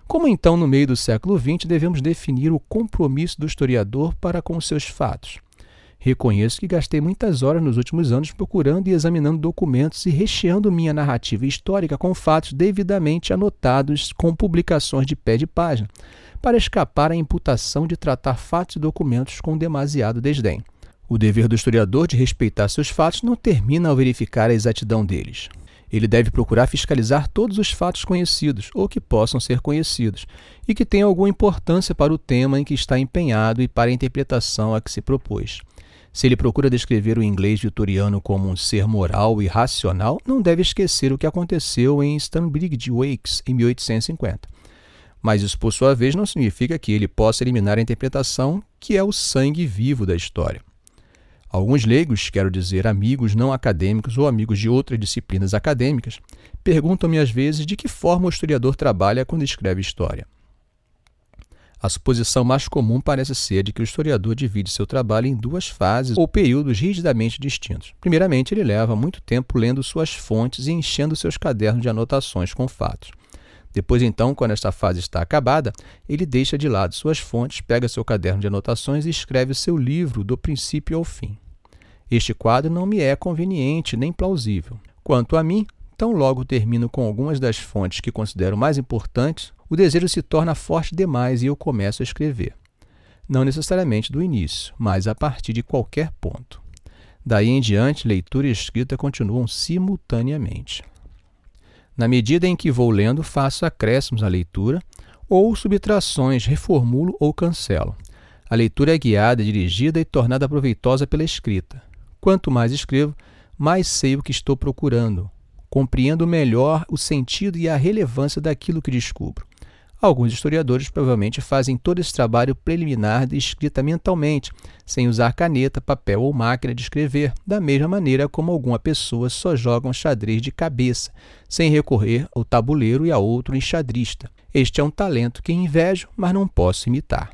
Como 0.07 0.29
então, 0.29 0.57
no 0.57 0.69
meio 0.69 0.89
do 0.89 0.97
século 0.97 1.39
XX, 1.39 1.67
devemos 1.67 2.01
definir 2.01 2.53
o 2.53 2.61
compromisso 2.61 3.41
do 3.41 3.47
historiador 3.47 4.15
para 4.17 4.43
com 4.43 4.61
seus 4.61 4.85
fatos? 4.85 5.39
Reconheço 6.05 6.59
que 6.59 6.67
gastei 6.67 7.01
muitas 7.01 7.45
horas 7.45 7.63
nos 7.63 7.77
últimos 7.77 8.11
anos 8.11 8.33
procurando 8.33 8.89
e 8.89 8.91
examinando 8.91 9.39
documentos 9.39 10.05
e 10.05 10.11
recheando 10.11 10.73
minha 10.73 10.93
narrativa 10.93 11.47
histórica 11.47 11.97
com 11.97 12.13
fatos 12.13 12.53
devidamente 12.53 13.33
anotados 13.33 14.13
com 14.13 14.35
publicações 14.35 15.07
de 15.07 15.15
pé 15.15 15.37
de 15.37 15.47
página, 15.47 15.89
para 16.43 16.57
escapar 16.57 17.13
à 17.13 17.15
imputação 17.15 17.87
de 17.87 17.97
tratar 17.97 18.35
fatos 18.35 18.77
e 18.77 18.81
documentos 18.81 19.41
com 19.41 19.57
demasiado 19.57 20.21
desdém. 20.21 20.61
O 21.09 21.17
dever 21.17 21.47
do 21.47 21.55
historiador 21.55 22.09
de 22.09 22.17
respeitar 22.17 22.69
seus 22.69 22.89
fatos 22.89 23.23
não 23.23 23.37
termina 23.37 23.89
ao 23.89 23.95
verificar 23.95 24.51
a 24.51 24.55
exatidão 24.55 25.07
deles. 25.07 25.49
Ele 25.93 26.09
deve 26.09 26.31
procurar 26.31 26.67
fiscalizar 26.67 27.29
todos 27.29 27.59
os 27.59 27.71
fatos 27.71 28.05
conhecidos 28.05 28.71
ou 28.75 28.89
que 28.89 29.01
possam 29.01 29.39
ser 29.39 29.61
conhecidos 29.61 30.27
e 30.67 30.75
que 30.75 30.87
tenham 30.87 31.09
alguma 31.09 31.29
importância 31.29 31.95
para 31.95 32.13
o 32.13 32.19
tema 32.19 32.59
em 32.59 32.65
que 32.65 32.73
está 32.73 32.99
empenhado 32.99 33.61
e 33.61 33.69
para 33.69 33.91
a 33.91 33.93
interpretação 33.93 34.75
a 34.75 34.81
que 34.81 34.91
se 34.91 35.03
propôs. 35.03 35.61
Se 36.13 36.27
ele 36.27 36.37
procura 36.37 36.71
descrever 36.71 37.19
o 37.19 37.23
inglês 37.23 37.61
vitoriano 37.61 38.21
como 38.21 38.49
um 38.49 38.57
ser 38.57 38.87
moral 38.87 39.43
e 39.43 39.47
racional, 39.47 40.19
não 40.27 40.43
deve 40.43 40.63
esquecer 40.63 41.13
o 41.13 41.19
que 41.19 41.27
aconteceu 41.27 42.03
em 42.03 42.17
Stanbridge 42.17 42.91
Wakes 42.91 43.43
em 43.47 43.55
1850. 43.55 44.49
Mas 45.23 45.41
isso, 45.41 45.59
por 45.59 45.73
sua 45.73 45.95
vez, 45.95 46.15
não 46.15 46.27
significa 46.27 46.79
que 46.79 46.93
ele 46.93 47.07
possa 47.07 47.45
eliminar 47.45 47.79
a 47.79 47.81
interpretação 47.81 48.63
que 48.81 48.97
é 48.97 49.03
o 49.03 49.13
sangue 49.13 49.65
vivo 49.67 50.05
da 50.05 50.17
história. 50.17 50.61
Alguns 51.53 51.85
leigos, 51.85 52.31
quero 52.31 52.51
dizer 52.51 52.87
amigos 52.87 53.35
não 53.35 53.53
acadêmicos 53.53 54.17
ou 54.17 54.27
amigos 54.27 54.59
de 54.59 54.71
outras 54.71 54.99
disciplinas 54.99 55.53
acadêmicas, 55.53 56.19
perguntam-me 56.65 57.19
às 57.19 57.31
vezes 57.31 57.67
de 57.67 57.77
que 57.77 57.89
forma 57.89 58.25
o 58.25 58.31
historiador 58.31 58.75
trabalha 58.75 59.27
quando 59.27 59.45
escreve 59.45 59.83
história. 59.83 60.27
A 61.79 61.91
suposição 61.91 62.43
mais 62.43 62.69
comum 62.69 63.03
parece 63.03 63.35
ser 63.35 63.65
de 63.65 63.73
que 63.73 63.83
o 63.83 63.85
historiador 63.85 64.35
divide 64.35 64.71
seu 64.71 64.87
trabalho 64.87 65.27
em 65.27 65.35
duas 65.35 65.69
fases 65.69 66.17
ou 66.17 66.27
períodos 66.27 66.79
rigidamente 66.79 67.39
distintos. 67.39 67.93
Primeiramente, 68.01 68.55
ele 68.55 68.65
leva 68.65 68.97
muito 68.97 69.21
tempo 69.21 69.59
lendo 69.59 69.83
suas 69.83 70.15
fontes 70.15 70.69
e 70.69 70.73
enchendo 70.73 71.15
seus 71.15 71.37
cadernos 71.37 71.83
de 71.83 71.89
anotações 71.89 72.55
com 72.55 72.67
fatos. 72.67 73.11
Depois, 73.75 74.01
então, 74.01 74.35
quando 74.35 74.53
esta 74.53 74.73
fase 74.73 75.01
está 75.01 75.21
acabada, 75.21 75.73
ele 76.09 76.25
deixa 76.25 76.57
de 76.57 76.69
lado 76.69 76.95
suas 76.95 77.19
fontes, 77.19 77.61
pega 77.61 77.89
seu 77.89 78.05
caderno 78.05 78.41
de 78.41 78.47
anotações 78.47 79.05
e 79.05 79.11
escreve 79.11 79.55
seu 79.55 79.77
livro 79.77 80.25
do 80.25 80.39
princípio 80.39 80.97
ao 80.97 81.05
fim. 81.05 81.37
Este 82.15 82.35
quadro 82.35 82.71
não 82.71 82.85
me 82.85 83.01
é 83.01 83.17
conveniente 83.17 83.97
nem 83.97 84.13
plausível. 84.13 84.79
Quanto 85.03 85.35
a 85.35 85.43
mim, 85.43 85.67
tão 85.97 86.13
logo 86.13 86.45
termino 86.45 86.87
com 86.87 87.07
algumas 87.07 87.41
das 87.41 87.57
fontes 87.57 88.01
que 88.01 88.13
considero 88.13 88.55
mais 88.55 88.77
importantes, 88.77 89.51
o 89.67 89.75
desejo 89.75 90.07
se 90.07 90.21
torna 90.21 90.55
forte 90.55 90.95
demais 90.95 91.43
e 91.43 91.47
eu 91.47 91.57
começo 91.57 92.03
a 92.03 92.05
escrever. 92.05 92.53
Não 93.27 93.47
necessariamente 93.47 94.13
do 94.13 94.23
início, 94.23 94.75
mas 94.79 95.07
a 95.07 95.15
partir 95.15 95.55
de 95.55 95.63
qualquer 95.63 96.13
ponto. 96.21 96.61
Daí 97.25 97.49
em 97.49 97.63
diante, 97.63 98.07
leitura 98.07 98.47
e 98.47 98.51
escrita 98.51 98.95
continuam 98.95 99.49
simultaneamente. 99.49 100.85
Na 101.97 102.07
medida 102.07 102.47
em 102.47 102.55
que 102.55 102.71
vou 102.71 102.91
lendo, 102.91 103.23
faço 103.23 103.65
acréscimos 103.65 104.23
à 104.23 104.29
leitura 104.29 104.83
ou 105.31 105.57
subtrações, 105.57 106.45
reformulo 106.45 107.17
ou 107.19 107.33
cancelo. 107.33 107.97
A 108.51 108.55
leitura 108.55 108.95
é 108.95 108.99
guiada, 108.99 109.43
dirigida 109.43 109.99
e 109.99 110.05
tornada 110.05 110.47
proveitosa 110.47 111.07
pela 111.07 111.25
escrita. 111.25 111.91
Quanto 112.23 112.53
mais 112.53 112.71
escrevo, 112.71 113.17
mais 113.59 113.89
sei 113.89 114.15
o 114.15 114.23
que 114.23 114.31
estou 114.31 114.57
procurando, 114.57 115.29
compreendo 115.69 116.25
melhor 116.25 116.87
o 116.89 116.97
sentido 116.97 117.59
e 117.59 117.69
a 117.69 117.75
relevância 117.75 118.41
daquilo 118.41 118.81
que 118.81 118.93
descubro. 118.93 119.45
Alguns 120.01 120.33
historiadores 120.33 120.89
provavelmente 120.89 121.41
fazem 121.41 121.77
todo 121.77 121.99
esse 121.99 122.13
trabalho 122.13 122.55
preliminar 122.55 123.27
de 123.27 123.37
escrita 123.37 123.83
mentalmente, 123.83 124.53
sem 124.87 125.09
usar 125.09 125.33
caneta, 125.33 125.81
papel 125.81 126.23
ou 126.23 126.33
máquina 126.33 126.73
de 126.73 126.83
escrever, 126.83 127.33
da 127.45 127.61
mesma 127.61 127.89
maneira 127.89 128.29
como 128.29 128.53
alguma 128.53 128.79
pessoa 128.79 129.29
só 129.29 129.57
joga 129.57 129.89
um 129.89 129.93
xadrez 129.93 130.41
de 130.41 130.53
cabeça, 130.53 131.11
sem 131.49 131.73
recorrer 131.73 132.29
ao 132.37 132.45
tabuleiro 132.45 133.05
e 133.05 133.11
a 133.11 133.19
outro 133.19 133.57
enxadrista. 133.57 134.31
Este 134.55 134.81
é 134.81 134.85
um 134.85 134.91
talento 134.91 135.43
que 135.43 135.53
invejo, 135.53 136.07
mas 136.17 136.33
não 136.33 136.47
posso 136.47 136.89
imitar. 136.89 137.33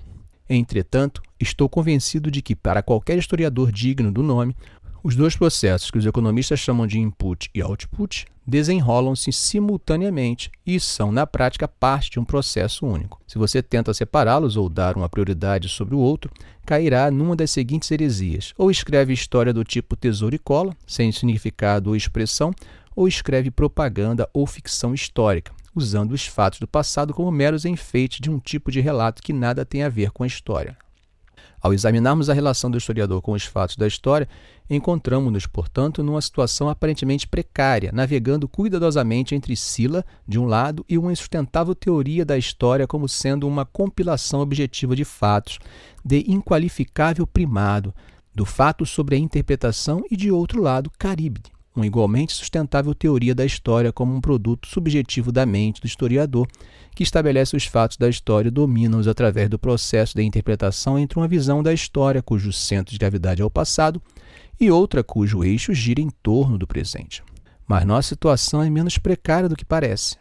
Entretanto, 0.51 1.20
estou 1.39 1.68
convencido 1.68 2.30
de 2.30 2.41
que, 2.41 2.57
para 2.57 2.82
qualquer 2.82 3.18
historiador 3.18 3.70
digno 3.70 4.11
do 4.11 4.22
nome, 4.22 4.57
os 5.03 5.14
dois 5.14 5.36
processos 5.36 5.90
que 5.90 5.99
os 5.99 6.07
economistas 6.07 6.59
chamam 6.59 6.86
de 6.86 6.99
input 6.99 7.51
e 7.55 7.62
output 7.62 8.26
desenrolam-se 8.46 9.30
simultaneamente 9.30 10.51
e 10.66 10.80
são, 10.80 11.12
na 11.12 11.26
prática, 11.26 11.68
parte 11.68 12.11
de 12.11 12.18
um 12.18 12.24
processo 12.24 12.86
único. 12.86 13.20
Se 13.26 13.36
você 13.36 13.62
tenta 13.62 13.92
separá-los 13.92 14.57
ou 14.57 14.70
dar 14.70 14.96
uma 14.96 15.09
prioridade 15.09 15.68
sobre 15.68 15.94
o 15.94 15.99
outro, 15.99 16.30
cairá 16.64 17.11
numa 17.11 17.36
das 17.36 17.51
seguintes 17.51 17.90
heresias: 17.90 18.55
ou 18.57 18.70
escreve 18.70 19.12
história 19.12 19.53
do 19.53 19.64
tipo 19.64 19.94
tesouro 19.94 20.34
e 20.34 20.38
cola, 20.38 20.74
sem 20.86 21.12
significado 21.12 21.90
ou 21.90 21.96
expressão, 21.96 22.53
ou 22.96 23.07
escreve 23.07 23.51
propaganda 23.51 24.28
ou 24.32 24.46
ficção 24.46 24.94
histórica, 24.94 25.53
usando 25.74 26.12
os 26.12 26.26
fatos 26.26 26.59
do 26.59 26.66
passado 26.66 27.12
como 27.12 27.30
meros 27.30 27.66
enfeites 27.66 28.18
de 28.18 28.30
um 28.30 28.38
tipo 28.38 28.72
de 28.72 28.80
relato 28.80 29.22
que 29.22 29.32
nada 29.32 29.64
tem 29.64 29.82
a 29.82 29.88
ver 29.90 30.11
com 30.11 30.24
a 30.24 30.26
história. 30.26 30.76
Ao 31.61 31.74
examinarmos 31.74 32.30
a 32.30 32.34
relação 32.34 32.70
do 32.70 32.78
historiador 32.78 33.20
com 33.20 33.32
os 33.32 33.44
fatos 33.44 33.76
da 33.76 33.86
história, 33.86 34.28
encontramos-nos, 34.70 35.46
portanto, 35.46 36.02
numa 36.02 36.22
situação 36.22 36.68
aparentemente 36.68 37.26
precária, 37.26 37.90
navegando 37.92 38.48
cuidadosamente 38.48 39.34
entre 39.34 39.56
Sila, 39.56 40.04
de 40.26 40.38
um 40.38 40.44
lado, 40.46 40.84
e 40.88 40.96
uma 40.96 41.12
insustentável 41.12 41.74
teoria 41.74 42.24
da 42.24 42.38
história 42.38 42.86
como 42.86 43.09
sendo 43.09 43.48
uma 43.48 43.64
compilação 43.64 44.40
objetiva 44.40 44.94
de 44.94 45.04
fatos, 45.04 45.59
de 46.04 46.24
inqualificável 46.30 47.26
primado, 47.26 47.92
do 48.32 48.44
fato 48.44 48.86
sobre 48.86 49.16
a 49.16 49.18
interpretação, 49.18 50.04
e, 50.11 50.16
de 50.16 50.30
outro 50.30 50.62
lado, 50.62 50.92
Caríbide, 50.96 51.50
uma 51.79 51.87
igualmente 51.87 52.33
sustentável 52.33 52.95
teoria 52.95 53.35
da 53.35 53.45
história 53.45 53.93
como 53.93 54.14
um 54.14 54.20
produto 54.20 54.68
subjetivo 54.68 55.33
da 55.33 55.47
mente 55.47 55.81
do 55.81 55.87
historiador, 55.87 56.47
que 56.95 57.03
estabelece 57.03 57.57
os 57.57 57.64
fatos 57.64 57.97
da 57.97 58.09
história 58.09 58.49
e 58.49 58.53
domina-os 58.53 59.07
através 59.07 59.49
do 59.49 59.59
processo 59.59 60.16
de 60.16 60.22
interpretação 60.22 60.99
entre 60.99 61.18
uma 61.18 61.29
visão 61.29 61.62
da 61.62 61.72
história 61.72 62.22
cujo 62.22 62.53
centro 62.53 62.93
de 62.93 62.99
gravidade 62.99 63.41
é 63.41 63.45
o 63.45 63.51
passado 63.51 64.03
e 64.61 64.70
outra 64.70 65.05
cujo 65.05 65.45
eixo 65.45 65.72
gira 65.72 66.01
em 66.01 66.11
torno 66.22 66.59
do 66.59 66.66
presente. 66.66 67.22
Mas 67.66 67.85
nossa 67.85 68.09
situação 68.09 68.62
é 68.62 68.70
menos 68.70 68.99
precária 68.99 69.49
do 69.49 69.57
que 69.57 69.64
parece. 69.64 70.16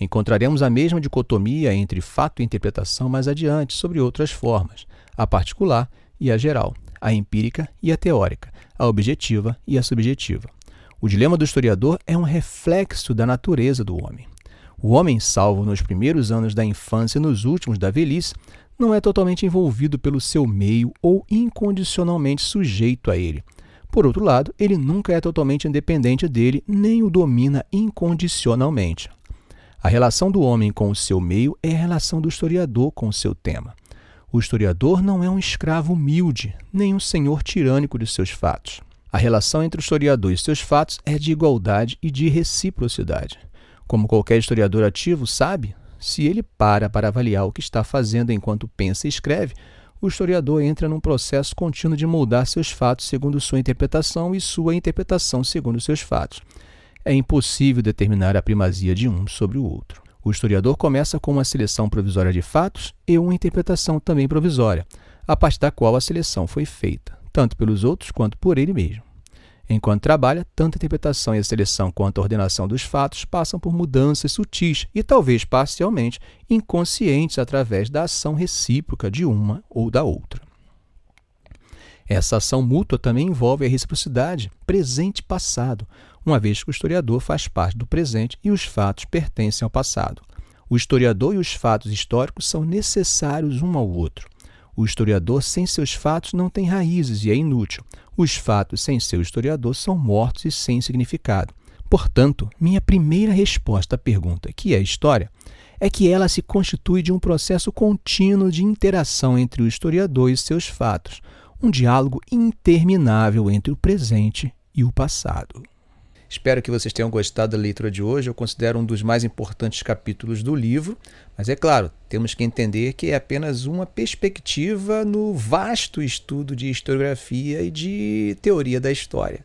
Encontraremos 0.00 0.62
a 0.62 0.70
mesma 0.70 1.00
dicotomia 1.00 1.74
entre 1.74 2.00
fato 2.00 2.40
e 2.40 2.44
interpretação 2.44 3.08
mais 3.08 3.26
adiante, 3.26 3.74
sobre 3.74 4.00
outras 4.00 4.30
formas, 4.30 4.86
a 5.16 5.26
particular 5.26 5.90
e 6.18 6.30
a 6.30 6.38
geral, 6.38 6.74
a 7.00 7.12
empírica 7.12 7.68
e 7.82 7.90
a 7.90 7.96
teórica, 7.96 8.52
a 8.78 8.86
objetiva 8.86 9.56
e 9.66 9.76
a 9.76 9.82
subjetiva. 9.82 10.48
O 11.02 11.08
dilema 11.08 11.34
do 11.34 11.44
historiador 11.44 11.98
é 12.06 12.16
um 12.16 12.22
reflexo 12.22 13.14
da 13.14 13.24
natureza 13.24 13.82
do 13.82 13.96
homem. 13.96 14.26
O 14.82 14.90
homem, 14.90 15.18
salvo 15.18 15.64
nos 15.64 15.80
primeiros 15.80 16.30
anos 16.30 16.54
da 16.54 16.62
infância 16.62 17.18
e 17.18 17.22
nos 17.22 17.46
últimos 17.46 17.78
da 17.78 17.90
velhice, 17.90 18.34
não 18.78 18.92
é 18.92 19.00
totalmente 19.00 19.46
envolvido 19.46 19.98
pelo 19.98 20.20
seu 20.20 20.46
meio 20.46 20.92
ou 21.00 21.24
incondicionalmente 21.30 22.42
sujeito 22.42 23.10
a 23.10 23.16
ele. 23.16 23.42
Por 23.90 24.04
outro 24.04 24.22
lado, 24.22 24.54
ele 24.58 24.76
nunca 24.76 25.14
é 25.14 25.20
totalmente 25.22 25.66
independente 25.66 26.28
dele, 26.28 26.62
nem 26.68 27.02
o 27.02 27.08
domina 27.08 27.64
incondicionalmente. 27.72 29.08
A 29.82 29.88
relação 29.88 30.30
do 30.30 30.42
homem 30.42 30.70
com 30.70 30.90
o 30.90 30.94
seu 30.94 31.18
meio 31.18 31.56
é 31.62 31.74
a 31.74 31.78
relação 31.78 32.20
do 32.20 32.28
historiador 32.28 32.92
com 32.92 33.08
o 33.08 33.12
seu 33.12 33.34
tema. 33.34 33.74
O 34.30 34.38
historiador 34.38 35.02
não 35.02 35.24
é 35.24 35.30
um 35.30 35.38
escravo 35.38 35.94
humilde, 35.94 36.54
nem 36.70 36.94
um 36.94 37.00
senhor 37.00 37.42
tirânico 37.42 37.98
de 37.98 38.06
seus 38.06 38.28
fatos. 38.28 38.82
A 39.12 39.18
relação 39.18 39.62
entre 39.62 39.80
o 39.80 39.82
historiador 39.82 40.32
e 40.32 40.38
seus 40.38 40.60
fatos 40.60 40.98
é 41.04 41.18
de 41.18 41.32
igualdade 41.32 41.98
e 42.00 42.10
de 42.10 42.28
reciprocidade. 42.28 43.38
Como 43.86 44.06
qualquer 44.06 44.38
historiador 44.38 44.84
ativo 44.84 45.26
sabe, 45.26 45.74
se 45.98 46.24
ele 46.24 46.42
para 46.42 46.88
para 46.88 47.08
avaliar 47.08 47.44
o 47.44 47.52
que 47.52 47.60
está 47.60 47.82
fazendo 47.82 48.30
enquanto 48.30 48.68
pensa 48.68 49.06
e 49.06 49.10
escreve, 49.10 49.54
o 50.00 50.08
historiador 50.08 50.62
entra 50.62 50.88
num 50.88 51.00
processo 51.00 51.54
contínuo 51.54 51.96
de 51.96 52.06
moldar 52.06 52.46
seus 52.46 52.70
fatos 52.70 53.06
segundo 53.06 53.40
sua 53.40 53.58
interpretação 53.58 54.34
e 54.34 54.40
sua 54.40 54.74
interpretação 54.74 55.42
segundo 55.44 55.80
seus 55.80 56.00
fatos. 56.00 56.40
É 57.04 57.12
impossível 57.12 57.82
determinar 57.82 58.36
a 58.36 58.42
primazia 58.42 58.94
de 58.94 59.08
um 59.08 59.26
sobre 59.26 59.58
o 59.58 59.64
outro. 59.64 60.02
O 60.22 60.30
historiador 60.30 60.76
começa 60.76 61.18
com 61.18 61.32
uma 61.32 61.44
seleção 61.44 61.88
provisória 61.88 62.32
de 62.32 62.42
fatos 62.42 62.94
e 63.08 63.18
uma 63.18 63.34
interpretação 63.34 63.98
também 63.98 64.28
provisória, 64.28 64.86
a 65.26 65.36
partir 65.36 65.58
da 65.58 65.70
qual 65.70 65.96
a 65.96 66.00
seleção 66.00 66.46
foi 66.46 66.64
feita, 66.64 67.18
tanto 67.32 67.56
pelos 67.56 67.84
outros 67.84 68.10
quanto 68.10 68.36
por 68.38 68.58
ele 68.58 68.72
mesmo. 68.72 69.02
Enquanto 69.72 70.02
trabalha, 70.02 70.44
tanto 70.56 70.74
a 70.74 70.78
interpretação 70.78 71.32
e 71.32 71.38
a 71.38 71.44
seleção 71.44 71.92
quanto 71.92 72.18
a 72.18 72.22
ordenação 72.22 72.66
dos 72.66 72.82
fatos 72.82 73.24
passam 73.24 73.60
por 73.60 73.72
mudanças 73.72 74.32
sutis 74.32 74.88
e 74.92 75.00
talvez 75.00 75.44
parcialmente 75.44 76.18
inconscientes 76.48 77.38
através 77.38 77.88
da 77.88 78.02
ação 78.02 78.34
recíproca 78.34 79.08
de 79.08 79.24
uma 79.24 79.62
ou 79.70 79.88
da 79.88 80.02
outra. 80.02 80.42
Essa 82.08 82.38
ação 82.38 82.60
mútua 82.60 82.98
também 82.98 83.28
envolve 83.28 83.64
a 83.64 83.68
reciprocidade 83.68 84.50
presente 84.66 85.22
passado, 85.22 85.86
uma 86.26 86.40
vez 86.40 86.64
que 86.64 86.70
o 86.70 86.72
historiador 86.72 87.20
faz 87.20 87.46
parte 87.46 87.78
do 87.78 87.86
presente 87.86 88.36
e 88.42 88.50
os 88.50 88.64
fatos 88.64 89.04
pertencem 89.04 89.64
ao 89.64 89.70
passado. 89.70 90.20
O 90.68 90.76
historiador 90.76 91.36
e 91.36 91.38
os 91.38 91.52
fatos 91.52 91.92
históricos 91.92 92.48
são 92.48 92.64
necessários 92.64 93.62
um 93.62 93.78
ao 93.78 93.88
outro. 93.88 94.28
O 94.80 94.84
historiador 94.86 95.42
sem 95.42 95.66
seus 95.66 95.92
fatos 95.92 96.32
não 96.32 96.48
tem 96.48 96.64
raízes 96.64 97.22
e 97.26 97.30
é 97.30 97.34
inútil. 97.34 97.84
Os 98.16 98.36
fatos 98.36 98.80
sem 98.80 98.98
seu 98.98 99.20
historiador 99.20 99.76
são 99.76 99.94
mortos 99.94 100.46
e 100.46 100.50
sem 100.50 100.80
significado. 100.80 101.52
Portanto, 101.90 102.48
minha 102.58 102.80
primeira 102.80 103.30
resposta 103.30 103.96
à 103.96 103.98
pergunta, 103.98 104.50
que 104.56 104.74
é 104.74 104.80
história, 104.80 105.30
é 105.78 105.90
que 105.90 106.08
ela 106.08 106.28
se 106.28 106.40
constitui 106.40 107.02
de 107.02 107.12
um 107.12 107.18
processo 107.18 107.70
contínuo 107.70 108.50
de 108.50 108.64
interação 108.64 109.38
entre 109.38 109.62
o 109.62 109.66
historiador 109.66 110.30
e 110.30 110.36
seus 110.38 110.66
fatos, 110.66 111.20
um 111.62 111.70
diálogo 111.70 112.18
interminável 112.32 113.50
entre 113.50 113.70
o 113.70 113.76
presente 113.76 114.50
e 114.74 114.82
o 114.82 114.90
passado. 114.90 115.62
Espero 116.30 116.62
que 116.62 116.70
vocês 116.70 116.92
tenham 116.92 117.10
gostado 117.10 117.56
da 117.56 117.60
leitura 117.60 117.90
de 117.90 118.00
hoje. 118.00 118.30
Eu 118.30 118.34
considero 118.34 118.78
um 118.78 118.84
dos 118.84 119.02
mais 119.02 119.24
importantes 119.24 119.82
capítulos 119.82 120.44
do 120.44 120.54
livro, 120.54 120.96
mas 121.36 121.48
é 121.48 121.56
claro, 121.56 121.90
temos 122.08 122.34
que 122.34 122.44
entender 122.44 122.92
que 122.92 123.10
é 123.10 123.16
apenas 123.16 123.66
uma 123.66 123.84
perspectiva 123.84 125.04
no 125.04 125.34
vasto 125.34 126.00
estudo 126.00 126.54
de 126.54 126.70
historiografia 126.70 127.62
e 127.62 127.70
de 127.70 128.38
teoria 128.40 128.80
da 128.80 128.92
história. 128.92 129.44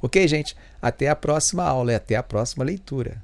Ok, 0.00 0.28
gente? 0.28 0.56
Até 0.80 1.08
a 1.08 1.16
próxima 1.16 1.64
aula 1.64 1.90
e 1.90 1.94
até 1.96 2.14
a 2.14 2.22
próxima 2.22 2.62
leitura. 2.64 3.20